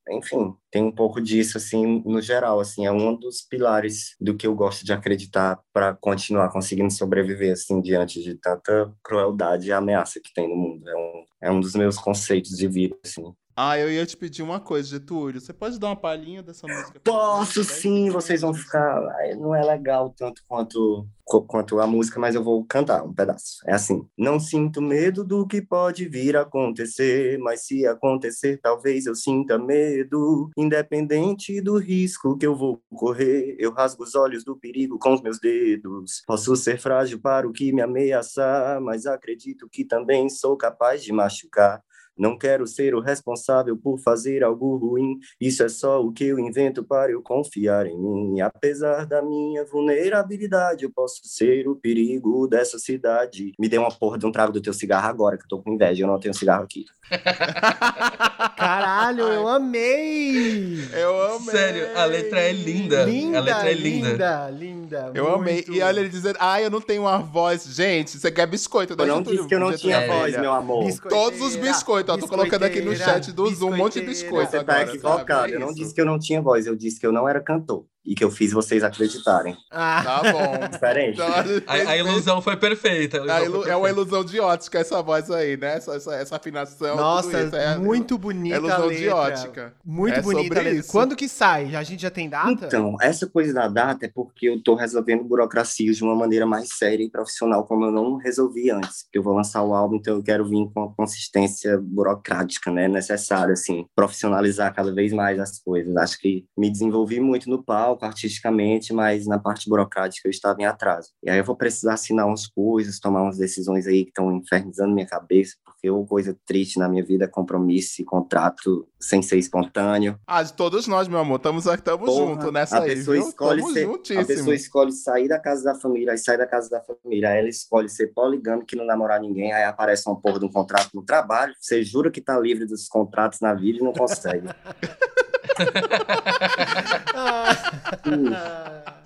Enfim, 0.10 0.54
tem 0.70 0.84
um 0.84 0.92
pouco 0.92 1.22
disso, 1.22 1.58
assim, 1.58 2.04
no 2.06 2.20
geral, 2.20 2.60
assim, 2.60 2.86
é 2.86 2.92
um 2.92 3.16
dos 3.16 3.42
pilares 3.42 4.16
do 4.20 4.36
que 4.36 4.46
eu 4.46 4.54
gosto 4.54 4.84
de 4.84 4.92
acreditar 4.92 5.58
para 5.72 5.94
continuar 5.94 6.50
conseguindo 6.50 6.92
sobreviver, 6.92 7.54
assim, 7.54 7.80
diante 7.80 8.22
de 8.22 8.36
tanta 8.36 8.92
crueldade 9.02 9.68
e 9.68 9.72
ameaça 9.72 10.20
que 10.20 10.34
tem 10.34 10.50
no 10.50 10.56
mundo. 10.58 10.90
É 10.90 10.96
um, 10.98 11.24
é 11.44 11.52
um 11.52 11.62
dos 11.62 11.76
meus 11.76 11.98
conceitos 11.98 12.58
de 12.58 12.68
vida, 12.68 12.98
assim. 13.06 13.32
Ah, 13.64 13.78
eu 13.78 13.92
ia 13.92 14.04
te 14.08 14.18
pedir 14.18 14.42
uma 14.42 14.60
coisa, 14.60 14.90
Getúlio. 14.90 15.40
Você 15.40 15.54
pode 15.54 15.78
dar 15.80 15.90
uma 15.90 15.96
palhinha 15.96 16.42
dessa 16.42 16.66
música? 16.66 17.00
Posso 17.04 17.64
sim, 17.64 18.10
vocês 18.10 18.42
vão 18.42 18.56
ficar. 18.56 19.00
Não 19.38 19.54
é 19.54 19.64
legal 19.64 20.12
tanto 20.18 20.42
quanto, 20.48 21.08
quanto 21.48 21.80
a 21.80 21.86
música, 21.86 22.20
mas 22.20 22.34
eu 22.34 22.44
vou 22.44 22.66
cantar 22.66 23.04
um 23.04 23.14
pedaço. 23.14 23.60
É 23.68 23.74
assim. 23.74 24.04
Não 24.18 24.40
sinto 24.40 24.82
medo 24.82 25.24
do 25.24 25.46
que 25.46 25.62
pode 25.62 26.10
vir 26.10 26.36
a 26.36 26.42
acontecer, 26.42 27.38
mas 27.38 27.68
se 27.68 27.86
acontecer, 27.86 28.60
talvez 28.60 29.06
eu 29.06 29.14
sinta 29.14 29.60
medo. 29.60 30.50
Independente 30.58 31.62
do 31.62 31.78
risco 31.78 32.36
que 32.40 32.48
eu 32.48 32.56
vou 32.56 32.82
correr, 32.90 33.56
eu 33.60 33.72
rasgo 33.72 34.02
os 34.02 34.16
olhos 34.16 34.44
do 34.44 34.58
perigo 34.58 34.98
com 34.98 35.14
os 35.14 35.22
meus 35.22 35.40
dedos. 35.40 36.24
Posso 36.26 36.56
ser 36.56 36.80
frágil 36.80 37.22
para 37.22 37.48
o 37.48 37.54
que 37.54 37.72
me 37.72 37.84
ameaçar, 37.84 38.82
mas 38.82 39.06
acredito 39.06 39.70
que 39.72 39.86
também 39.86 40.30
sou 40.30 40.58
capaz 40.58 41.04
de 41.04 41.14
machucar. 41.14 41.84
Não 42.18 42.38
quero 42.38 42.68
ser 42.68 42.94
o 42.94 43.00
responsável 43.00 43.76
por 43.78 44.00
fazer 44.00 44.44
algo 44.44 44.76
ruim. 44.78 45.18
Isso 45.40 45.64
é 45.64 45.70
só 45.70 46.02
o 46.02 46.12
que 46.12 46.26
eu 46.26 46.40
invento 46.40 46.84
para 46.84 47.12
eu 47.12 47.22
confiar 47.22 47.86
em 47.86 47.98
mim. 47.98 48.42
Apesar 48.42 49.06
da 49.06 49.22
minha 49.22 49.66
vulnerabilidade, 49.66 50.84
eu 50.84 50.92
posso 50.92 51.22
ser 51.24 51.68
o 51.68 51.76
perigo 51.76 52.48
dessa 52.48 52.78
cidade. 52.78 53.54
Me 53.60 53.68
dê 53.68 53.78
uma 53.78 53.92
porra 53.92 54.18
de 54.18 54.26
um 54.26 54.32
trago 54.32 54.52
do 54.52 54.62
teu 54.62 54.74
cigarro 54.74 55.08
agora, 55.08 55.38
que 55.38 55.44
eu 55.44 55.50
tô 55.50 55.62
com 55.62 55.74
inveja. 55.74 56.04
Eu 56.04 56.08
não 56.08 56.20
tenho 56.20 56.34
cigarro 56.34 56.64
aqui. 56.64 56.86
Caralho, 58.58 59.24
eu 59.24 59.48
amei! 59.48 60.88
Eu 60.94 61.22
amei. 61.34 61.52
Sério, 61.52 61.98
a 61.98 62.06
letra 62.06 62.40
é 62.40 62.54
linda. 62.54 63.04
Linda, 63.04 63.38
a 63.38 63.42
letra 63.42 63.72
é 63.72 63.74
linda. 63.74 64.10
linda, 64.10 64.50
linda. 64.52 65.12
Eu 65.14 65.34
amei. 65.34 65.56
muito. 65.56 65.74
E 65.74 65.82
olha 65.82 66.00
ele 66.00 66.10
dizendo, 66.10 66.38
ah, 66.40 66.62
eu 66.62 66.70
não 66.70 66.82
tenho 66.82 67.04
uma 67.04 67.20
voz. 67.20 67.64
Gente, 67.64 68.18
você 68.18 68.32
quer 68.32 68.46
biscoito, 68.46 68.96
Eu 68.98 69.08
não 69.08 69.22
disse 69.22 69.48
que 69.48 69.56
eu 69.56 69.60
não 69.60 69.76
tinha 69.76 70.06
voz, 70.08 70.38
meu 70.38 70.52
amor. 70.52 70.86
Todos 71.10 71.42
os 71.42 71.56
biscoitos, 71.56 72.01
ó. 72.10 72.18
Tô 72.18 72.28
colocando 72.28 72.64
aqui 72.64 72.82
no 72.82 72.96
chat 72.96 73.32
do 73.32 73.48
Zoom 73.54 73.72
um 73.72 73.78
monte 73.78 74.00
de 74.00 74.06
biscoito 74.06 74.52
Você 74.52 74.64
tá 74.64 74.74
agora, 74.74 74.90
equivocado. 74.90 75.42
sabe? 75.42 75.54
Eu 75.54 75.60
não 75.60 75.74
disse 75.74 75.94
que 75.94 76.02
eu 76.02 76.06
não 76.06 76.18
tinha 76.18 76.42
voz, 76.42 76.66
eu 76.66 76.76
disse 76.76 77.00
que 77.00 77.06
eu 77.06 77.12
não 77.12 77.28
era 77.28 77.42
cantor. 77.42 77.86
E 78.04 78.16
que 78.16 78.24
eu 78.24 78.32
fiz 78.32 78.52
vocês 78.52 78.84
acreditarem. 78.84 79.56
Ah, 79.70 80.02
Tá 80.04 80.32
bom. 80.32 80.68
Diferente. 80.72 81.14
Então, 81.22 81.28
A, 81.68 81.74
a 81.92 81.98
ilusão 81.98 82.42
foi 82.42 82.58
perfeita. 82.58 83.18
a 83.18 83.20
ilusão 83.20 83.36
a 83.36 83.38
foi 83.40 83.46
ilu- 83.46 83.56
é 83.56 83.60
perfeita. 83.60 83.78
uma 83.78 83.90
ilusão 83.90 84.26
de 84.26 84.40
ótica 84.40 84.80
essa 84.80 85.02
voz 85.04 85.30
aí, 85.30 85.56
né? 85.56 85.76
Essa, 85.78 85.94
essa, 85.96 86.16
essa 86.16 86.36
afinação. 86.36 86.96
nossa. 86.96 87.38
É, 87.38 87.78
muito 87.78 88.18
bonita 88.18 88.56
é 88.56 88.58
a 88.58 88.60
ilusão 88.60 88.86
letra. 88.88 88.98
de 89.04 89.10
ótica. 89.10 89.74
Muito 89.86 90.16
É 90.18 90.22
bonita. 90.22 90.62
Quando 90.92 91.16
que 91.16 91.30
sai? 91.30 91.76
A 91.76 91.84
gente 91.84 92.02
já 92.02 92.10
tem 92.10 92.28
data? 92.28 92.66
Então, 92.66 92.96
essa 93.00 93.28
coisa 93.28 93.54
da 93.54 93.68
data 93.68 94.06
é 94.08 94.10
porque 94.14 94.50
eu 94.50 94.62
tô 94.64 94.74
resolvendo 94.74 95.24
burocracias 95.24 95.98
de 95.98 96.04
uma 96.04 96.16
maneira 96.16 96.46
mais 96.48 96.70
séria 96.78 97.04
e 97.04 97.10
profissional, 97.10 97.66
como 97.66 97.86
eu 97.86 97.92
não 97.92 98.18
resolvi 98.18 98.72
antes. 98.72 99.04
Porque 99.04 99.20
eu 99.20 99.24
vou 99.24 99.36
lançar 99.36 99.62
o 99.64 99.76
álbum, 99.76 99.98
então 99.98 100.16
eu 100.16 100.24
quero 100.24 100.44
vir 100.50 100.68
com 100.74 100.84
a 100.86 100.94
consistência 100.96 101.78
burocrática, 101.80 102.72
né? 102.72 102.88
Necessária, 102.88 103.54
assim, 103.54 103.86
profissionalizar 103.96 104.74
cada 104.74 104.92
vez 104.92 105.14
mais 105.14 105.40
as 105.40 105.60
coisas. 105.60 105.96
Acho 105.98 106.18
que 106.20 106.46
me 106.58 106.70
desenvolvi 106.72 107.20
muito 107.20 107.48
no 107.50 107.64
palco, 107.64 107.91
artisticamente, 108.02 108.94
mas 108.94 109.28
na 109.28 109.40
parte 109.40 109.70
burocrática 109.70 110.28
eu 110.28 110.32
estava 110.32 110.62
em 110.62 110.66
atraso. 110.66 111.10
E 111.24 111.30
aí 111.30 111.38
eu 111.38 111.44
vou 111.44 111.56
precisar 111.56 111.94
assinar 111.94 112.28
umas 112.28 112.48
coisas, 112.48 113.00
tomar 113.00 113.24
umas 113.24 113.38
decisões 113.38 113.88
aí 113.88 114.04
que 114.04 114.10
estão 114.10 114.36
infernizando 114.36 114.94
minha 114.94 115.08
cabeça, 115.08 115.56
porque 115.64 115.90
ou 115.90 116.06
coisa 116.06 116.38
triste 116.46 116.80
na 116.80 116.88
minha 116.88 117.04
vida 117.04 117.26
é 117.26 117.28
compromisso 117.28 118.02
e 118.02 118.06
contrato 118.06 118.88
sem 119.00 119.22
ser 119.22 119.38
espontâneo. 119.38 120.20
Ah, 120.28 120.44
de 120.44 120.54
todos 120.54 120.88
nós, 120.88 121.08
meu 121.08 121.20
amor. 121.20 121.38
Estamos 121.38 121.66
estamos 121.66 122.16
juntos 122.16 122.52
nessa 122.52 122.78
a 122.78 122.84
aí, 122.84 122.96
pessoa 122.96 123.18
viu? 123.18 123.28
escolhe 123.28 123.64
ser, 123.64 124.18
a 124.18 124.26
pessoa 124.26 124.56
escolhe 124.56 124.92
sair 124.92 125.28
da 125.28 125.40
casa 125.40 125.64
da 125.64 125.76
família, 125.76 126.12
aí 126.12 126.18
sai 126.18 126.38
da 126.38 126.48
casa 126.48 126.70
da 126.70 126.82
família, 126.82 127.30
aí 127.30 127.40
ela 127.40 127.50
escolhe 127.50 127.90
ser 127.90 128.08
poligâmica 128.08 128.76
e 128.76 128.78
não 128.78 128.86
namorar 128.86 129.20
ninguém, 129.20 129.52
aí 129.52 129.64
aparece 129.64 130.08
uma 130.08 130.20
porra 130.20 130.40
de 130.40 130.46
um 130.46 130.52
contrato 130.52 130.90
no 130.94 131.04
trabalho, 131.04 131.54
você 131.60 131.84
jura 131.84 132.12
que 132.12 132.22
tá 132.22 132.40
livre 132.40 132.66
dos 132.66 132.88
contratos 132.88 133.40
na 133.40 133.54
vida 133.54 133.80
e 133.80 133.84
não 133.84 133.94
consegue. 133.94 134.48
Hum, 134.48 134.52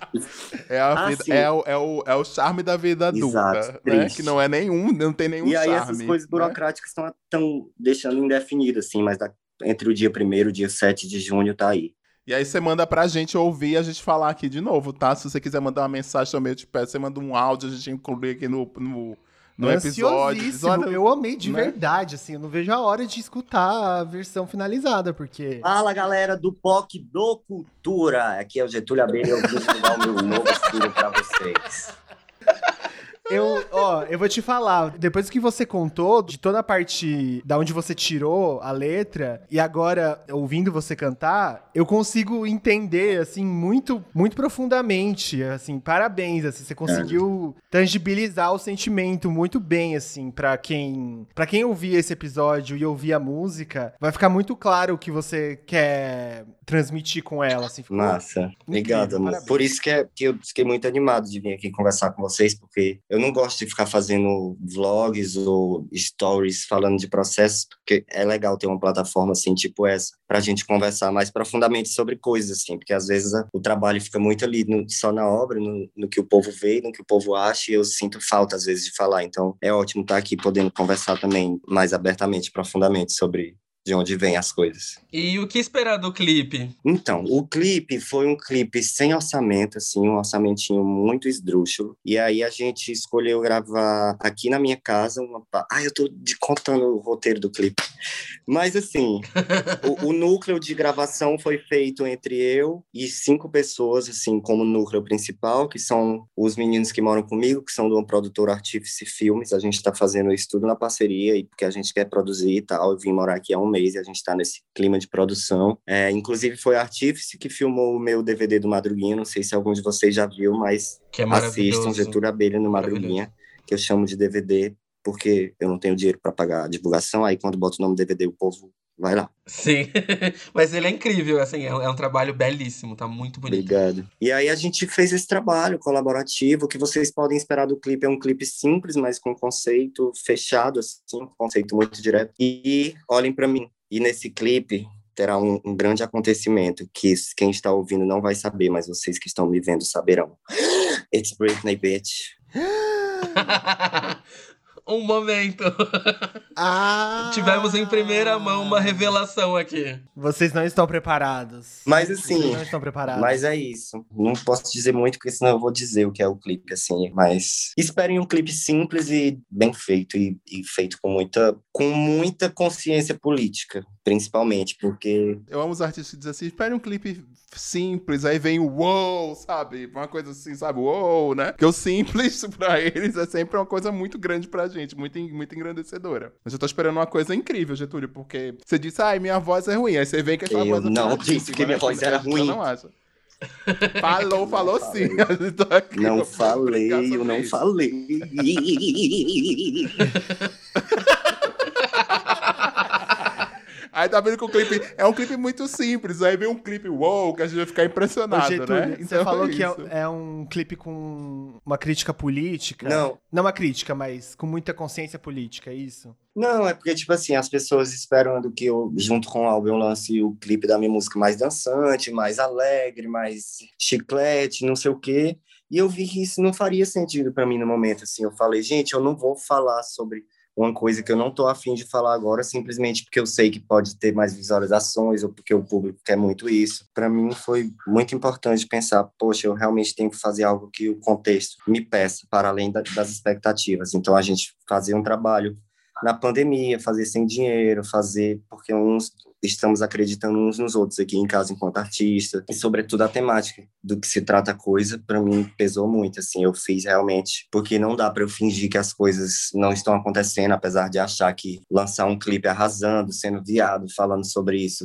É, 0.68 0.80
a 0.80 0.92
Ah, 0.94 1.08
vida, 1.10 1.24
sim. 1.24 1.32
é, 1.32 1.50
o, 1.50 1.62
é, 1.66 1.76
o, 1.76 2.02
é 2.06 2.14
o 2.14 2.24
charme 2.24 2.62
da 2.62 2.76
vida 2.76 3.08
adulta, 3.08 3.58
Exato, 3.58 3.80
né? 3.84 4.08
Que 4.08 4.22
não 4.22 4.40
é 4.40 4.48
nenhum, 4.48 4.92
não 4.92 5.12
tem 5.12 5.28
nenhum 5.28 5.48
e 5.48 5.56
aí 5.56 5.66
charme. 5.66 5.92
essas 5.92 6.02
coisas 6.02 6.26
né? 6.26 6.30
burocráticas 6.30 6.90
estão 6.90 7.14
tão 7.28 7.70
deixando 7.78 8.24
indefinido, 8.24 8.78
assim, 8.78 9.02
mas 9.02 9.18
entre 9.62 9.88
o 9.88 9.94
dia 9.94 10.10
1 10.10 10.32
e 10.34 10.42
o 10.46 10.52
dia 10.52 10.68
7 10.68 11.06
de 11.08 11.20
junho 11.20 11.54
tá 11.54 11.68
aí. 11.68 11.94
E 12.26 12.34
aí 12.34 12.44
você 12.44 12.58
manda 12.58 12.86
pra 12.86 13.06
gente 13.06 13.36
ouvir 13.36 13.72
e 13.72 13.76
a 13.76 13.82
gente 13.82 14.02
falar 14.02 14.30
aqui 14.30 14.48
de 14.48 14.60
novo, 14.60 14.92
tá? 14.92 15.14
Se 15.14 15.30
você 15.30 15.40
quiser 15.40 15.60
mandar 15.60 15.82
uma 15.82 15.88
mensagem 15.88 16.32
também, 16.32 16.50
eu 16.52 16.56
te 16.56 16.66
peço, 16.66 16.92
você 16.92 16.98
manda 16.98 17.20
um 17.20 17.36
áudio, 17.36 17.68
a 17.68 17.72
gente 17.72 17.90
inclui 17.90 18.30
aqui 18.30 18.48
no, 18.48 18.70
no, 18.78 19.16
no 19.56 19.70
episódio. 19.70 20.42
Olha, 20.64 20.90
Eu 20.90 21.08
amei 21.08 21.36
de 21.36 21.50
né? 21.50 21.62
verdade, 21.62 22.14
assim. 22.14 22.34
Eu 22.34 22.40
não 22.40 22.48
vejo 22.48 22.70
a 22.72 22.80
hora 22.80 23.06
de 23.06 23.20
escutar 23.20 24.00
a 24.00 24.04
versão 24.04 24.46
finalizada, 24.46 25.14
porque... 25.14 25.60
Fala, 25.62 25.92
galera 25.92 26.36
do 26.36 26.52
POC 26.52 26.98
do 26.98 27.38
Cultura. 27.46 28.38
Aqui 28.38 28.60
é 28.60 28.64
o 28.64 28.68
Getúlio 28.68 29.02
Abelha 29.02 29.28
e 29.28 29.30
eu 29.30 29.40
vim 29.40 29.58
divulgar 29.58 29.98
o 29.98 30.00
meu 30.00 30.22
novo 30.22 30.50
estilo 30.50 30.90
pra 30.90 31.10
vocês. 31.10 31.92
Eu, 33.30 33.64
ó, 33.72 34.02
eu 34.04 34.18
vou 34.18 34.28
te 34.28 34.40
falar, 34.40 34.96
depois 34.98 35.28
que 35.28 35.40
você 35.40 35.66
contou 35.66 36.22
de 36.22 36.38
toda 36.38 36.60
a 36.60 36.62
parte 36.62 37.42
da 37.44 37.58
onde 37.58 37.72
você 37.72 37.94
tirou 37.94 38.60
a 38.60 38.70
letra 38.70 39.42
e 39.50 39.58
agora 39.58 40.22
ouvindo 40.30 40.70
você 40.70 40.94
cantar, 40.94 41.70
eu 41.74 41.84
consigo 41.84 42.46
entender 42.46 43.20
assim 43.20 43.44
muito, 43.44 44.04
muito 44.14 44.36
profundamente, 44.36 45.42
assim, 45.42 45.78
parabéns, 45.78 46.44
assim, 46.44 46.64
você 46.64 46.74
conseguiu 46.74 47.56
tangibilizar 47.70 48.52
o 48.52 48.58
sentimento 48.58 49.30
muito 49.30 49.58
bem, 49.58 49.96
assim, 49.96 50.30
para 50.30 50.56
quem, 50.56 51.26
para 51.34 51.46
quem 51.46 51.64
ouvir 51.64 51.94
esse 51.94 52.12
episódio 52.12 52.76
e 52.76 52.84
ouvir 52.84 53.12
a 53.12 53.20
música, 53.20 53.94
vai 54.00 54.12
ficar 54.12 54.28
muito 54.28 54.54
claro 54.54 54.94
o 54.94 54.98
que 54.98 55.10
você 55.10 55.56
quer 55.66 56.44
transmitir 56.64 57.22
com 57.22 57.42
ela, 57.42 57.66
assim, 57.66 57.82
ficou 57.82 57.96
Massa. 57.96 58.50
Obrigado. 58.66 59.16
Por 59.46 59.60
isso 59.60 59.80
que, 59.80 59.88
é, 59.88 60.06
que 60.14 60.24
eu 60.24 60.38
fiquei 60.42 60.64
muito 60.64 60.86
animado 60.86 61.28
de 61.28 61.38
vir 61.38 61.54
aqui 61.54 61.70
conversar 61.70 62.10
com 62.10 62.22
vocês, 62.22 62.54
porque 62.54 62.98
eu 63.08 63.15
não 63.18 63.32
gosto 63.32 63.58
de 63.58 63.66
ficar 63.66 63.86
fazendo 63.86 64.56
vlogs 64.60 65.36
ou 65.36 65.88
stories 65.94 66.64
falando 66.64 66.98
de 66.98 67.08
processos, 67.08 67.66
porque 67.78 68.04
é 68.10 68.24
legal 68.24 68.56
ter 68.58 68.66
uma 68.66 68.78
plataforma 68.80 69.32
assim, 69.32 69.54
tipo 69.54 69.86
essa, 69.86 70.12
pra 70.26 70.40
gente 70.40 70.64
conversar 70.66 71.12
mais 71.12 71.30
profundamente 71.30 71.88
sobre 71.90 72.16
coisas, 72.16 72.58
assim, 72.58 72.76
porque 72.78 72.92
às 72.92 73.06
vezes 73.06 73.32
a- 73.34 73.46
o 73.52 73.60
trabalho 73.60 74.00
fica 74.00 74.18
muito 74.18 74.44
ali 74.44 74.64
no- 74.64 74.88
só 74.88 75.12
na 75.12 75.28
obra, 75.28 75.58
no, 75.60 75.88
no 75.96 76.08
que 76.08 76.20
o 76.20 76.24
povo 76.26 76.50
vê, 76.50 76.80
no 76.80 76.92
que 76.92 77.02
o 77.02 77.04
povo 77.06 77.34
acha, 77.34 77.70
e 77.70 77.74
eu 77.74 77.84
sinto 77.84 78.18
falta 78.20 78.56
às 78.56 78.64
vezes 78.64 78.84
de 78.86 78.94
falar. 78.96 79.24
Então 79.24 79.56
é 79.62 79.72
ótimo 79.72 80.02
estar 80.02 80.16
aqui 80.16 80.36
podendo 80.36 80.70
conversar 80.72 81.18
também 81.20 81.58
mais 81.68 81.92
abertamente, 81.92 82.50
profundamente 82.50 83.12
sobre 83.12 83.56
de 83.86 83.94
onde 83.94 84.16
vêm 84.16 84.36
as 84.36 84.50
coisas. 84.50 84.98
E 85.12 85.38
o 85.38 85.46
que 85.46 85.60
esperar 85.60 85.96
do 85.96 86.12
clipe? 86.12 86.76
Então, 86.84 87.22
o 87.28 87.46
clipe 87.46 88.00
foi 88.00 88.26
um 88.26 88.36
clipe 88.36 88.82
sem 88.82 89.14
orçamento, 89.14 89.78
assim, 89.78 90.00
um 90.08 90.16
orçamentinho 90.16 90.82
muito 90.82 91.28
esdrúxulo. 91.28 91.96
E 92.04 92.18
aí 92.18 92.42
a 92.42 92.50
gente 92.50 92.90
escolheu 92.90 93.40
gravar 93.40 94.16
aqui 94.18 94.50
na 94.50 94.58
minha 94.58 94.76
casa 94.76 95.22
uma. 95.22 95.40
Ah, 95.70 95.84
eu 95.84 95.94
tô 95.94 96.08
de- 96.08 96.36
contando 96.36 96.84
o 96.84 96.98
roteiro 96.98 97.38
do 97.38 97.48
clipe. 97.48 97.80
Mas 98.44 98.74
assim, 98.74 99.20
o, 100.02 100.08
o 100.08 100.12
núcleo 100.12 100.58
de 100.58 100.74
gravação 100.74 101.38
foi 101.38 101.58
feito 101.58 102.04
entre 102.06 102.34
eu 102.34 102.82
e 102.92 103.06
cinco 103.06 103.48
pessoas, 103.48 104.08
assim, 104.08 104.40
como 104.40 104.64
núcleo 104.64 105.02
principal, 105.02 105.68
que 105.68 105.78
são 105.78 106.26
os 106.36 106.56
meninos 106.56 106.90
que 106.90 107.00
moram 107.00 107.22
comigo, 107.22 107.62
que 107.62 107.72
são 107.72 107.88
de 107.88 107.94
uma 107.94 108.04
produtora 108.06 108.52
Artífice 108.52 109.06
Filmes. 109.06 109.52
A 109.52 109.60
gente 109.60 109.74
está 109.74 109.94
fazendo 109.94 110.32
isso 110.32 110.48
tudo 110.50 110.66
na 110.66 110.74
parceria, 110.74 111.36
e 111.36 111.44
porque 111.44 111.64
a 111.64 111.70
gente 111.70 111.94
quer 111.94 112.06
produzir 112.06 112.56
e 112.56 112.62
tal. 112.62 112.90
Eu 112.90 112.98
vim 112.98 113.12
morar 113.12 113.36
aqui 113.36 113.54
há 113.54 113.58
um 113.58 113.75
mês 113.76 113.94
e 113.94 113.98
a 113.98 114.02
gente 114.02 114.16
está 114.16 114.34
nesse 114.34 114.62
clima 114.74 114.98
de 114.98 115.08
produção. 115.08 115.78
É, 115.86 116.10
inclusive, 116.10 116.56
foi 116.56 116.76
a 116.76 116.80
Artífice 116.80 117.38
que 117.38 117.48
filmou 117.48 117.96
o 117.96 118.00
meu 118.00 118.22
DVD 118.22 118.58
do 118.58 118.68
Madruguinha. 118.68 119.16
Não 119.16 119.24
sei 119.24 119.42
se 119.42 119.54
algum 119.54 119.72
de 119.72 119.82
vocês 119.82 120.14
já 120.14 120.26
viu, 120.26 120.52
mas 120.52 121.00
Que 121.12 121.22
é 121.22 121.24
assistam. 121.26 121.92
Getúlio 121.92 122.28
Abelha 122.28 122.58
no 122.58 122.70
Madruguinha, 122.70 123.32
que 123.66 123.74
eu 123.74 123.78
chamo 123.78 124.06
de 124.06 124.16
DVD, 124.16 124.74
porque 125.02 125.54
eu 125.60 125.68
não 125.68 125.78
tenho 125.78 125.94
dinheiro 125.96 126.18
para 126.20 126.32
pagar 126.32 126.64
a 126.64 126.68
divulgação. 126.68 127.24
Aí, 127.24 127.36
quando 127.36 127.58
boto 127.58 127.76
o 127.78 127.82
nome 127.82 127.96
DVD, 127.96 128.26
o 128.26 128.32
povo 128.32 128.72
vai 128.98 129.14
lá. 129.14 129.30
Sim, 129.46 129.88
mas 130.54 130.74
ele 130.74 130.86
é 130.86 130.90
incrível, 130.90 131.40
assim, 131.40 131.64
é 131.64 131.74
um, 131.74 131.82
é 131.82 131.88
um 131.88 131.94
trabalho 131.94 132.34
belíssimo, 132.34 132.96
tá 132.96 133.06
muito 133.06 133.38
bonito. 133.38 133.60
Obrigado. 133.60 134.08
E 134.20 134.32
aí 134.32 134.48
a 134.48 134.54
gente 134.54 134.86
fez 134.86 135.12
esse 135.12 135.26
trabalho 135.26 135.78
colaborativo, 135.78 136.66
que 136.66 136.78
vocês 136.78 137.12
podem 137.12 137.36
esperar 137.36 137.66
do 137.66 137.76
clipe 137.76 138.06
é 138.06 138.08
um 138.08 138.18
clipe 138.18 138.44
simples, 138.44 138.96
mas 138.96 139.18
com 139.18 139.34
conceito 139.34 140.12
fechado, 140.24 140.80
assim, 140.80 140.98
um 141.14 141.28
conceito 141.38 141.76
muito 141.76 142.02
direto. 142.02 142.32
E 142.40 142.94
olhem 143.08 143.32
para 143.32 143.46
mim, 143.46 143.70
E 143.90 144.00
nesse 144.00 144.30
clipe 144.30 144.86
terá 145.14 145.38
um, 145.38 145.60
um 145.64 145.74
grande 145.74 146.02
acontecimento 146.02 146.88
que 146.92 147.14
quem 147.36 147.50
está 147.50 147.72
ouvindo 147.72 148.04
não 148.04 148.20
vai 148.20 148.34
saber, 148.34 148.68
mas 148.68 148.86
vocês 148.86 149.18
que 149.18 149.28
estão 149.28 149.46
me 149.46 149.60
vendo 149.60 149.84
saberão. 149.84 150.36
It's 151.14 151.32
Britney, 151.32 151.76
bitch. 151.76 152.34
um 154.86 155.00
momento. 155.00 155.64
Ah! 156.58 157.30
Tivemos 157.34 157.74
em 157.74 157.84
primeira 157.84 158.38
mão 158.38 158.62
uma 158.62 158.80
revelação 158.80 159.54
aqui. 159.56 160.00
Vocês 160.16 160.54
não 160.54 160.64
estão 160.64 160.86
preparados. 160.86 161.82
Mas 161.84 162.08
Vocês 162.08 162.20
assim, 162.24 162.52
não 162.54 162.62
estão 162.62 162.80
preparados. 162.80 163.20
Mas 163.20 163.44
é 163.44 163.54
isso. 163.54 164.06
Não 164.10 164.32
posso 164.32 164.72
dizer 164.72 164.94
muito, 164.94 165.18
porque 165.18 165.30
senão 165.30 165.50
eu 165.50 165.60
vou 165.60 165.70
dizer 165.70 166.06
o 166.06 166.12
que 166.12 166.22
é 166.22 166.26
o 166.26 166.34
clipe, 166.34 166.72
assim. 166.72 167.10
Mas 167.12 167.72
esperem 167.76 168.18
um 168.18 168.24
clipe 168.24 168.50
simples 168.50 169.10
e 169.10 169.38
bem 169.50 169.74
feito, 169.74 170.16
e, 170.16 170.40
e 170.50 170.64
feito 170.64 170.96
com 171.02 171.10
muita, 171.10 171.54
com 171.70 171.90
muita 171.90 172.48
consciência 172.48 173.14
política, 173.14 173.84
principalmente, 174.02 174.78
porque 174.80 175.38
Eu 175.50 175.60
amo 175.60 175.72
os 175.72 175.82
artistas 175.82 176.12
que 176.12 176.16
dizem 176.16 176.30
assim, 176.30 176.46
espere 176.46 176.72
um 176.72 176.78
clipe 176.78 177.22
simples, 177.54 178.24
aí 178.24 178.38
vem 178.38 178.58
o 178.58 178.68
wow, 178.68 179.34
sabe? 179.34 179.86
Uma 179.86 180.08
coisa 180.08 180.30
assim, 180.30 180.54
sabe? 180.54 180.78
Wow, 180.78 181.34
né? 181.34 181.52
Porque 181.52 181.66
o 181.66 181.72
simples 181.72 182.44
pra 182.56 182.80
eles 182.80 183.16
é 183.16 183.26
sempre 183.26 183.56
uma 183.56 183.66
coisa 183.66 183.90
muito 183.92 184.18
grande 184.18 184.48
pra 184.48 184.68
gente, 184.68 184.75
muito, 184.96 185.18
en- 185.18 185.32
muito 185.32 185.54
engrandecedora. 185.54 186.32
Mas 186.44 186.52
eu 186.52 186.58
tô 186.58 186.66
esperando 186.66 186.96
uma 186.96 187.06
coisa 187.06 187.34
incrível, 187.34 187.74
Getúlio, 187.76 188.08
porque 188.08 188.54
você 188.64 188.78
disse, 188.78 189.00
ai, 189.02 189.18
minha 189.18 189.38
voz 189.38 189.66
é 189.68 189.74
ruim. 189.74 189.96
Aí 189.96 190.06
você 190.06 190.22
vem 190.22 190.38
com 190.38 190.44
essa 190.44 190.54
Eu 190.54 190.66
voz 190.66 190.84
não 190.84 191.12
afinadíssima, 191.12 191.16
disse 191.16 191.52
que 191.52 191.64
minha 191.64 191.76
né? 191.76 191.78
voz 191.78 192.02
era 192.02 192.18
gente 192.18 192.30
ruim. 192.30 192.46
Não 192.46 192.62
acha. 192.62 192.88
Falou, 194.00 194.48
falou 194.48 194.80
sim. 194.80 195.08
A 195.20 195.32
gente 195.34 195.52
tá 195.52 195.76
aqui 195.76 196.00
não 196.00 196.24
falei, 196.24 196.90
eu 196.92 197.22
não 197.24 197.38
isso. 197.40 197.50
falei. 197.50 197.92
Aí 203.96 204.10
tá 204.10 204.20
vendo 204.20 204.36
que 204.36 204.44
o 204.44 204.48
clipe 204.50 204.78
é 204.98 205.06
um 205.06 205.12
clipe 205.14 205.38
muito 205.38 205.66
simples. 205.66 206.20
Aí 206.20 206.36
vem 206.36 206.46
um 206.46 206.58
clipe 206.58 206.86
wow, 206.86 207.34
que 207.34 207.40
a 207.40 207.46
gente 207.46 207.56
vai 207.56 207.64
ficar 207.64 207.82
Ô, 207.82 207.86
impressionado, 207.86 208.46
Getúlio, 208.46 208.88
né? 208.88 208.96
você 209.00 209.24
falou 209.24 209.48
que 209.48 209.54
isso. 209.54 209.88
é, 209.90 210.00
é 210.00 210.08
um 210.08 210.44
clipe 210.44 210.76
com 210.76 211.58
uma 211.64 211.78
crítica 211.78 212.12
política. 212.12 212.86
Não. 212.86 213.18
Não 213.32 213.42
uma 213.42 213.52
crítica, 213.52 213.94
mas 213.94 214.34
com 214.34 214.46
muita 214.46 214.74
consciência 214.74 215.18
política, 215.18 215.70
é 215.70 215.74
isso? 215.74 216.14
Não, 216.34 216.68
é 216.68 216.74
porque, 216.74 216.94
tipo 216.94 217.10
assim, 217.10 217.36
as 217.36 217.48
pessoas 217.48 217.94
esperando 217.94 218.52
que 218.52 218.66
eu, 218.66 218.92
junto 218.98 219.30
com 219.30 219.44
o 219.46 219.48
álbum, 219.48 219.68
eu 219.68 219.76
lance 219.76 220.22
o 220.22 220.34
clipe 220.34 220.66
da 220.66 220.76
minha 220.76 220.90
música 220.90 221.18
mais 221.18 221.36
dançante, 221.36 222.10
mais 222.10 222.38
alegre, 222.38 223.08
mais 223.08 223.60
chiclete, 223.78 224.66
não 224.66 224.76
sei 224.76 224.90
o 224.90 225.00
quê. 225.00 225.38
E 225.70 225.78
eu 225.78 225.88
vi 225.88 226.06
que 226.06 226.22
isso 226.22 226.42
não 226.42 226.52
faria 226.52 226.84
sentido 226.84 227.32
para 227.32 227.46
mim 227.46 227.58
no 227.58 227.66
momento, 227.66 228.04
assim. 228.04 228.24
Eu 228.24 228.32
falei, 228.32 228.60
gente, 228.62 228.92
eu 228.92 229.00
não 229.00 229.16
vou 229.16 229.34
falar 229.34 229.82
sobre 229.82 230.22
uma 230.56 230.72
coisa 230.72 231.02
que 231.02 231.12
eu 231.12 231.16
não 231.16 231.30
tô 231.30 231.46
afim 231.46 231.74
de 231.74 231.84
falar 231.84 232.14
agora, 232.14 232.42
simplesmente 232.42 233.04
porque 233.04 233.20
eu 233.20 233.26
sei 233.26 233.50
que 233.50 233.60
pode 233.60 233.96
ter 233.98 234.12
mais 234.14 234.34
visualizações 234.34 235.22
ou 235.22 235.30
porque 235.32 235.52
o 235.54 235.62
público 235.62 236.00
quer 236.04 236.16
muito 236.16 236.48
isso. 236.48 236.86
Para 236.94 237.08
mim 237.10 237.32
foi 237.32 237.70
muito 237.86 238.14
importante 238.14 238.66
pensar, 238.66 239.04
poxa, 239.18 239.46
eu 239.46 239.54
realmente 239.54 239.94
tenho 239.94 240.10
que 240.10 240.16
fazer 240.18 240.44
algo 240.44 240.70
que 240.72 240.88
o 240.88 240.98
contexto 240.98 241.56
me 241.68 241.80
peça, 241.84 242.26
para 242.30 242.48
além 242.48 242.72
da- 242.72 242.82
das 242.94 243.10
expectativas. 243.10 243.94
Então 243.94 244.16
a 244.16 244.22
gente 244.22 244.54
fazer 244.68 244.94
um 244.94 245.02
trabalho 245.02 245.56
na 246.02 246.14
pandemia, 246.14 246.78
fazer 246.80 247.06
sem 247.06 247.26
dinheiro, 247.26 247.84
fazer 247.84 248.40
porque 248.48 248.74
uns 248.74 249.12
estamos 249.42 249.82
acreditando 249.82 250.38
uns 250.38 250.58
nos 250.58 250.74
outros 250.74 250.98
aqui 250.98 251.16
em 251.16 251.26
casa 251.26 251.52
enquanto 251.52 251.76
artista 251.76 252.44
e 252.48 252.54
sobretudo 252.54 253.02
a 253.02 253.08
temática 253.08 253.62
do 253.82 253.98
que 253.98 254.06
se 254.06 254.22
trata 254.22 254.50
a 254.50 254.54
coisa 254.54 254.98
para 255.06 255.20
mim 255.22 255.48
pesou 255.56 255.86
muito 255.86 256.20
assim 256.20 256.42
eu 256.42 256.54
fiz 256.54 256.84
realmente 256.84 257.46
porque 257.52 257.78
não 257.78 257.94
dá 257.94 258.10
para 258.10 258.22
eu 258.22 258.28
fingir 258.28 258.70
que 258.70 258.78
as 258.78 258.92
coisas 258.92 259.50
não 259.54 259.72
estão 259.72 259.94
acontecendo 259.94 260.52
apesar 260.52 260.88
de 260.88 260.98
achar 260.98 261.32
que 261.34 261.60
lançar 261.70 262.06
um 262.06 262.18
clipe 262.18 262.48
arrasando 262.48 263.12
sendo 263.12 263.42
viado 263.44 263.86
falando 263.94 264.24
sobre 264.24 264.56
isso 264.56 264.84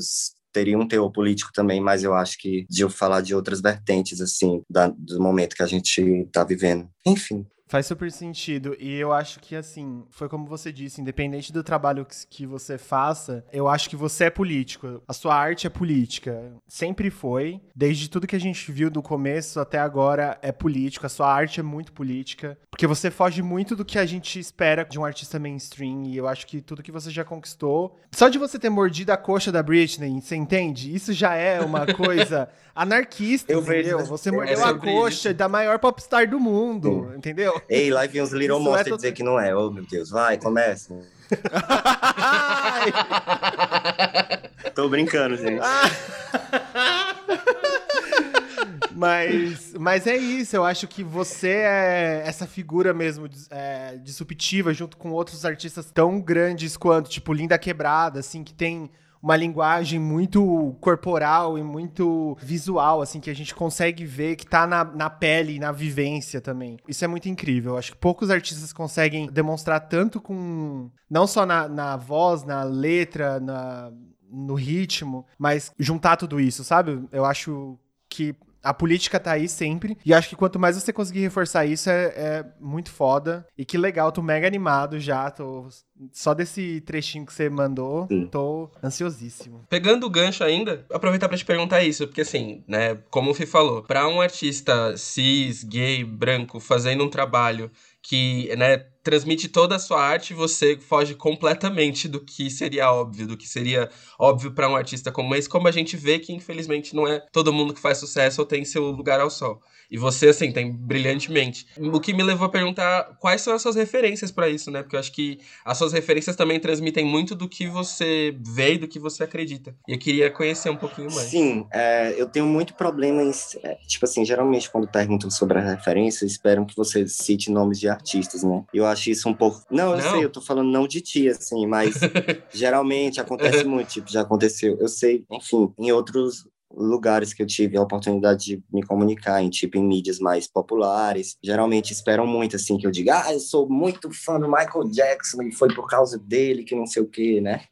teria 0.54 0.78
um 0.78 0.88
teor 0.88 1.10
político 1.12 1.52
também, 1.54 1.80
mas 1.80 2.04
eu 2.04 2.14
acho 2.14 2.38
que 2.38 2.66
de 2.70 2.82
eu 2.82 2.90
falar 2.90 3.22
de 3.22 3.34
outras 3.34 3.62
vertentes, 3.62 4.20
assim, 4.20 4.62
da- 4.70 4.94
do 4.98 5.22
momento 5.22 5.56
que 5.56 5.64
a 5.64 5.68
gente 5.68 6.02
está 6.02 6.44
vivendo. 6.44 6.90
Enfim, 7.06 7.46
Faz 7.72 7.86
super 7.86 8.12
sentido. 8.12 8.76
E 8.78 8.98
eu 8.98 9.14
acho 9.14 9.40
que, 9.40 9.56
assim, 9.56 10.04
foi 10.10 10.28
como 10.28 10.46
você 10.46 10.74
disse, 10.74 11.00
independente 11.00 11.54
do 11.54 11.64
trabalho 11.64 12.06
que, 12.30 12.46
você 12.46 12.78
faça, 12.78 13.46
eu 13.54 13.66
acho 13.66 13.90
que 13.90 13.96
você 13.96 14.26
é 14.26 14.30
político. 14.30 15.02
A 15.08 15.14
sua 15.14 15.34
arte 15.34 15.66
é 15.68 15.70
política. 15.70 16.52
Sempre 16.68 17.10
foi. 17.10 17.62
Desde 17.74 18.10
tudo 18.10 18.28
que 18.28 18.36
a 18.36 18.40
gente 18.40 18.70
viu 18.74 18.90
do 18.90 19.02
começo 19.02 19.58
até 19.58 19.80
agora 19.80 20.38
é 20.42 20.52
político. 20.52 21.06
A 21.06 21.10
sua 21.10 21.34
arte 21.34 21.62
é 21.62 21.64
muito 21.64 21.94
política. 21.94 22.58
Porque 22.70 22.86
você 22.86 23.10
foge 23.10 23.42
muito 23.42 23.74
do 23.74 23.86
que 23.86 23.98
a 23.98 24.06
gente 24.06 24.38
espera 24.38 24.84
de 24.84 25.00
um 25.00 25.06
artista 25.06 25.40
mainstream. 25.40 26.04
E 26.08 26.18
eu 26.18 26.28
acho 26.28 26.46
que 26.48 26.60
tudo 26.60 26.84
que 26.84 26.92
você 26.92 27.10
já 27.10 27.24
conquistou. 27.24 27.98
Só 28.12 28.28
de 28.28 28.38
você 28.38 28.60
ter 28.60 28.70
mordido 28.70 29.14
a 29.14 29.18
coxa 29.18 29.50
da 29.50 29.64
Britney, 29.64 30.20
você 30.20 30.36
entende? 30.36 30.94
Isso 30.94 31.14
já 31.14 31.36
é 31.36 31.62
uma 31.62 31.86
coisa 31.96 32.50
anarquista, 32.76 33.52
Eu 33.52 33.62
vejo, 33.62 33.80
entendeu? 33.80 33.98
né? 34.00 34.04
Você 34.06 34.30
É 34.30 34.32
mordeu 34.32 34.64
a 34.64 34.68
sobre 34.68 34.92
coxa 34.92 35.34
da 35.34 35.48
maior 35.48 35.80
popstar 35.80 36.30
do 36.30 36.40
mundo, 36.40 37.14
entendeu? 37.16 37.61
Ei, 37.70 37.90
lá 37.90 38.06
vem 38.06 38.22
os 38.22 38.32
Little 38.32 38.58
Isso 38.60 38.68
é 38.68 38.70
Monsters 38.70 38.90
todo- 38.90 38.98
dizer 38.98 39.14
que 39.14 39.24
não 39.24 39.40
é. 39.40 39.56
Oh, 39.56 39.72
meu 39.72 39.86
Deus, 39.86 40.10
vai, 40.10 40.38
começa. 40.38 40.94
Tô 44.76 44.90
brincando, 44.90 45.38
gente. 45.38 45.62
mas, 48.94 49.74
mas 49.80 50.06
é 50.08 50.16
isso, 50.16 50.56
eu 50.56 50.64
acho 50.66 50.88
que 50.88 51.04
você 51.04 51.50
é 51.50 52.24
essa 52.26 52.46
figura 52.46 52.94
mesmo 52.94 53.28
é, 53.50 53.98
disruptiva 53.98 54.74
junto 54.74 54.98
com 54.98 55.12
outros 55.12 55.46
artistas 55.46 55.90
tão 55.92 56.20
grandes 56.22 56.78
quanto, 56.78 57.10
tipo, 57.10 57.34
Linda 57.34 57.58
Quebrada, 57.58 58.20
assim, 58.20 58.44
que 58.44 58.54
tem 58.54 58.90
uma 59.22 59.36
linguagem 59.36 60.00
muito 60.00 60.76
corporal 60.82 61.58
e 61.58 61.64
muito 61.64 62.36
visual, 62.42 63.02
assim, 63.02 63.20
que 63.20 63.30
a 63.30 63.36
gente 63.36 63.54
consegue 63.54 64.04
ver 64.04 64.36
que 64.36 64.46
tá 64.46 64.66
na, 64.66 64.84
na 64.84 65.10
pele 65.10 65.60
na 65.60 65.72
vivência 65.72 66.42
também. 66.42 66.78
Isso 66.88 67.06
é 67.06 67.08
muito 67.08 67.30
incrível. 67.30 67.78
Acho 67.78 67.92
que 67.92 67.98
poucos 67.98 68.30
artistas 68.30 68.74
conseguem 68.74 69.28
demonstrar 69.32 69.80
tanto 69.82 70.20
com. 70.20 70.90
Não 71.10 71.28
só 71.28 71.46
na, 71.46 71.68
na 71.68 71.96
voz, 71.98 72.44
na 72.44 72.64
letra, 72.64 73.40
na, 73.40 73.92
no 74.32 74.56
ritmo, 74.56 75.26
mas 75.38 75.72
juntar 75.78 76.18
tudo 76.18 76.40
isso, 76.40 76.64
sabe? 76.64 77.04
Eu 77.12 77.26
acho 77.26 77.78
que 78.10 78.36
a 78.64 78.74
política 78.74 79.20
tá 79.20 79.32
aí 79.32 79.48
sempre. 79.48 79.98
E 80.06 80.14
acho 80.14 80.30
que 80.30 80.36
quanto 80.36 80.60
mais 80.60 80.76
você 80.76 80.94
conseguir 80.94 81.22
reforçar 81.22 81.66
isso, 81.66 81.90
é, 81.90 82.06
é 82.16 82.46
muito 82.60 82.92
foda. 82.92 83.46
E 83.58 83.66
que 83.66 83.78
legal, 83.78 84.12
tô 84.12 84.22
mega 84.22 84.48
animado 84.48 85.00
já. 85.00 85.30
Tô, 85.32 85.68
só 86.12 86.34
desse 86.34 86.82
trechinho 86.82 87.26
que 87.26 87.34
você 87.34 87.50
mandou, 87.50 88.08
Sim. 88.08 88.28
tô 88.28 88.70
ansiosíssimo. 88.84 89.66
Pegando 89.70 90.06
o 90.06 90.10
gancho 90.10 90.44
ainda, 90.44 90.86
aproveitar 90.92 91.28
pra 91.28 91.38
te 91.38 91.46
perguntar 91.46 91.84
isso, 91.84 92.08
porque 92.08 92.22
assim, 92.22 92.64
né, 92.68 92.96
como 93.10 93.32
o 93.32 93.34
Fih 93.34 93.46
falou, 93.46 93.84
pra 93.84 94.08
um 94.08 94.22
artista 94.22 94.96
cis, 94.98 95.64
gay, 95.64 96.04
branco, 96.04 96.60
fazendo 96.60 97.04
um 97.04 97.10
trabalho 97.10 97.72
que, 98.02 98.54
né, 98.56 98.86
transmite 99.04 99.48
toda 99.48 99.76
a 99.76 99.80
sua 99.80 100.02
arte, 100.02 100.34
você 100.34 100.78
foge 100.78 101.16
completamente 101.16 102.08
do 102.08 102.20
que 102.20 102.50
seria 102.50 102.92
óbvio, 102.92 103.28
do 103.28 103.38
que 103.38 103.48
seria 103.48 103.90
óbvio 104.18 104.52
pra 104.52 104.70
um 104.70 104.76
artista 104.76 105.12
como 105.12 105.36
esse, 105.36 105.50
como 105.50 105.68
a 105.68 105.72
gente 105.72 105.98
vê 105.98 106.20
que 106.20 106.34
infelizmente 106.34 106.96
não 106.96 107.08
é 107.08 107.20
todo 107.32 107.54
mundo 107.54 107.74
que 107.74 107.80
faz 107.80 107.98
sucesso 107.98 108.42
ou 108.42 108.48
tem 108.48 108.64
seu 108.66 108.92
lugar 108.92 109.20
ao 109.20 109.30
sol. 109.30 109.62
E 109.90 109.98
você, 109.98 110.30
assim, 110.30 110.54
tem 110.54 110.72
brilhantemente. 110.72 111.68
O 111.78 112.00
que 112.00 112.14
me 112.14 112.24
levou 112.24 112.46
a 112.48 112.50
perguntar 112.50 113.18
quais 113.20 113.42
são 113.42 113.54
as 113.54 113.62
suas 113.62 113.76
referências 113.76 114.32
pra 114.32 114.48
isso, 114.48 114.72
né? 114.72 114.82
Porque 114.82 114.96
eu 114.96 115.00
acho 115.02 115.12
que 115.12 115.40
as 115.66 115.78
suas 115.78 115.91
referências 115.94 116.36
também 116.36 116.60
transmitem 116.60 117.06
muito 117.06 117.36
do 117.36 117.48
que 117.48 117.68
você 117.68 118.36
vê 118.40 118.74
e 118.74 118.78
do 118.78 118.88
que 118.88 119.00
você 119.00 119.24
acredita. 119.24 119.76
E 119.88 119.94
eu 119.94 120.00
queria 120.00 120.30
conhecer 120.30 120.70
um 120.70 120.76
pouquinho 120.76 121.12
mais. 121.12 121.30
Sim, 121.30 121.66
é, 121.72 122.14
eu 122.18 122.28
tenho 122.28 122.46
muito 122.46 122.74
problema 122.74 123.22
em. 123.24 123.32
é, 123.64 123.76
Tipo 123.88 124.06
assim, 124.06 124.24
geralmente 124.26 124.70
quando 124.70 124.88
perguntam 124.88 125.30
sobre 125.30 125.58
a 125.58 125.62
referência, 125.62 126.26
esperam 126.26 126.66
que 126.66 126.76
você 126.76 127.08
cite 127.08 127.52
nomes 127.52 127.80
de 127.80 127.88
artistas, 127.88 128.44
né? 128.44 128.64
Eu 128.74 128.86
acho 128.86 129.10
isso 129.10 129.28
um 129.30 129.34
pouco. 129.34 129.62
Não, 129.70 129.92
eu 129.92 129.98
Não. 130.02 130.12
sei, 130.12 130.24
eu 130.24 130.30
tô 130.30 130.42
falando 130.42 130.70
não 130.72 130.88
de 130.88 131.02
ti, 131.02 131.28
assim, 131.30 131.66
mas 131.68 131.96
geralmente 132.54 133.20
acontece 133.20 133.64
muito, 133.64 133.88
tipo, 133.90 134.12
já 134.12 134.22
aconteceu. 134.22 134.78
Eu 134.80 134.88
sei, 134.88 135.26
enfim, 135.32 135.74
em 135.80 135.92
outros 135.92 136.48
lugares 136.76 137.34
que 137.34 137.42
eu 137.42 137.48
tive 137.48 137.78
a 137.78 137.82
oportunidade 137.82 138.46
de 138.46 138.64
me 138.72 138.84
comunicar, 138.84 139.42
em 139.42 139.50
tipo 139.50 139.78
em 139.78 139.84
mídias 139.84 140.20
mais 140.20 140.48
populares, 140.48 141.38
geralmente 141.44 141.92
esperam 141.92 142.26
muito 142.26 142.56
assim 142.56 142.78
que 142.78 142.86
eu 142.88 142.92
diga, 142.92 143.24
ah, 143.26 143.34
eu 143.34 143.40
sou 143.40 143.68
muito 143.70 144.10
fã 144.12 144.40
do 144.40 144.48
Michael 144.48 144.90
Jackson 144.92 145.44
e 145.44 145.52
foi 145.52 145.74
por 145.74 145.88
causa 145.88 146.18
dele 146.18 146.64
que 146.64 146.76
não 146.76 146.86
sei 146.86 147.02
o 147.04 147.08
quê, 147.08 147.40
né? 147.42 147.64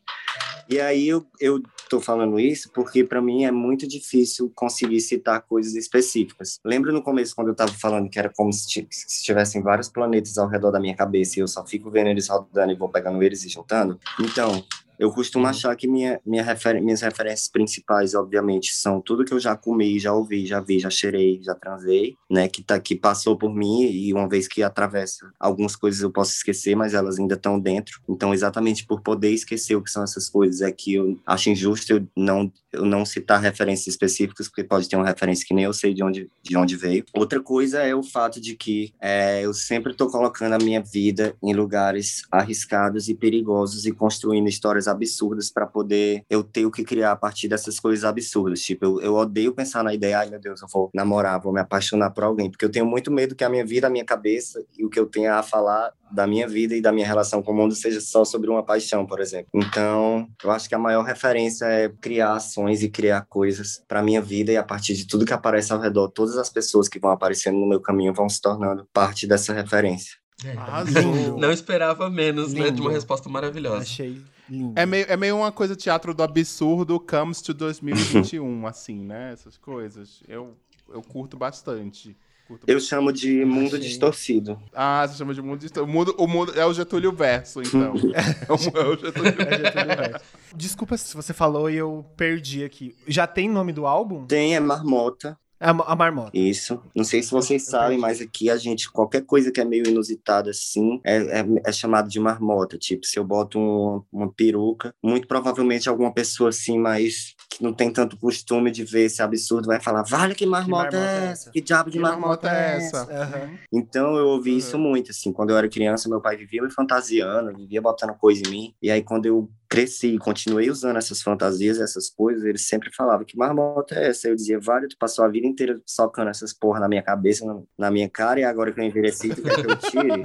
E 0.70 0.80
aí 0.80 1.08
eu, 1.08 1.26
eu 1.40 1.60
tô 1.90 2.00
falando 2.00 2.40
isso 2.40 2.70
porque 2.72 3.04
para 3.04 3.20
mim 3.20 3.44
é 3.44 3.52
muito 3.52 3.88
difícil 3.88 4.52
conseguir 4.54 5.02
citar 5.02 5.42
coisas 5.42 5.74
específicas. 5.74 6.60
Lembra 6.64 6.92
no 6.92 7.02
começo 7.02 7.36
quando 7.36 7.48
eu 7.48 7.56
tava 7.56 7.72
falando 7.74 8.08
que 8.08 8.20
era 8.20 8.32
como 8.36 8.54
se, 8.54 8.68
ti- 8.68 8.88
se 8.92 9.24
tivessem 9.24 9.64
vários 9.64 9.90
planetas 9.90 10.38
ao 10.38 10.48
redor 10.48 10.70
da 10.70 10.80
minha 10.80 10.96
cabeça 10.96 11.40
e 11.40 11.42
eu 11.42 11.48
só 11.48 11.66
fico 11.66 11.90
vendo 11.90 12.10
eles 12.12 12.28
rodando 12.28 12.72
e 12.72 12.76
vou 12.76 12.88
pegando 12.88 13.24
eles 13.24 13.44
e 13.44 13.50
juntando? 13.50 14.00
Então, 14.20 14.64
Eu 15.00 15.12
costumo 15.12 15.48
achar 15.48 15.74
que 15.78 15.88
minha, 15.88 16.20
minha 16.26 16.44
refer 16.44 16.82
minhas 16.82 17.02
referências 17.02 17.48
principais, 17.48 18.14
obviamente, 18.14 18.76
são 18.76 19.00
tudo 19.00 19.24
que 19.24 19.34
eu 19.34 19.40
já 19.40 19.56
comi, 19.56 19.98
já 19.98 20.12
ouvi, 20.14 20.46
já 20.46 20.60
vi, 20.60 20.78
já 20.78 20.90
cheirei, 20.90 21.42
já 21.42 21.56
transei, 21.56 22.18
né? 22.30 22.50
Que, 22.50 22.62
tá, 22.62 22.78
que 22.78 22.96
passou 22.96 23.38
por 23.38 23.56
mim 23.56 23.90
e 23.90 24.14
uma 24.14 24.28
vez 24.28 24.46
que 24.46 24.62
atravessa 24.62 25.32
algumas 25.40 25.78
coisas 25.78 26.02
eu 26.02 26.12
posso 26.12 26.34
esquecer, 26.34 26.76
mas 26.76 26.94
elas 26.94 27.18
ainda 27.18 27.36
estão 27.36 27.58
dentro. 27.58 28.02
Então, 28.10 28.34
exatamente 28.34 28.86
por 28.86 29.02
poder 29.02 29.32
esquecer 29.32 29.76
o 29.76 29.82
que 29.82 29.90
são 29.90 30.04
essas 30.04 30.28
coisas, 30.28 30.60
é 30.60 30.70
que 30.70 30.96
eu 30.96 31.18
acho 31.26 31.50
injusto 31.50 31.94
eu 31.94 32.06
não, 32.18 32.52
eu 32.74 32.84
não 32.84 33.06
citar 33.06 33.40
referências 33.40 33.88
específicas, 33.88 34.50
porque 34.50 34.66
pode 34.66 34.90
ter 34.90 34.98
uma 34.98 35.06
referência 35.06 35.46
que 35.48 35.54
nem 35.54 35.64
eu 35.64 35.74
sei 35.74 35.94
de 35.94 36.04
onde, 36.04 36.30
de 36.44 36.58
onde 36.58 36.76
veio. 36.76 37.06
Outra 37.14 37.40
coisa 37.42 37.80
é 37.80 37.96
o 37.96 38.04
fato 38.04 38.42
de 38.42 38.54
que 38.54 38.94
é, 39.00 39.46
eu 39.46 39.54
sempre 39.54 39.94
estou 39.94 40.10
colocando 40.10 40.54
a 40.54 40.58
minha 40.58 40.82
vida 40.82 41.34
em 41.42 41.54
lugares 41.54 42.24
arriscados 42.30 43.08
e 43.08 43.16
perigosos 43.16 43.86
e 43.86 43.94
construindo 43.94 44.50
histórias 44.50 44.89
absurdas 44.90 45.50
para 45.50 45.66
poder 45.66 46.24
eu 46.30 46.44
ter 46.44 46.66
o 46.66 46.72
que 46.72 46.84
criar 46.84 47.12
a 47.12 47.16
partir 47.16 47.48
dessas 47.48 47.80
coisas 47.80 48.04
absurdas. 48.04 48.62
Tipo, 48.62 48.86
eu, 48.86 49.02
eu 49.02 49.16
odeio 49.16 49.54
pensar 49.54 49.84
na 49.84 49.94
ideia, 49.94 50.20
ai 50.20 50.30
meu 50.30 50.40
Deus, 50.40 50.62
eu 50.62 50.68
vou 50.68 50.90
namorar, 50.94 51.40
vou 51.40 51.54
me 51.54 51.62
apaixonar 51.62 52.10
por 52.12 52.24
alguém, 52.24 52.50
porque 52.50 52.66
eu 52.66 52.72
tenho 52.72 52.86
muito 52.86 53.12
medo 53.12 53.36
que 53.36 53.44
a 53.44 53.50
minha 53.50 53.66
vida, 53.66 53.88
a 53.88 53.90
minha 53.90 54.06
cabeça 54.06 54.64
e 54.78 54.86
o 54.86 54.90
que 54.90 55.00
eu 55.00 55.06
tenha 55.06 55.36
a 55.36 55.44
falar 55.44 55.94
da 56.12 56.26
minha 56.26 56.48
vida 56.48 56.76
e 56.76 56.82
da 56.82 56.92
minha 56.92 57.06
relação 57.06 57.42
com 57.42 57.52
o 57.52 57.56
mundo 57.56 57.76
seja 57.76 58.02
só 58.02 58.26
sobre 58.26 58.50
uma 58.50 58.64
paixão, 58.64 59.06
por 59.06 59.20
exemplo. 59.20 59.50
Então, 59.54 60.28
eu 60.44 60.52
acho 60.52 60.68
que 60.68 60.76
a 60.76 60.80
maior 60.80 61.04
referência 61.04 61.66
é 61.66 61.90
criar 61.90 62.34
ações 62.34 62.82
e 62.82 62.90
criar 62.90 63.26
coisas 63.30 63.84
para 63.88 64.02
minha 64.02 64.22
vida 64.22 64.52
e 64.52 64.58
a 64.58 64.64
partir 64.64 64.96
de 64.96 65.06
tudo 65.08 65.26
que 65.26 65.34
aparece 65.34 65.72
ao 65.72 65.80
redor, 65.80 66.10
todas 66.10 66.38
as 66.38 66.50
pessoas 66.50 66.88
que 66.88 67.00
vão 67.00 67.12
aparecendo 67.12 67.58
no 67.58 67.68
meu 67.68 67.80
caminho 67.80 68.14
vão 68.14 68.28
se 68.28 68.42
tornando 68.42 68.88
parte 68.92 69.28
dessa 69.28 69.54
referência. 69.54 70.18
É, 70.46 70.52
Arrasou. 70.52 71.38
Não 71.38 71.52
esperava 71.52 72.10
menos, 72.10 72.54
né? 72.54 72.62
De 72.62 72.70
Lindo. 72.70 72.82
uma 72.84 72.92
resposta 72.92 73.30
maravilhosa. 73.30 73.82
Achei 73.82 74.22
lindo. 74.50 74.74
É 74.80 74.86
meio, 74.86 75.06
é 75.08 75.18
meio 75.18 75.38
uma 75.38 75.52
coisa 75.52 75.76
teatro 75.76 76.14
do 76.14 76.24
absurdo 76.24 77.00
comes 77.00 77.42
to 77.42 77.54
2021, 77.54 78.66
assim, 78.68 79.04
né? 79.04 79.32
Essas 79.34 79.58
coisas. 79.58 80.22
Eu, 80.28 80.56
eu 80.90 81.02
curto 81.02 81.38
bastante. 81.38 82.16
Curto 82.48 82.64
Eu 82.68 82.80
chamo 82.80 83.14
de 83.14 83.46
mundo 83.46 83.76
Achei. 83.76 83.80
distorcido. 83.80 84.60
Ah, 84.74 85.06
você 85.08 85.18
chama 85.18 85.34
de 85.34 85.42
mundo 85.42 85.60
distorcido. 85.60 85.90
O 85.90 85.94
mundo, 85.94 86.16
o 86.18 86.28
mundo 86.28 86.60
é 86.60 86.66
o 86.66 86.74
Getúlio 86.74 87.12
Verso, 87.12 87.62
então. 87.62 87.94
é, 88.14 88.52
o, 88.52 88.78
é 88.78 88.88
o 88.88 88.98
Getúlio 88.98 89.42
É 89.42 89.58
Getúlio 89.58 89.88
Vargas. 89.96 90.22
Desculpa 90.56 90.98
se 90.98 91.16
você 91.16 91.32
falou 91.32 91.70
e 91.70 91.76
eu 91.76 92.06
perdi 92.18 92.64
aqui. 92.64 92.96
Já 93.08 93.28
tem 93.28 93.48
nome 93.48 93.72
do 93.72 93.86
álbum? 93.86 94.26
Tem 94.26 94.56
é 94.56 94.60
marmota, 94.60 95.38
A, 95.60 95.72
a 95.72 95.96
Marmota. 95.96 96.32
Isso. 96.34 96.82
Não 96.96 97.04
sei 97.04 97.22
se 97.22 97.32
vocês 97.32 97.64
sabem, 97.64 97.98
mas 97.98 98.22
aqui 98.22 98.50
a 98.50 98.56
gente, 98.58 98.90
qualquer 98.92 99.26
coisa 99.26 99.52
que 99.52 99.60
é 99.60 99.66
meio 99.66 99.86
inusitada 99.88 100.52
assim, 100.52 101.02
é, 101.04 101.18
é, 101.42 101.46
é 101.66 101.72
chamado 101.72 102.08
de 102.08 102.20
marmota. 102.20 102.78
Tipo, 102.78 103.06
se 103.06 103.20
eu 103.20 103.24
boto 103.26 103.60
um- 103.60 104.02
uma 104.12 104.32
peruca, 104.32 104.94
muito 105.04 105.28
provavelmente 105.28 105.90
alguma 105.90 106.14
pessoa 106.14 106.50
assim, 106.50 106.80
mais 106.80 107.36
que 107.50 107.62
não 107.64 107.74
tem 107.74 107.92
tanto 107.92 108.16
costume 108.18 108.72
de 108.72 108.84
ver 108.86 109.06
esse 109.06 109.22
absurdo, 109.22 109.68
vai 109.68 109.82
falar: 109.82 110.04
Vale, 110.04 110.34
que 110.34 110.46
marmota, 110.46 110.84
marmota 110.84 110.98
é 110.98 111.02
é 111.02 111.24
essa? 111.24 111.32
essa? 111.32 111.52
Que 111.52 111.62
diabo 111.62 111.90
de 111.90 111.98
Que 111.98 112.02
marmota, 112.02 112.48
é 112.50 112.78
essa? 112.78 113.02
Aham. 113.12 113.50
Então 113.74 114.16
eu 114.16 114.28
ouvi 114.28 114.56
isso 114.56 114.78
muito, 114.80 115.12
assim. 115.12 115.34
Quando 115.34 115.50
eu 115.50 115.58
era 115.58 115.68
criança, 115.68 116.08
meu 116.08 116.22
pai 116.22 116.38
vivia 116.38 116.62
me 116.62 116.72
fantasiando, 116.72 117.56
vivia 117.58 117.82
botando 117.82 118.14
coisa 118.18 118.42
em 118.48 118.50
mim. 118.50 118.74
E 118.82 118.90
aí, 118.90 119.04
quando 119.04 119.26
eu 119.26 119.50
cresci 119.70 120.16
e 120.16 120.18
continuei 120.18 120.70
usando 120.70 120.98
essas 120.98 121.22
fantasias, 121.22 121.80
essas 121.80 122.10
coisas, 122.10 122.44
ele 122.44 122.58
sempre 122.58 122.92
falava 122.92 123.24
que 123.24 123.38
marmota 123.38 123.96
é 123.96 124.10
essa. 124.10 124.28
Eu 124.28 124.36
dizia, 124.36 124.60
vale, 124.60 124.88
tu 124.88 124.98
passou 124.98 125.24
a 125.24 125.28
vida 125.28 125.46
inteira 125.46 125.80
socando 125.86 126.32
essas 126.32 126.52
porra 126.52 126.80
na 126.80 126.90
minha 126.90 127.04
cabeça, 127.04 127.46
na, 127.46 127.62
na 127.78 127.92
minha 127.92 128.10
cara, 128.10 128.40
e 128.40 128.44
agora 128.44 128.74
que 128.74 128.80
eu 128.80 128.84
envelheci, 128.84 129.30
tu 129.30 129.44
quer 129.44 129.64
que 129.64 129.72
eu 129.72 129.76
tire? 129.76 130.24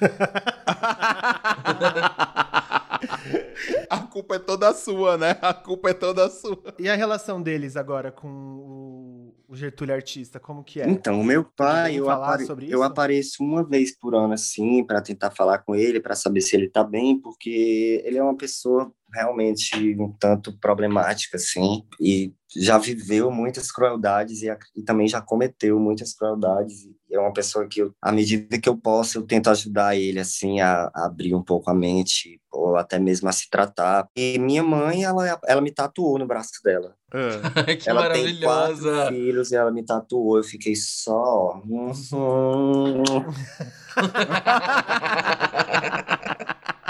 A 3.88 3.98
culpa 3.98 4.36
é 4.36 4.38
toda 4.38 4.72
sua, 4.72 5.16
né? 5.16 5.36
A 5.40 5.54
culpa 5.54 5.90
é 5.90 5.94
toda 5.94 6.28
sua. 6.28 6.74
E 6.78 6.88
a 6.88 6.94
relação 6.94 7.42
deles 7.42 7.76
agora 7.76 8.10
com 8.10 8.28
o, 8.28 9.29
o 9.50 9.56
Getúlio 9.56 9.92
artista, 9.92 10.38
como 10.38 10.62
que 10.62 10.80
é? 10.80 10.88
Então, 10.88 11.20
o 11.20 11.24
meu 11.24 11.44
pai, 11.44 11.96
eu, 11.96 12.08
apare- 12.08 12.46
eu 12.68 12.84
apareço 12.84 13.42
uma 13.42 13.64
vez 13.66 13.98
por 13.98 14.14
ano, 14.14 14.32
assim, 14.32 14.84
para 14.84 15.02
tentar 15.02 15.32
falar 15.32 15.58
com 15.58 15.74
ele, 15.74 15.98
para 15.98 16.14
saber 16.14 16.40
se 16.40 16.54
ele 16.54 16.70
tá 16.70 16.84
bem, 16.84 17.20
porque 17.20 18.00
ele 18.04 18.16
é 18.16 18.22
uma 18.22 18.36
pessoa 18.36 18.92
realmente 19.12 19.76
um 19.98 20.12
tanto 20.12 20.56
problemática, 20.60 21.36
assim, 21.36 21.84
e 22.00 22.32
já 22.56 22.78
viveu 22.78 23.28
muitas 23.32 23.72
crueldades 23.72 24.42
e, 24.42 24.48
a- 24.48 24.58
e 24.76 24.82
também 24.84 25.08
já 25.08 25.20
cometeu 25.20 25.80
muitas 25.80 26.14
crueldades. 26.14 26.84
E 27.08 27.16
é 27.16 27.18
uma 27.18 27.32
pessoa 27.32 27.66
que, 27.66 27.82
eu, 27.82 27.92
à 28.00 28.12
medida 28.12 28.56
que 28.60 28.68
eu 28.68 28.76
posso, 28.76 29.18
eu 29.18 29.26
tento 29.26 29.50
ajudar 29.50 29.96
ele, 29.96 30.20
assim, 30.20 30.60
a, 30.60 30.88
a 30.94 31.06
abrir 31.06 31.34
um 31.34 31.42
pouco 31.42 31.68
a 31.70 31.74
mente, 31.74 32.40
ou 32.52 32.76
até 32.76 33.00
mesmo 33.00 33.28
a 33.28 33.32
se 33.32 33.50
tratar. 33.50 34.06
E 34.16 34.38
minha 34.38 34.62
mãe, 34.62 35.02
ela, 35.02 35.40
ela 35.44 35.60
me 35.60 35.72
tatuou 35.72 36.16
no 36.20 36.26
braço 36.26 36.62
dela. 36.62 36.94
Ah. 37.12 37.64
Que 37.76 37.88
Ela 37.90 38.10
tem 38.10 38.40
quatro 38.40 38.84
maravilhosa. 38.84 39.08
filhos 39.08 39.50
e 39.50 39.56
ela 39.56 39.70
me 39.70 39.82
tatuou. 39.82 40.36
Eu 40.38 40.44
fiquei 40.44 40.74
só. 40.76 41.60
Uhum. 41.68 41.92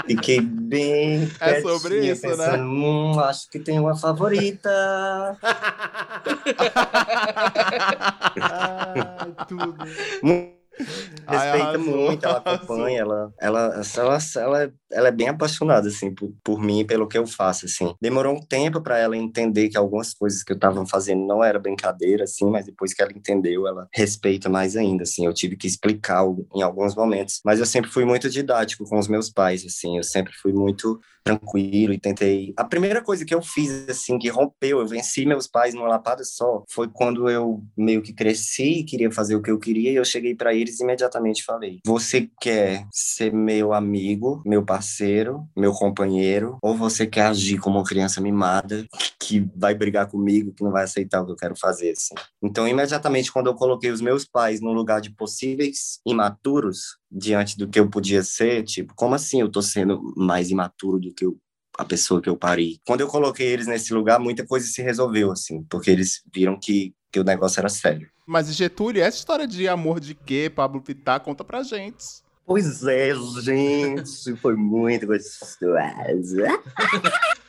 Fiquei 0.05 0.41
bem. 0.41 1.29
É 1.39 1.61
sobre 1.61 1.99
isso, 2.05 2.25
né? 2.27 2.31
pensando, 2.35 2.63
Hum, 2.63 3.19
acho 3.19 3.49
que 3.49 3.59
tem 3.59 3.79
uma 3.79 3.95
favorita. 3.95 4.69
Ai, 8.41 9.33
tudo. 9.47 9.75
Respeita 11.27 11.77
muito, 11.77 12.25
ela 12.25 12.37
acompanha, 12.37 12.99
ela, 12.99 13.33
ela, 13.39 13.81
ela, 13.97 14.17
ela, 14.35 14.73
ela 14.91 15.07
é 15.07 15.11
bem 15.11 15.29
apaixonada, 15.29 15.87
assim, 15.87 16.13
por, 16.13 16.33
por 16.43 16.61
mim 16.61 16.79
e 16.79 16.85
pelo 16.85 17.07
que 17.07 17.17
eu 17.17 17.25
faço, 17.25 17.65
assim. 17.65 17.93
Demorou 18.01 18.35
um 18.35 18.41
tempo 18.41 18.81
para 18.81 18.97
ela 18.97 19.15
entender 19.15 19.69
que 19.69 19.77
algumas 19.77 20.13
coisas 20.13 20.43
que 20.43 20.51
eu 20.51 20.59
tava 20.59 20.85
fazendo 20.85 21.25
não 21.25 21.43
era 21.43 21.59
brincadeira, 21.59 22.23
assim, 22.23 22.49
mas 22.49 22.65
depois 22.65 22.93
que 22.93 23.01
ela 23.01 23.11
entendeu, 23.11 23.67
ela 23.67 23.87
respeita 23.93 24.49
mais 24.49 24.75
ainda, 24.75 25.03
assim. 25.03 25.25
Eu 25.25 25.33
tive 25.33 25.55
que 25.55 25.67
explicar 25.67 26.23
em 26.53 26.61
alguns 26.61 26.95
momentos, 26.95 27.41
mas 27.45 27.59
eu 27.59 27.65
sempre 27.65 27.89
fui 27.89 28.05
muito 28.05 28.29
didático 28.29 28.83
com 28.85 28.97
os 28.97 29.07
meus 29.07 29.29
pais, 29.29 29.65
assim. 29.65 29.97
Eu 29.97 30.03
sempre 30.03 30.33
fui 30.33 30.51
muito 30.51 30.99
tranquilo 31.23 31.93
e 31.93 31.99
tentei. 31.99 32.53
A 32.57 32.63
primeira 32.63 33.01
coisa 33.01 33.25
que 33.25 33.33
eu 33.33 33.41
fiz, 33.41 33.89
assim, 33.89 34.17
que 34.17 34.29
rompeu, 34.29 34.79
eu 34.79 34.87
venci 34.87 35.25
meus 35.25 35.47
pais 35.47 35.73
numa 35.73 35.87
lapada 35.87 36.23
só, 36.23 36.63
foi 36.69 36.87
quando 36.87 37.29
eu 37.29 37.63
meio 37.77 38.01
que 38.01 38.13
cresci 38.13 38.83
queria 38.83 39.11
fazer 39.11 39.35
o 39.35 39.41
que 39.41 39.51
eu 39.51 39.59
queria, 39.59 39.91
e 39.91 39.95
eu 39.95 40.05
cheguei 40.05 40.35
para 40.35 40.53
eles 40.53 40.79
e 40.79 40.83
imediatamente 40.83 41.43
falei: 41.43 41.79
Você 41.85 42.29
quer 42.39 42.85
ser 42.91 43.33
meu 43.33 43.73
amigo, 43.73 44.41
meu 44.45 44.63
parceiro, 44.63 45.47
meu 45.55 45.73
companheiro, 45.73 46.57
ou 46.61 46.75
você 46.75 47.05
quer 47.05 47.27
agir 47.27 47.57
como 47.57 47.77
uma 47.77 47.85
criança 47.85 48.21
mimada 48.21 48.85
que 49.19 49.47
vai 49.55 49.73
brigar 49.73 50.07
comigo, 50.07 50.53
que 50.53 50.63
não 50.63 50.71
vai 50.71 50.83
aceitar 50.83 51.21
o 51.21 51.25
que 51.25 51.31
eu 51.31 51.37
quero 51.37 51.55
fazer, 51.55 51.91
assim? 51.91 52.15
Então, 52.41 52.67
imediatamente, 52.67 53.31
quando 53.31 53.47
eu 53.47 53.55
coloquei 53.55 53.91
os 53.91 54.01
meus 54.01 54.25
pais 54.25 54.61
no 54.61 54.73
lugar 54.73 54.99
de 55.01 55.11
possíveis 55.11 55.99
imaturos, 56.05 56.97
diante 57.11 57.57
do 57.57 57.67
que 57.67 57.79
eu 57.79 57.89
podia 57.89 58.23
ser, 58.23 58.63
tipo, 58.63 58.93
como 58.95 59.13
assim 59.15 59.41
eu 59.41 59.49
tô 59.49 59.61
sendo 59.61 60.01
mais 60.15 60.49
imaturo 60.49 60.99
do 60.99 61.13
que 61.13 61.25
eu, 61.25 61.37
a 61.77 61.83
pessoa 61.83 62.21
que 62.21 62.29
eu 62.29 62.37
pari? 62.37 62.79
Quando 62.85 63.01
eu 63.01 63.07
coloquei 63.07 63.47
eles 63.47 63.67
nesse 63.67 63.93
lugar, 63.93 64.19
muita 64.19 64.45
coisa 64.45 64.65
se 64.65 64.81
resolveu, 64.81 65.31
assim, 65.31 65.63
porque 65.69 65.91
eles 65.91 66.21
viram 66.33 66.57
que, 66.57 66.93
que 67.11 67.19
o 67.19 67.23
negócio 67.23 67.59
era 67.59 67.69
sério. 67.69 68.09
Mas 68.25 68.53
Getúlio, 68.55 69.03
essa 69.03 69.17
história 69.17 69.47
de 69.47 69.67
amor 69.67 69.99
de 69.99 70.15
quê, 70.15 70.49
Pablo 70.53 70.81
Vittar, 70.85 71.19
conta 71.19 71.43
pra 71.43 71.63
gente. 71.63 72.05
Pois 72.45 72.83
é, 72.85 73.11
gente, 73.41 74.35
foi 74.37 74.55
muito 74.55 75.07
gostoso. 75.07 75.67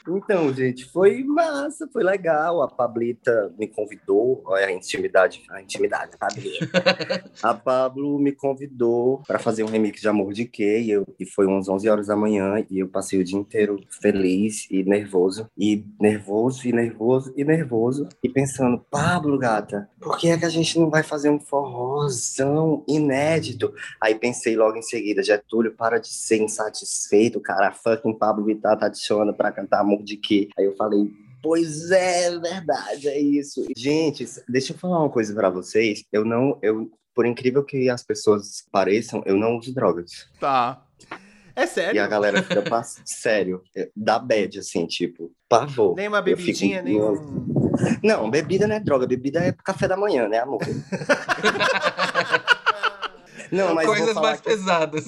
Então, 0.09 0.53
gente, 0.53 0.85
foi 0.85 1.23
massa, 1.23 1.89
foi 1.93 2.03
legal. 2.03 2.63
A 2.63 2.69
Pablita 2.69 3.55
me 3.59 3.69
convidou, 3.69 4.43
olha 4.45 4.67
a 4.67 4.73
intimidade, 4.73 5.43
a 5.51 5.63
intimidade, 5.63 6.17
Pablita. 6.19 6.63
A 7.43 7.55
Pablo 7.55 8.19
me 8.19 8.33
convidou 8.33 9.23
para 9.27 9.39
fazer 9.39 9.63
um 9.63 9.69
remix 9.69 10.01
de 10.01 10.09
Amor 10.09 10.33
de 10.33 10.45
Quê, 10.45 10.81
e, 10.81 10.91
eu, 10.91 11.07
e 11.19 11.27
foi 11.27 11.47
umas 11.47 11.69
11 11.69 11.89
horas 11.89 12.07
da 12.07 12.17
manhã, 12.17 12.65
e 12.71 12.79
eu 12.79 12.89
passei 12.89 13.21
o 13.21 13.25
dia 13.25 13.39
inteiro 13.39 13.81
feliz 13.91 14.67
e 14.71 14.83
nervoso, 14.83 15.49
e 15.57 15.85
nervoso, 16.01 16.67
e 16.67 16.73
nervoso, 16.73 17.33
e 17.37 17.45
nervoso, 17.45 18.09
e 18.23 18.29
pensando, 18.29 18.85
Pablo, 18.91 19.39
gata, 19.39 19.89
por 20.01 20.19
que 20.19 20.29
é 20.29 20.39
que 20.39 20.45
a 20.45 20.49
gente 20.49 20.79
não 20.79 20.91
vai 20.91 21.03
fazer 21.03 21.31
um 21.31 21.41
forrozão 21.41 22.85
inédito? 22.89 23.73
Aí 24.01 24.15
pensei 24.15 24.57
logo 24.57 24.77
em 24.77 24.83
seguida, 24.83 25.23
Getúlio, 25.23 25.75
para 25.75 25.99
de 25.99 26.09
ser 26.09 26.39
insatisfeito, 26.39 27.41
cara, 27.41 27.73
fucking 27.73 28.17
Pablo 28.17 28.45
Vittar 28.45 28.79
tá 28.79 28.91
te 28.91 28.99
chamando 28.99 29.35
pra 29.35 29.53
cantar 29.53 29.85
Amor 29.93 30.03
de 30.05 30.17
Quê? 30.17 30.49
Aí 30.59 30.65
eu 30.65 30.75
falei, 30.77 31.11
Pois 31.43 31.91
é, 31.91 32.39
verdade, 32.39 33.09
é 33.09 33.21
isso. 33.21 33.67
Gente, 33.77 34.25
deixa 34.49 34.73
eu 34.73 34.79
falar 34.79 35.01
uma 35.01 35.11
coisa 35.11 35.35
pra 35.35 35.51
vocês. 35.51 36.05
Eu 36.13 36.25
não, 36.25 36.57
eu, 36.63 36.89
por 37.15 37.27
incrível 37.27 37.65
que 37.65 37.91
as 37.91 38.03
pessoas 38.05 38.65
pareçam, 38.71 39.23
eu 39.27 39.37
não 39.37 39.59
uso 39.59 39.75
drogas. 39.75 40.29
Tá. 40.39 40.87
É 41.55 41.65
E 41.65 41.67
sério? 41.67 42.03
a 42.03 42.07
galera 42.07 42.43
fica 42.43 42.63
passando, 42.63 43.03
sério, 43.09 43.63
é, 43.77 43.91
dá 43.95 44.19
bad, 44.19 44.59
assim, 44.61 44.87
tipo, 44.87 45.31
pavor. 45.49 45.95
Nem 45.97 46.09
uma 46.09 46.19
Eu 46.19 46.25
fico- 46.25 46.37
bebidinha, 46.39 46.81
nem 46.81 46.99
um... 47.03 47.13
Não, 48.03 48.31
bebida 48.31 48.67
não 48.69 48.77
é 48.77 48.81
droga, 48.81 49.07
bebida 49.07 49.41
é 49.41 49.53
café 49.53 49.87
da 49.89 49.97
manhã, 49.97 50.29
né, 50.29 50.39
amor? 50.39 50.61
não, 53.51 53.75
mas 53.75 53.87
vou 53.87 53.97
Coisas 53.97 54.15
falar 54.15 54.29
mais 54.29 54.41
que- 54.41 54.49
pesadas. 54.49 55.05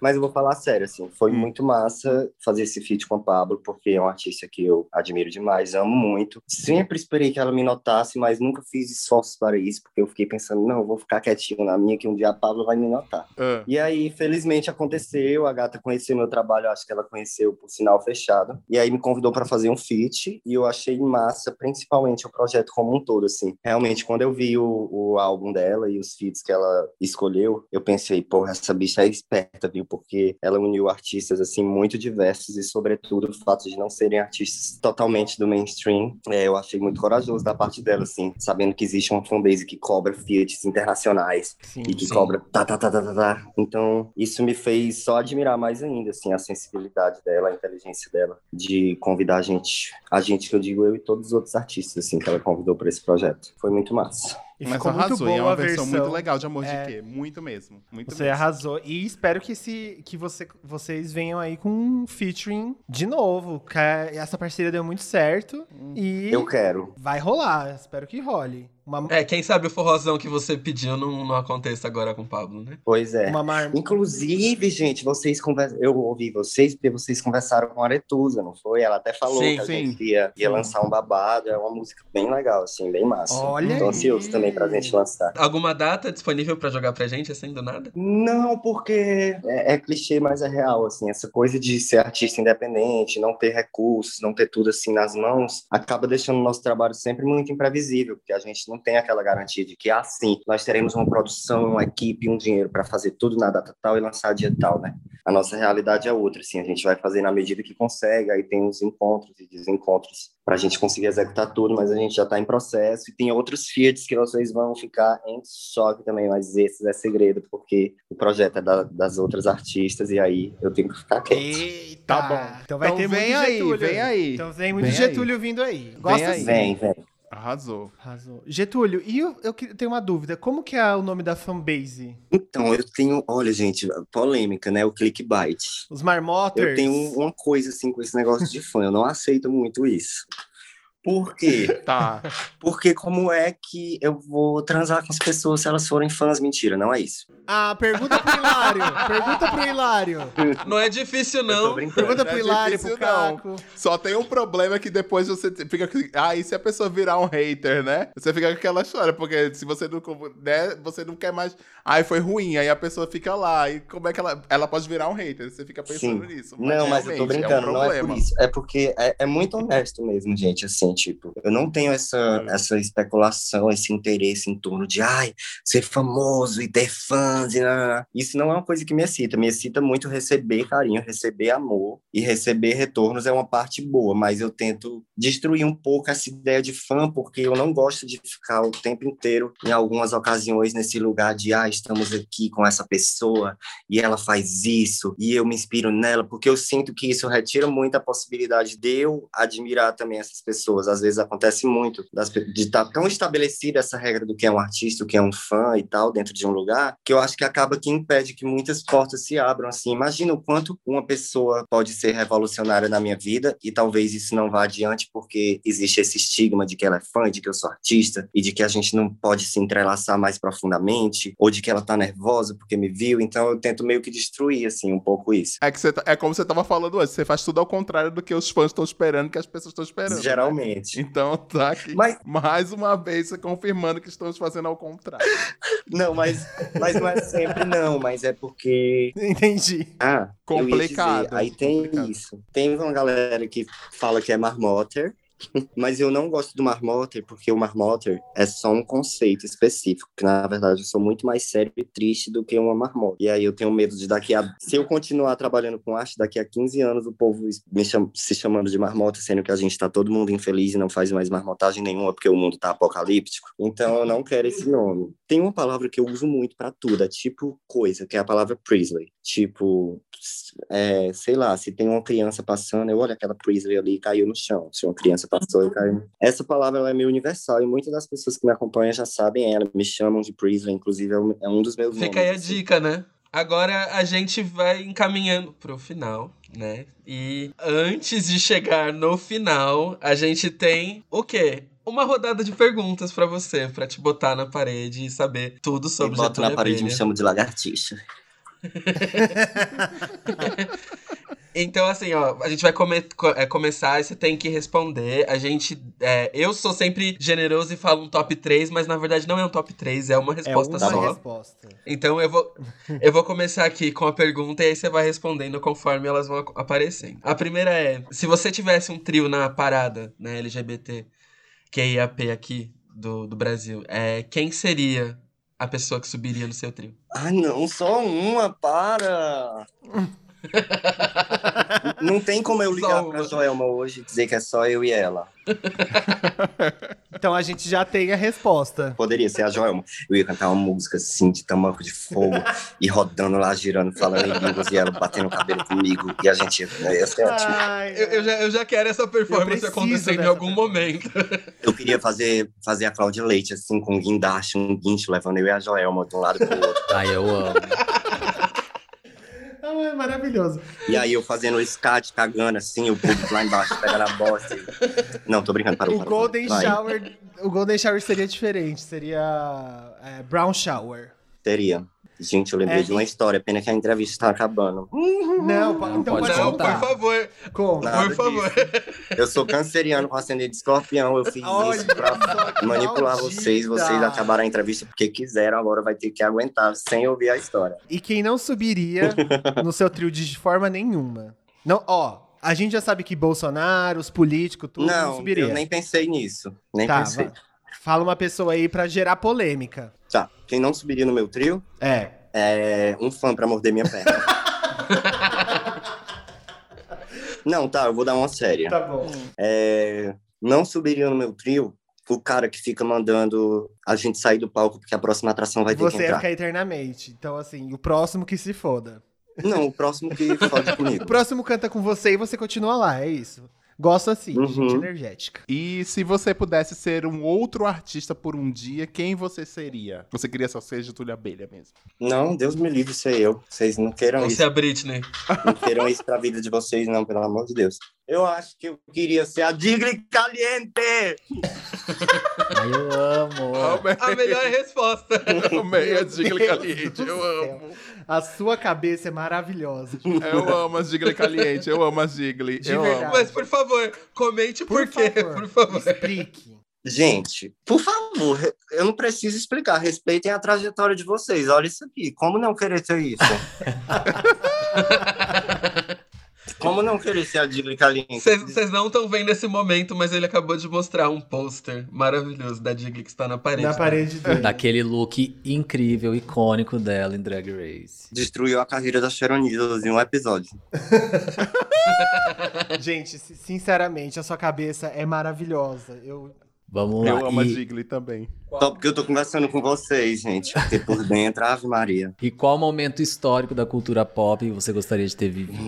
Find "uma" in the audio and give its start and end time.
39.12-39.24, 55.42-55.52, 68.88-69.06, 73.28-73.42, 81.58-81.70, 100.94-101.04, 101.72-101.82, 129.90-130.00, 137.16-137.32, 178.54-178.64, 183.32-183.46, 210.86-211.04, 232.72-232.96, 242.76-242.92, 252.58-252.74, 265.40-265.52, 271.86-272.02, 274.86-274.94, 291.84-292.04, 310.18-310.34, 310.76-310.90, 328.04-328.50, 340.50-340.54, 372.90-373.02, 398.02-398.16, 408.14-408.28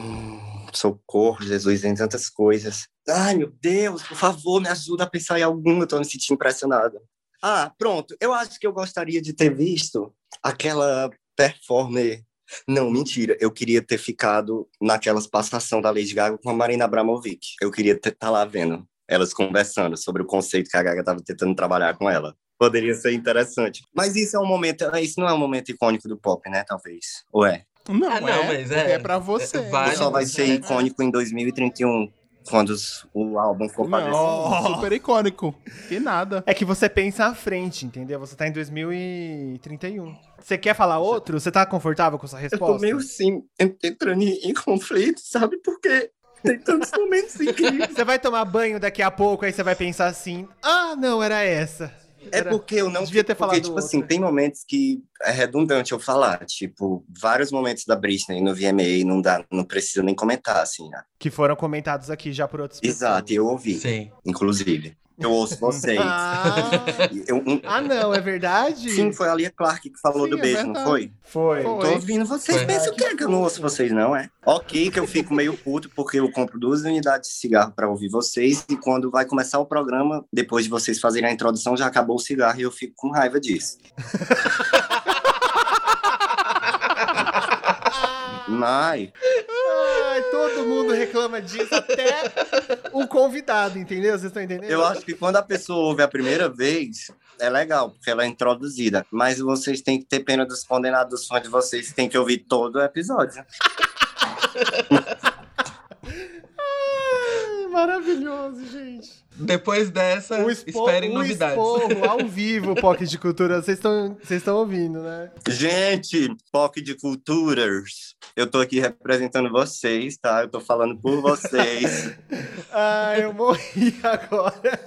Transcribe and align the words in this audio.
Socorro, 0.77 1.43
Jesus, 1.43 1.85
em 1.85 1.95
tantas 1.95 2.29
coisas. 2.29 2.89
Ai, 3.09 3.35
meu 3.35 3.51
Deus, 3.61 4.03
por 4.03 4.17
favor, 4.17 4.61
me 4.61 4.69
ajuda 4.69 5.05
a 5.05 5.11
pensar 5.11 5.39
em 5.39 5.43
algum. 5.43 5.81
Eu 5.81 5.87
tô 5.87 5.99
me 5.99 6.05
sentindo 6.05 6.35
impressionada. 6.35 7.01
Ah, 7.43 7.73
pronto. 7.79 8.15
Eu 8.21 8.33
acho 8.33 8.59
que 8.59 8.67
eu 8.67 8.73
gostaria 8.73 9.21
de 9.21 9.33
ter 9.33 9.55
visto 9.55 10.15
aquela 10.43 11.11
performer. 11.37 12.23
Não, 12.69 12.91
mentira. 12.91 13.37
Eu 13.41 13.51
queria 13.51 13.81
ter 13.81 13.99
ficado 13.99 14.69
naquelas 14.81 15.27
passação 15.27 15.81
da 15.81 15.91
Lady 15.91 16.15
Gaga 16.15 16.39
com 16.39 16.51
a 16.51 16.55
Marina 16.55 16.85
Abramovic. 16.85 17.55
Eu 17.61 17.71
queria 17.71 17.95
estar 17.95 18.31
lá 18.31 18.45
vendo 18.45 18.87
elas 19.09 19.33
conversando 19.33 19.97
sobre 19.97 20.23
o 20.23 20.27
conceito 20.27 20.71
que 20.71 20.77
a 20.77 20.83
Gaga 20.83 21.01
estava 21.01 21.21
tentando 21.23 21.55
trabalhar 21.55 21.97
com 21.97 22.09
ela. 22.09 22.37
Poderia 22.59 22.95
ser 22.95 23.13
interessante. 23.13 23.83
Mas 23.95 24.15
isso 24.15 24.37
é 24.37 24.39
um 24.39 24.47
momento, 24.47 24.85
isso 24.99 25.19
não 25.19 25.29
é 25.29 25.33
um 25.33 25.39
momento 25.39 25.71
icônico 25.71 26.07
do 26.07 26.17
pop, 26.19 26.49
né? 26.51 26.63
Talvez. 26.63 27.25
Ou 27.33 27.47
é? 27.47 27.65
Não, 27.89 28.11
Ah, 28.11 28.21
não, 28.21 28.29
é, 28.29 28.47
mas 28.47 28.71
é- 28.71 28.93
é 28.93 28.99
pra 28.99 29.19
você. 29.19 29.59
é. 29.59 29.95
Só 29.95 30.11
vai 30.11 30.25
ser 30.27 30.45
icônico 30.47 31.03
em 31.03 31.11
2031, 31.11 32.11
quando 32.49 32.75
o 33.15 33.39
álbum 33.39 33.69
for 33.69 33.89
Não, 33.89 34.75
super 34.77 34.93
icônico. 34.93 35.55
Que 35.89 35.99
nada. 35.99 36.43
É 36.47 36.55
que 36.55 36.65
você 36.65 36.89
pensa 36.89 37.27
à 37.27 37.35
frente, 37.35 37.85
entendeu? 37.87 38.19
Você 38.21 38.37
tá 38.37 38.47
em 38.47 38.53
2031. 38.53 40.15
Você 40.41 40.57
quer 40.59 40.75
falar 40.75 40.99
outro? 40.99 41.39
Você 41.41 41.51
tá 41.51 41.65
confortável 41.67 42.19
com 42.19 42.27
essa 42.27 42.37
Eu 42.37 42.41
resposta? 42.43 42.75
tô 42.75 42.79
meio 42.81 42.99
en- 43.21 43.77
entrando 43.83 44.23
em, 44.23 44.35
em 44.51 44.55
conflito, 44.55 45.21
sabe? 45.21 45.57
Porque 45.59 46.11
tem 46.43 46.59
tantos 46.59 46.91
momentos 46.97 47.39
incríveis. 47.41 47.93
Você 47.95 48.05
vai 48.05 48.19
tomar 48.19 48.45
banho 48.45 48.81
daqui 48.81 49.03
a 49.03 49.11
pouco, 49.11 49.45
aí 49.45 49.53
você 49.53 49.63
vai 49.63 49.75
pensar 49.75 50.07
assim: 50.07 50.49
ah, 50.63 50.95
não, 50.97 51.23
era 51.23 51.43
essa. 51.43 51.93
É 52.33 52.43
porque 52.43 52.77
eu 52.77 52.91
não. 52.91 53.05
Devia 53.05 53.25
ter 53.25 53.35
porque, 53.35 53.39
falado 53.39 53.57
tipo 53.57 53.69
outra. 53.71 53.85
assim, 53.85 54.03
tem 54.03 54.21
momentos 54.21 54.65
que 54.67 55.03
é 55.23 55.31
redundante 55.31 55.93
eu 55.93 55.99
falar. 55.99 56.45
Tipo, 56.45 57.05
vários 57.09 57.51
momentos 57.51 57.85
da 57.85 57.97
Britney 57.97 58.41
no 58.41 58.55
VMA 58.55 59.05
não 59.05 59.21
dá, 59.21 59.45
não 59.51 59.65
precisa 59.65 60.03
nem 60.03 60.15
comentar, 60.15 60.59
assim, 60.59 60.89
né? 60.89 61.03
Que 61.19 61.31
foram 61.31 61.57
comentados 61.57 62.11
aqui 62.11 62.33
já 62.33 62.47
por 62.47 62.61
outros 62.61 62.81
Exato, 62.83 63.33
e 63.33 63.37
eu 63.37 63.47
ouvi, 63.47 63.75
Sim. 63.79 64.11
inclusive. 64.25 64.97
Eu 65.21 65.31
ouço 65.33 65.59
vocês. 65.61 66.01
Ah, 66.03 66.71
Eu, 67.27 67.37
um- 67.37 67.61
ah, 67.65 67.81
não, 67.81 68.15
é 68.15 68.21
verdade? 68.21 68.91
sim, 68.91 69.13
foi 69.13 69.29
a 69.29 69.35
Lia 69.35 69.51
Clark 69.55 69.91
que 69.91 70.01
falou 70.01 70.25
Sim, 70.25 70.31
do 70.31 70.39
é 70.39 70.41
beijo, 70.41 70.57
não 70.67 70.73
verdade. 70.73 70.87
foi? 70.89 71.13
Foi. 71.23 71.63
Foi. 71.63 71.85
Tô 71.87 71.93
ouvindo 71.93 72.25
vocês. 72.25 72.57
Foi. 72.59 72.67
Pensam 72.67 72.93
o 72.93 72.97
quê? 72.97 73.15
Que 73.15 73.25
eu 73.25 73.29
não 73.29 73.43
ouço 73.43 73.61
vocês, 73.61 73.93
não, 73.93 74.17
é? 74.17 74.31
Ok, 74.47 74.91
que 74.91 74.99
eu 74.99 75.07
fico 75.07 75.35
meio 75.35 75.55
puto 75.57 75.91
porque 75.95 76.19
eu 76.19 76.31
compro 76.33 76.59
duas 76.59 76.81
unidades 76.83 77.29
de 77.31 77.37
cigarro 77.37 77.73
pra 77.73 77.89
ouvir 77.89 78.09
vocês 78.09 78.65
e 78.69 78.77
quando 78.77 79.11
vai 79.11 79.25
começar 79.27 79.59
o 79.59 79.67
programa, 79.67 80.25
depois 80.33 80.65
de 80.65 80.71
vocês 80.71 80.99
fazerem 80.99 81.29
a 81.29 81.33
introdução, 81.33 81.77
já 81.77 81.87
acabou 81.87 82.17
o 82.17 82.21
cigarro 82.21 82.59
e 82.59 82.63
eu 82.63 82.73
fico 82.73 82.95
com 82.97 83.11
raiva 83.11 83.39
disso. 83.39 83.77
Mas, 88.51 89.11
Ai, 90.11 90.23
todo 90.31 90.67
mundo 90.67 90.93
reclama 90.93 91.41
disso, 91.41 91.75
até 91.75 92.33
o 92.93 93.07
convidado, 93.07 93.79
entendeu? 93.79 94.13
Vocês 94.13 94.25
estão 94.25 94.43
entendendo? 94.43 94.71
eu 94.71 94.85
acho 94.85 95.03
que 95.03 95.15
quando 95.15 95.37
a 95.37 95.43
pessoa 95.43 95.79
ouve 95.79 96.03
a 96.03 96.09
primeira 96.09 96.49
vez, 96.49 97.11
é 97.39 97.49
legal, 97.49 97.91
porque 97.91 98.11
ela 98.11 98.25
é 98.25 98.27
introduzida. 98.27 99.07
Mas 99.11 99.39
vocês 99.39 99.81
têm 99.81 99.99
que 99.99 100.05
ter 100.05 100.21
pena 100.21 100.45
dos 100.45 100.65
condenados 100.65 101.21
dos 101.21 101.27
fãs 101.27 101.43
de 101.43 101.49
vocês, 101.49 101.93
tem 101.93 102.09
que 102.09 102.19
ouvir 102.19 102.39
todo 102.39 102.77
o 102.77 102.83
episódio. 102.83 103.45
Maravilhoso, 107.71 108.67
gente. 108.67 109.20
Depois 109.41 109.91
dessa, 109.91 110.39
O 110.45 110.51
expo- 110.51 110.69
esperem 110.71 111.11
o 111.11 111.15
novidades. 111.15 111.57
esporro 111.57 112.05
ao 112.09 112.19
vivo, 112.29 112.75
POC 112.75 113.07
de 113.07 113.19
Cultura. 113.19 113.63
Vocês 113.63 113.79
estão 113.79 114.17
vocês 114.23 114.41
estão 114.41 114.57
ouvindo, 114.57 115.01
né? 115.01 115.31
Gente, 115.49 116.29
POC 116.53 116.81
de 116.83 116.95
Culturas, 116.95 118.15
eu 118.37 118.47
tô 118.47 118.61
aqui 118.61 118.79
representando 118.81 119.51
vocês, 119.51 120.17
tá? 120.17 120.43
Eu 120.43 120.49
tô 120.49 120.61
falando 120.61 120.97
por 120.97 121.21
vocês. 121.21 122.15
Ai, 122.73 123.25
eu 123.25 123.33
morri 123.33 123.95
agora. 124.03 124.81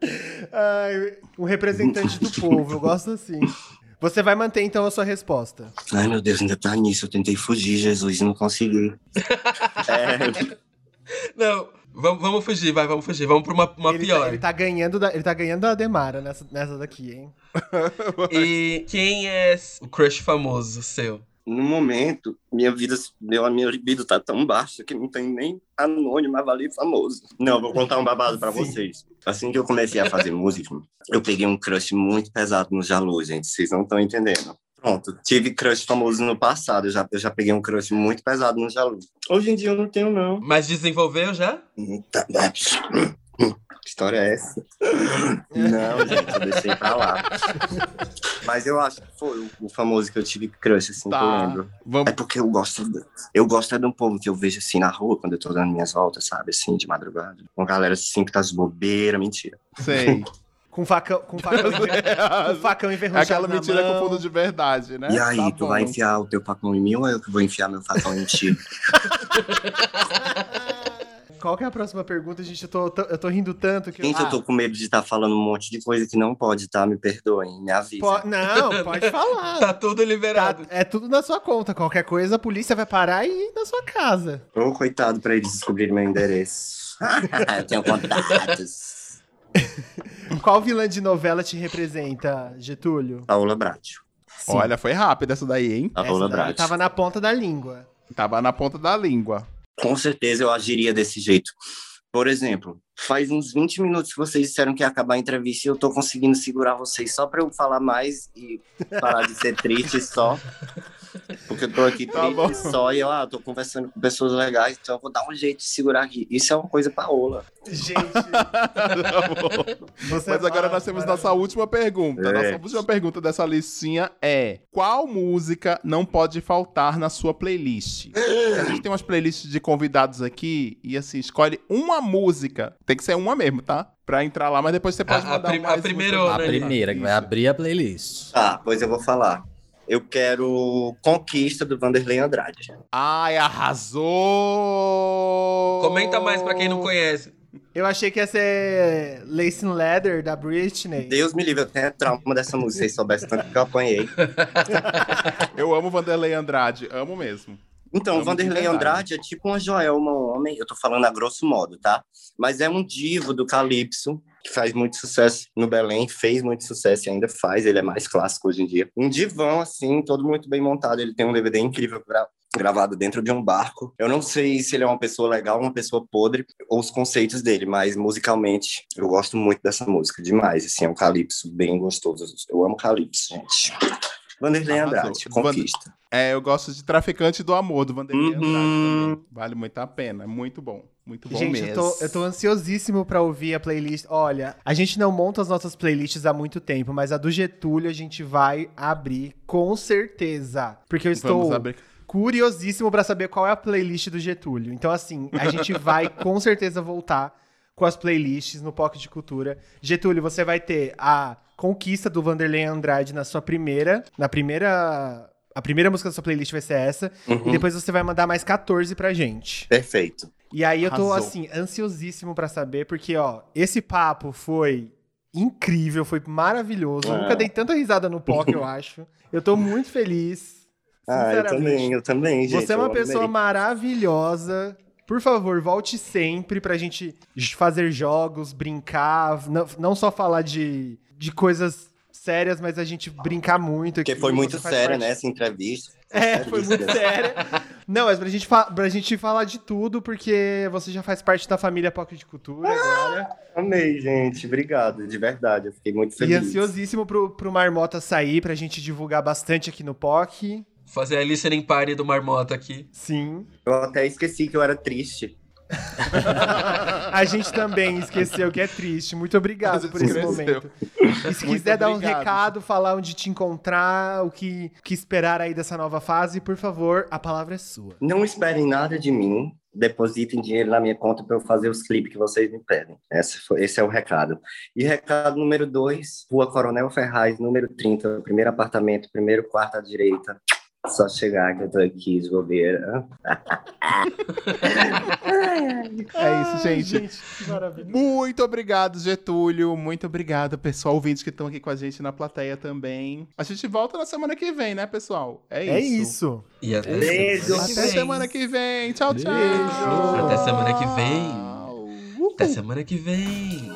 Ai, 0.52 1.16
um 1.38 1.44
representante 1.44 2.18
do 2.18 2.30
povo, 2.40 2.72
eu 2.74 2.80
gosto 2.80 3.10
assim. 3.12 3.38
Você 4.00 4.22
vai 4.22 4.34
manter 4.34 4.62
então 4.62 4.86
a 4.86 4.90
sua 4.90 5.04
resposta. 5.04 5.70
Ai, 5.92 6.08
meu 6.08 6.22
Deus, 6.22 6.40
ainda 6.40 6.56
tá 6.56 6.74
nisso. 6.74 7.04
Eu 7.04 7.10
tentei 7.10 7.36
fugir, 7.36 7.76
Jesus, 7.76 8.18
e 8.20 8.24
não 8.24 8.32
consegui. 8.32 8.94
É, 9.86 10.56
Não, 11.36 11.68
vamos, 12.00 12.20
vamos 12.20 12.44
fugir, 12.44 12.72
vai, 12.72 12.86
vamos 12.86 13.04
fugir. 13.04 13.26
Vamos 13.26 13.42
pra 13.42 13.52
uma, 13.54 13.70
uma 13.76 13.90
ele, 13.90 14.04
pior. 14.04 14.20
Tá, 14.20 14.28
ele 14.28 14.38
tá 14.38 14.52
ganhando 14.52 14.98
da, 14.98 15.12
ele 15.14 15.22
tá 15.22 15.34
ganhando 15.34 15.60
da 15.60 15.74
Demara 15.74 16.20
nessa, 16.20 16.46
nessa 16.50 16.78
daqui, 16.78 17.12
hein? 17.12 17.32
E 18.30 18.84
quem 18.88 19.28
é 19.28 19.58
o 19.80 19.88
crush 19.88 20.18
famoso 20.18 20.82
seu? 20.82 21.20
no 21.46 21.62
momento, 21.62 22.38
minha 22.52 22.74
vida, 22.74 22.94
meu, 23.20 23.50
minha 23.50 23.68
libido 23.68 24.04
tá 24.04 24.20
tão 24.20 24.46
baixa 24.46 24.84
que 24.84 24.94
não 24.94 25.08
tem 25.08 25.28
nem 25.28 25.60
anônimo, 25.76 26.36
avali 26.36 26.72
famoso. 26.72 27.22
Não, 27.38 27.60
vou 27.60 27.72
contar 27.72 27.98
um 27.98 28.04
babado 28.04 28.38
pra 28.38 28.52
Sim. 28.52 28.58
vocês. 28.58 29.06
Assim 29.26 29.50
que 29.50 29.58
eu 29.58 29.64
comecei 29.64 30.00
a 30.00 30.08
fazer 30.08 30.30
música, 30.32 30.74
eu 31.08 31.20
peguei 31.20 31.46
um 31.46 31.56
crush 31.56 31.92
muito 31.92 32.30
pesado 32.30 32.68
no 32.70 32.82
Jalu, 32.82 33.22
gente. 33.24 33.46
Vocês 33.46 33.70
não 33.70 33.82
estão 33.82 33.98
entendendo. 33.98 34.56
Pronto, 34.80 35.18
tive 35.24 35.52
crush 35.52 35.84
famoso 35.84 36.22
no 36.24 36.36
passado. 36.36 36.86
Eu 36.86 36.90
já, 36.90 37.06
eu 37.12 37.18
já 37.18 37.30
peguei 37.30 37.52
um 37.52 37.60
crush 37.60 37.90
muito 37.92 38.22
pesado 38.22 38.58
no 38.60 38.70
Jalu. 38.70 38.98
Hoje 39.28 39.50
em 39.50 39.54
dia 39.54 39.70
eu 39.70 39.76
não 39.76 39.88
tenho, 39.88 40.10
não. 40.10 40.40
Mas 40.40 40.66
desenvolveu 40.68 41.34
já? 41.34 41.58
Tá, 42.10 42.24
tá. 42.24 42.50
Que 42.52 43.88
história 43.88 44.18
é 44.18 44.34
essa? 44.34 44.64
Não, 45.54 46.06
gente, 46.06 46.34
eu 46.34 46.40
deixei 46.40 46.76
pra 46.76 46.94
lá. 46.96 47.22
Mas 48.44 48.66
eu 48.66 48.78
acho 48.80 49.00
que 49.00 49.08
foi 49.18 49.48
o- 49.60 49.68
famoso 49.68 50.12
que 50.12 50.18
eu 50.18 50.22
tive 50.22 50.48
crush, 50.48 50.90
assim, 50.90 51.08
que 51.08 51.14
eu 51.14 51.18
Tá. 51.18 51.46
lembro. 51.46 51.62
É 51.74 51.78
Vamos. 51.86 52.12
porque 52.12 52.38
eu 52.40 52.46
gosto. 52.48 52.84
do- 52.88 53.04
Eu 53.34 53.46
gosto 53.46 53.74
é 53.74 53.78
de 53.78 53.86
um 53.86 53.92
povo 53.92 54.18
que 54.18 54.28
eu 54.28 54.34
vejo 54.34 54.58
assim 54.58 54.78
na 54.78 54.88
rua 54.90 55.18
quando 55.18 55.32
eu 55.34 55.38
tô 55.38 55.52
dando 55.52 55.72
minhas 55.72 55.92
voltas, 55.92 56.26
sabe? 56.26 56.50
Assim, 56.50 56.76
de 56.76 56.86
madrugada. 56.86 57.36
Uma 57.56 57.66
galera 57.66 57.94
assim 57.94 58.24
que 58.24 58.32
tá 58.32 58.40
de 58.42 58.54
bobeira, 58.54 59.18
mentira. 59.18 59.58
Sei. 59.78 60.24
Com 60.80 60.86
facão, 60.86 61.20
com 61.26 61.36
facão, 61.38 61.70
com 61.72 62.56
facão 62.60 62.90
É 62.90 62.94
envergonhado 62.94 63.24
aquela 63.24 63.48
na 63.48 63.54
mentira 63.54 63.82
mão. 63.82 64.00
com 64.02 64.08
fundo 64.08 64.20
de 64.20 64.28
verdade, 64.28 64.98
né? 64.98 65.08
e 65.10 65.18
aí, 65.18 65.36
Tá 65.36 65.50
tu 65.50 65.58
bom. 65.64 65.68
vai 65.68 65.82
enfiar 65.82 66.18
o 66.20 66.26
teu 66.26 66.40
facão 66.42 66.72
em 66.74 66.80
mim 66.80 66.94
ou 66.94 67.08
eu 67.08 67.18
que 67.20 67.28
vou 67.30 67.40
enfiar 67.40 67.68
meu 67.68 67.82
facão 67.82 68.14
em 68.16 68.24
ti? 68.24 68.56
Qual 71.40 71.56
que 71.56 71.64
é 71.64 71.66
a 71.66 71.70
próxima 71.70 72.04
pergunta, 72.04 72.42
gente? 72.42 72.62
Eu 72.64 72.68
tô, 72.68 72.90
tô- 72.90 73.00
eu 73.02 73.16
tô 73.16 73.26
rindo 73.28 73.54
tanto 73.54 73.90
que... 73.90 74.02
Gente, 74.02 74.20
eu 74.20 74.28
tô 74.28 74.42
com 74.42 74.52
medo 74.52 74.74
de 74.74 74.84
estar 74.84 75.02
falando 75.02 75.34
um 75.34 75.42
monte 75.42 75.70
de 75.70 75.82
coisa 75.82 76.06
que 76.06 76.14
não 76.16 76.34
pode, 76.34 76.68
tá? 76.68 76.86
Me 76.86 76.98
perdoem, 76.98 77.62
me 77.62 77.72
avisa. 77.72 77.98
Po- 78.00 78.28
Não, 78.28 78.84
pode 78.84 79.10
falar. 79.10 79.58
Tá 79.60 79.72
tudo 79.72 80.02
Tá- 80.02 80.08
liberado. 80.08 80.66
é 80.68 80.84
tudo 80.84 81.08
na 81.08 81.22
sua 81.22 81.40
conta. 81.40 81.72
Qualquer 81.74 82.04
coisa, 82.04 82.36
a 82.36 82.38
polícia 82.38 82.76
vai 82.76 82.84
parar 82.84 83.24
e 83.26 83.30
ir 83.30 83.52
na 83.56 83.64
sua 83.64 83.82
casa. 83.84 84.42
Ô, 84.54 84.72
coitado, 84.72 85.18
pra 85.18 85.34
eles 85.34 85.50
descobrirem 85.50 85.94
meu 85.94 86.04
endereço. 86.04 86.96
eu 87.58 87.64
tenho 87.66 87.82
contatos. 87.82 89.00
Qual 90.42 90.60
vilã 90.60 90.88
de 90.88 91.00
novela 91.00 91.42
te 91.42 91.56
representa, 91.56 92.54
Getúlio? 92.58 93.24
Paola 93.26 93.54
Bratio. 93.54 94.00
Sim. 94.38 94.52
Olha, 94.56 94.78
foi 94.78 94.92
rápido 94.92 95.32
essa 95.32 95.44
daí, 95.44 95.72
hein? 95.72 95.88
Paola 95.88 96.08
Essa 96.10 96.18
daí 96.20 96.30
Bratio. 96.30 96.54
tava 96.56 96.76
na 96.76 96.88
ponta 96.88 97.20
da 97.20 97.32
língua. 97.32 97.86
Tava 98.14 98.40
na 98.40 98.52
ponta 98.52 98.78
da 98.78 98.96
língua. 98.96 99.46
Com 99.80 99.94
certeza 99.96 100.42
eu 100.42 100.50
agiria 100.50 100.92
desse 100.94 101.20
jeito. 101.20 101.50
Por 102.12 102.26
exemplo, 102.26 102.80
faz 102.98 103.30
uns 103.30 103.52
20 103.52 103.82
minutos 103.82 104.10
que 104.12 104.18
vocês 104.18 104.48
disseram 104.48 104.74
que 104.74 104.82
ia 104.82 104.88
acabar 104.88 105.14
a 105.14 105.18
entrevista 105.18 105.68
e 105.68 105.70
eu 105.70 105.76
tô 105.76 105.90
conseguindo 105.92 106.36
segurar 106.36 106.74
vocês 106.74 107.14
só 107.14 107.26
pra 107.26 107.40
eu 107.42 107.50
falar 107.52 107.78
mais 107.78 108.28
e 108.34 108.60
parar 109.00 109.26
de 109.26 109.34
ser 109.34 109.54
triste 109.54 110.00
só. 110.00 110.38
Porque 111.48 111.64
eu 111.64 111.72
tô 111.72 111.84
aqui 111.84 112.06
Tá 112.06 112.20
triste 112.22 112.34
bom. 112.36 112.54
só 112.54 112.92
e 112.92 113.00
eu 113.00 113.10
ah, 113.10 113.26
tô 113.26 113.40
conversando 113.40 113.88
com 113.90 114.00
pessoas 114.00 114.32
legais, 114.32 114.78
então 114.80 114.94
eu 114.96 115.00
vou 115.00 115.10
dar 115.10 115.26
um 115.28 115.34
jeito 115.34 115.58
de 115.58 115.64
segurar 115.64 116.02
aqui. 116.04 116.26
Isso 116.30 116.52
é 116.52 116.56
uma 116.56 116.68
coisa 116.68 116.90
Paola. 116.90 117.44
Gente, 117.66 117.94
Tá 119.10 119.84
Mas 120.08 120.28
agora 120.28 120.52
fala, 120.62 120.68
nós 120.68 120.84
temos 120.84 121.04
nossa 121.04 121.32
última 121.32 121.66
pergunta. 121.66 122.20
É. 122.28 122.32
Nossa 122.32 122.62
última 122.62 122.82
pergunta 122.84 123.20
dessa 123.20 123.44
listinha 123.44 124.10
é: 124.22 124.60
qual 124.70 125.06
música 125.06 125.80
não 125.84 126.04
pode 126.04 126.40
faltar 126.40 126.98
na 126.98 127.08
sua 127.08 127.34
playlist? 127.34 128.08
a 128.60 128.64
gente 128.64 128.80
tem 128.82 128.90
umas 128.90 129.02
playlists 129.02 129.50
de 129.50 129.60
convidados 129.60 130.22
aqui 130.22 130.78
e 130.82 130.96
assim, 130.96 131.18
escolhe 131.18 131.60
uma 131.68 132.00
música. 132.00 132.74
Tem 132.86 132.96
que 132.96 133.04
ser 133.04 133.16
uma 133.16 133.34
mesmo, 133.36 133.62
tá? 133.62 133.90
Pra 134.06 134.24
entrar 134.24 134.48
lá, 134.48 134.60
mas 134.60 134.72
depois 134.72 134.94
você 134.94 135.04
pode 135.04 135.24
A- 135.24 135.28
a 135.28 135.32
mandar 135.36 135.48
prim- 135.50 135.60
mais 135.60 135.78
a 135.78 135.82
primeira 135.82 136.16
músicas. 136.18 136.34
A 136.34 136.38
Né, 136.42 136.46
primeira, 136.58 136.94
que 136.94 137.00
vai 137.00 137.12
abrir 137.12 137.46
a 137.48 137.54
playlist. 137.54 138.32
Tá, 138.32 138.60
pois 138.64 138.82
eu 138.82 138.88
vou 138.88 138.98
falar. 139.00 139.44
Eu 139.90 140.00
quero 140.00 140.96
Conquista 141.02 141.64
do 141.64 141.76
Vanderlei 141.76 142.20
Andrade. 142.20 142.72
Ai, 142.92 143.36
arrasou! 143.36 144.06
Comenta 145.80 146.20
mais 146.20 146.40
pra 146.40 146.54
quem 146.54 146.68
não 146.68 146.80
conhece. 146.80 147.34
Eu 147.74 147.84
achei 147.84 148.08
que 148.08 148.20
ia 148.20 148.26
ser 148.28 149.24
Lacing 149.26 149.72
Leather, 149.72 150.22
da 150.22 150.36
Britney. 150.36 151.08
Deus 151.08 151.34
me 151.34 151.42
livre, 151.42 151.64
eu 151.64 151.66
tenho 151.66 151.90
trauma 151.90 152.36
dessa 152.36 152.56
música, 152.56 152.70
se 152.74 152.78
vocês 152.78 152.94
soubessem 152.94 153.28
tanto 153.28 153.50
que 153.50 153.58
eu 153.58 153.62
apanhei. 153.62 154.08
Eu 155.58 155.74
amo 155.74 155.90
Vanderlei 155.90 156.34
Andrade, 156.34 156.88
amo 156.92 157.16
mesmo. 157.16 157.58
Então, 157.92 158.14
Amo 158.14 158.22
o 158.22 158.24
Vanderlei. 158.24 158.66
Andrade 158.66 159.14
é 159.14 159.18
tipo 159.18 159.48
uma 159.48 159.58
Joelma 159.58 160.12
Homem, 160.12 160.56
eu 160.56 160.64
tô 160.64 160.76
falando 160.76 161.04
a 161.04 161.10
grosso 161.10 161.44
modo, 161.44 161.76
tá? 161.76 162.04
Mas 162.38 162.60
é 162.60 162.68
um 162.68 162.84
divo 162.86 163.34
do 163.34 163.44
Calypso, 163.44 164.22
que 164.42 164.52
faz 164.52 164.72
muito 164.72 164.96
sucesso 164.96 165.46
no 165.56 165.66
Belém, 165.66 166.08
fez 166.08 166.42
muito 166.42 166.64
sucesso 166.64 167.08
e 167.08 167.10
ainda 167.10 167.28
faz, 167.28 167.66
ele 167.66 167.78
é 167.78 167.82
mais 167.82 168.06
clássico 168.08 168.48
hoje 168.48 168.62
em 168.62 168.66
dia. 168.66 168.90
Um 168.96 169.08
divão, 169.08 169.60
assim, 169.60 170.02
todo 170.02 170.24
muito 170.24 170.48
bem 170.48 170.60
montado, 170.60 171.00
ele 171.00 171.14
tem 171.14 171.26
um 171.26 171.32
DVD 171.32 171.58
incrível 171.58 172.02
gra- 172.06 172.26
gravado 172.56 172.96
dentro 172.96 173.22
de 173.22 173.30
um 173.30 173.42
barco. 173.42 173.94
Eu 173.98 174.08
não 174.08 174.20
sei 174.22 174.60
se 174.60 174.74
ele 174.74 174.84
é 174.84 174.86
uma 174.86 174.98
pessoa 174.98 175.28
legal, 175.28 175.60
uma 175.60 175.72
pessoa 175.72 176.04
podre, 176.10 176.44
ou 176.68 176.80
os 176.80 176.90
conceitos 176.90 177.42
dele, 177.42 177.66
mas 177.66 177.94
musicalmente 177.96 178.86
eu 178.96 179.06
gosto 179.08 179.36
muito 179.36 179.60
dessa 179.62 179.86
música, 179.86 180.22
demais, 180.22 180.64
assim, 180.66 180.84
é 180.84 180.88
um 180.88 180.94
Calypso 180.94 181.50
bem 181.52 181.78
gostoso. 181.78 182.24
Eu 182.48 182.64
amo 182.64 182.76
Calypso, 182.76 183.34
gente. 183.34 183.72
Vanderlei. 184.40 184.78
Andrade, 184.78 185.28
Conquista. 185.28 185.92
É, 186.10 186.32
eu 186.32 186.40
gosto 186.40 186.72
de 186.72 186.82
Traficante 186.82 187.42
do 187.42 187.52
Amor, 187.54 187.84
do 187.84 187.92
Vanderlei 187.94 188.30
Uhum. 188.30 188.36
Andrade 188.36 188.52
também. 188.54 189.24
Vale 189.30 189.54
muito 189.54 189.78
a 189.78 189.86
pena, 189.86 190.24
é 190.24 190.26
muito 190.26 190.62
bom. 190.62 190.88
Muito 191.10 191.28
bom 191.28 191.36
Gente, 191.36 191.50
mesmo. 191.60 191.68
eu 191.70 191.74
tô, 191.74 191.96
eu 192.04 192.08
tô 192.08 192.22
ansiosíssimo 192.22 193.04
pra 193.04 193.20
ouvir 193.20 193.52
a 193.52 193.58
playlist. 193.58 194.06
Olha, 194.08 194.54
a 194.64 194.72
gente 194.72 194.96
não 194.96 195.10
monta 195.10 195.42
as 195.42 195.48
nossas 195.48 195.74
playlists 195.74 196.24
há 196.24 196.32
muito 196.32 196.60
tempo, 196.60 196.92
mas 196.92 197.10
a 197.10 197.16
do 197.16 197.28
Getúlio 197.32 197.90
a 197.90 197.92
gente 197.92 198.22
vai 198.22 198.70
abrir 198.76 199.34
com 199.44 199.74
certeza. 199.74 200.78
Porque 200.88 201.08
eu 201.08 201.12
estou 201.12 201.50
curiosíssimo 202.06 202.90
pra 202.92 203.02
saber 203.02 203.26
qual 203.28 203.44
é 203.44 203.50
a 203.50 203.56
playlist 203.56 204.08
do 204.08 204.20
Getúlio. 204.20 204.72
Então, 204.72 204.92
assim, 204.92 205.28
a 205.32 205.48
gente 205.50 205.72
vai 205.78 206.08
com 206.08 206.38
certeza 206.38 206.80
voltar 206.80 207.36
com 207.74 207.84
as 207.84 207.96
playlists 207.96 208.62
no 208.62 208.72
POC 208.72 208.96
de 208.98 209.08
Cultura. 209.08 209.58
Getúlio, 209.82 210.22
você 210.22 210.44
vai 210.44 210.60
ter 210.60 210.94
a 210.96 211.36
Conquista 211.56 212.08
do 212.08 212.22
Vanderlei 212.22 212.62
Andrade 212.64 213.12
na 213.12 213.24
sua 213.24 213.42
primeira. 213.42 214.04
Na 214.16 214.28
primeira. 214.28 215.28
A 215.52 215.60
primeira 215.60 215.90
música 215.90 216.08
da 216.08 216.12
sua 216.14 216.22
playlist 216.22 216.52
vai 216.52 216.60
ser 216.60 216.74
essa. 216.74 217.10
E 217.26 217.32
Uhum. 217.32 217.50
depois 217.50 217.74
você 217.74 217.90
vai 217.90 218.04
mandar 218.04 218.24
mais 218.26 218.44
14 218.44 218.94
pra 218.94 219.12
gente. 219.12 219.66
Perfeito. 219.66 220.30
E 220.52 220.64
aí 220.64 220.82
eu 220.84 220.90
tô, 220.90 221.12
Arrasou. 221.12 221.28
assim, 221.28 221.48
ansiosíssimo 221.54 222.34
pra 222.34 222.48
saber, 222.48 222.86
porque, 222.86 223.16
ó, 223.16 223.42
esse 223.54 223.80
papo 223.80 224.32
foi 224.32 224.90
incrível, 225.32 226.04
foi 226.04 226.20
maravilhoso. 226.26 227.06
Eu 227.08 227.14
Ah. 227.14 227.18
Nunca 227.22 227.36
dei 227.36 227.48
tanta 227.48 227.72
risada 227.74 228.08
no 228.08 228.20
POC, 228.20 228.52
eu 228.54 228.64
acho. 228.64 229.06
Eu 229.32 229.40
tô 229.40 229.56
muito 229.56 229.88
feliz. 229.88 230.66
Ah, 231.08 231.32
eu 231.34 231.46
também, 231.46 231.92
eu 231.92 232.02
também, 232.02 232.48
gente. 232.48 232.64
Você 232.66 232.72
é 232.72 232.76
uma 232.76 232.90
pessoa 232.90 233.24
amei. 233.24 233.30
maravilhosa. 233.32 234.76
Por 235.06 235.20
favor, 235.20 235.60
volte 235.60 235.98
sempre 235.98 236.60
pra 236.60 236.76
gente 236.76 237.14
fazer 237.56 237.90
jogos, 237.90 238.52
brincar, 238.52 239.48
não, 239.48 239.66
não 239.78 239.94
só 239.94 240.10
falar 240.12 240.42
de, 240.42 240.98
de 241.18 241.32
coisas 241.32 241.90
sérias, 242.12 242.60
mas 242.60 242.78
a 242.78 242.84
gente 242.84 243.10
brincar 243.10 243.58
muito. 243.58 243.96
Porque 243.96 244.14
foi 244.14 244.32
muito 244.32 244.58
séria, 244.60 244.90
parte- 244.90 245.00
né, 245.00 245.10
essa 245.10 245.26
entrevista. 245.26 245.92
É, 246.10 246.38
foi 246.44 246.62
muito 246.62 246.84
séria. 246.92 247.34
Não, 247.86 248.06
mas 248.06 248.18
pra 248.18 248.28
gente, 248.28 248.48
pra 248.74 248.88
gente 248.88 249.16
falar 249.16 249.44
de 249.44 249.58
tudo, 249.58 250.02
porque 250.02 250.68
você 250.72 250.90
já 250.90 251.02
faz 251.02 251.22
parte 251.22 251.48
da 251.48 251.56
família 251.56 251.90
Pocket 251.90 252.18
de 252.18 252.26
Cultura 252.26 252.68
agora. 252.68 253.28
Amei, 253.54 254.00
gente. 254.00 254.46
Obrigado, 254.46 255.06
de 255.06 255.18
verdade. 255.18 255.68
Eu 255.68 255.72
fiquei 255.72 255.92
muito 255.92 256.12
E 256.14 256.16
feliz. 256.18 256.36
ansiosíssimo 256.36 257.06
pro, 257.06 257.30
pro 257.30 257.52
Marmota 257.52 258.00
sair, 258.00 258.40
pra 258.40 258.54
gente 258.54 258.80
divulgar 258.82 259.22
bastante 259.22 259.70
aqui 259.70 259.82
no 259.84 259.94
POC. 259.94 260.64
Fazer 260.86 261.18
a 261.18 261.24
listening 261.24 261.62
party 261.62 261.94
do 261.94 262.04
Marmota 262.04 262.54
aqui. 262.54 262.88
Sim. 262.90 263.46
Eu 263.64 263.74
até 263.74 264.04
esqueci 264.06 264.48
que 264.48 264.56
eu 264.56 264.62
era 264.62 264.74
triste. 264.74 265.36
A 267.12 267.24
gente 267.24 267.52
também 267.52 267.98
esqueceu 267.98 268.50
que 268.50 268.60
é 268.60 268.66
triste. 268.66 269.14
Muito 269.14 269.36
obrigado 269.36 269.88
por 269.90 270.02
esse 270.02 270.20
momento. 270.20 270.70
E 271.00 271.34
se 271.34 271.46
Muito 271.46 271.58
quiser 271.58 271.76
dar 271.76 271.90
um 271.90 271.98
recado, 271.98 272.60
falar 272.60 272.94
onde 272.94 273.14
te 273.14 273.30
encontrar, 273.30 274.24
o 274.24 274.30
que, 274.30 274.72
que 274.82 274.94
esperar 274.94 275.40
aí 275.40 275.54
dessa 275.54 275.76
nova 275.76 276.00
fase, 276.00 276.40
por 276.40 276.56
favor, 276.56 277.06
a 277.10 277.18
palavra 277.18 277.54
é 277.54 277.58
sua. 277.58 277.96
Não 278.00 278.24
esperem 278.24 278.66
nada 278.66 278.98
de 278.98 279.10
mim. 279.10 279.52
depositem 279.72 280.40
dinheiro 280.40 280.70
na 280.70 280.80
minha 280.80 280.96
conta 280.96 281.22
para 281.22 281.36
eu 281.36 281.40
fazer 281.40 281.68
os 281.68 281.82
clipes 281.82 282.12
que 282.12 282.18
vocês 282.18 282.50
me 282.50 282.58
pedem. 282.58 282.96
Esse, 283.10 283.38
foi, 283.38 283.62
esse 283.62 283.78
é 283.78 283.84
o 283.84 283.88
recado. 283.88 284.38
E 284.74 284.82
recado 284.82 285.38
número 285.38 285.66
dois, 285.66 286.26
Rua 286.30 286.50
Coronel 286.50 286.90
Ferraz, 286.90 287.38
número 287.38 287.68
30, 287.68 288.20
primeiro 288.22 288.50
apartamento, 288.50 289.08
primeiro 289.12 289.44
quarto 289.48 289.76
à 289.76 289.80
direita. 289.80 290.40
Só 290.86 291.06
chegar 291.08 291.56
que 291.56 291.64
eu 291.64 291.70
tô 291.70 291.78
aqui, 291.78 292.16
esbobeira. 292.16 293.04
É 296.14 296.42
isso, 296.42 296.62
gente. 296.62 296.82
gente, 296.88 297.18
que 297.38 297.50
maravilha. 297.50 297.86
Muito 297.88 298.42
obrigado, 298.42 298.98
Getúlio. 298.98 299.76
Muito 299.76 300.06
obrigado, 300.06 300.56
pessoal, 300.58 300.94
ouvintes 300.94 301.22
que 301.22 301.28
estão 301.30 301.46
aqui 301.46 301.60
com 301.60 301.70
a 301.70 301.76
gente 301.76 302.02
na 302.02 302.12
plateia 302.12 302.56
também. 302.56 303.28
A 303.36 303.42
gente 303.42 303.66
volta 303.66 303.98
na 303.98 304.06
semana 304.06 304.34
que 304.34 304.52
vem, 304.52 304.74
né, 304.74 304.86
pessoal? 304.86 305.42
É 305.50 305.64
isso. 305.64 305.70
É 305.72 305.80
isso. 305.80 306.44
E 306.62 306.74
até 306.74 306.96
Beijo. 306.96 307.44
semana 307.44 307.66
que 307.66 307.72
Até 307.72 307.82
vem. 307.82 307.90
semana 307.90 308.28
que 308.28 308.46
vem. 308.46 308.92
Tchau, 308.92 309.14
tchau. 309.14 309.32
Beijo. 309.34 310.24
Até 310.26 310.36
semana 310.38 310.74
que 310.74 310.86
vem. 310.94 311.30
Uhul. 312.18 312.32
Até 312.34 312.46
semana 312.48 312.84
que 312.84 312.96
vem. 312.96 313.72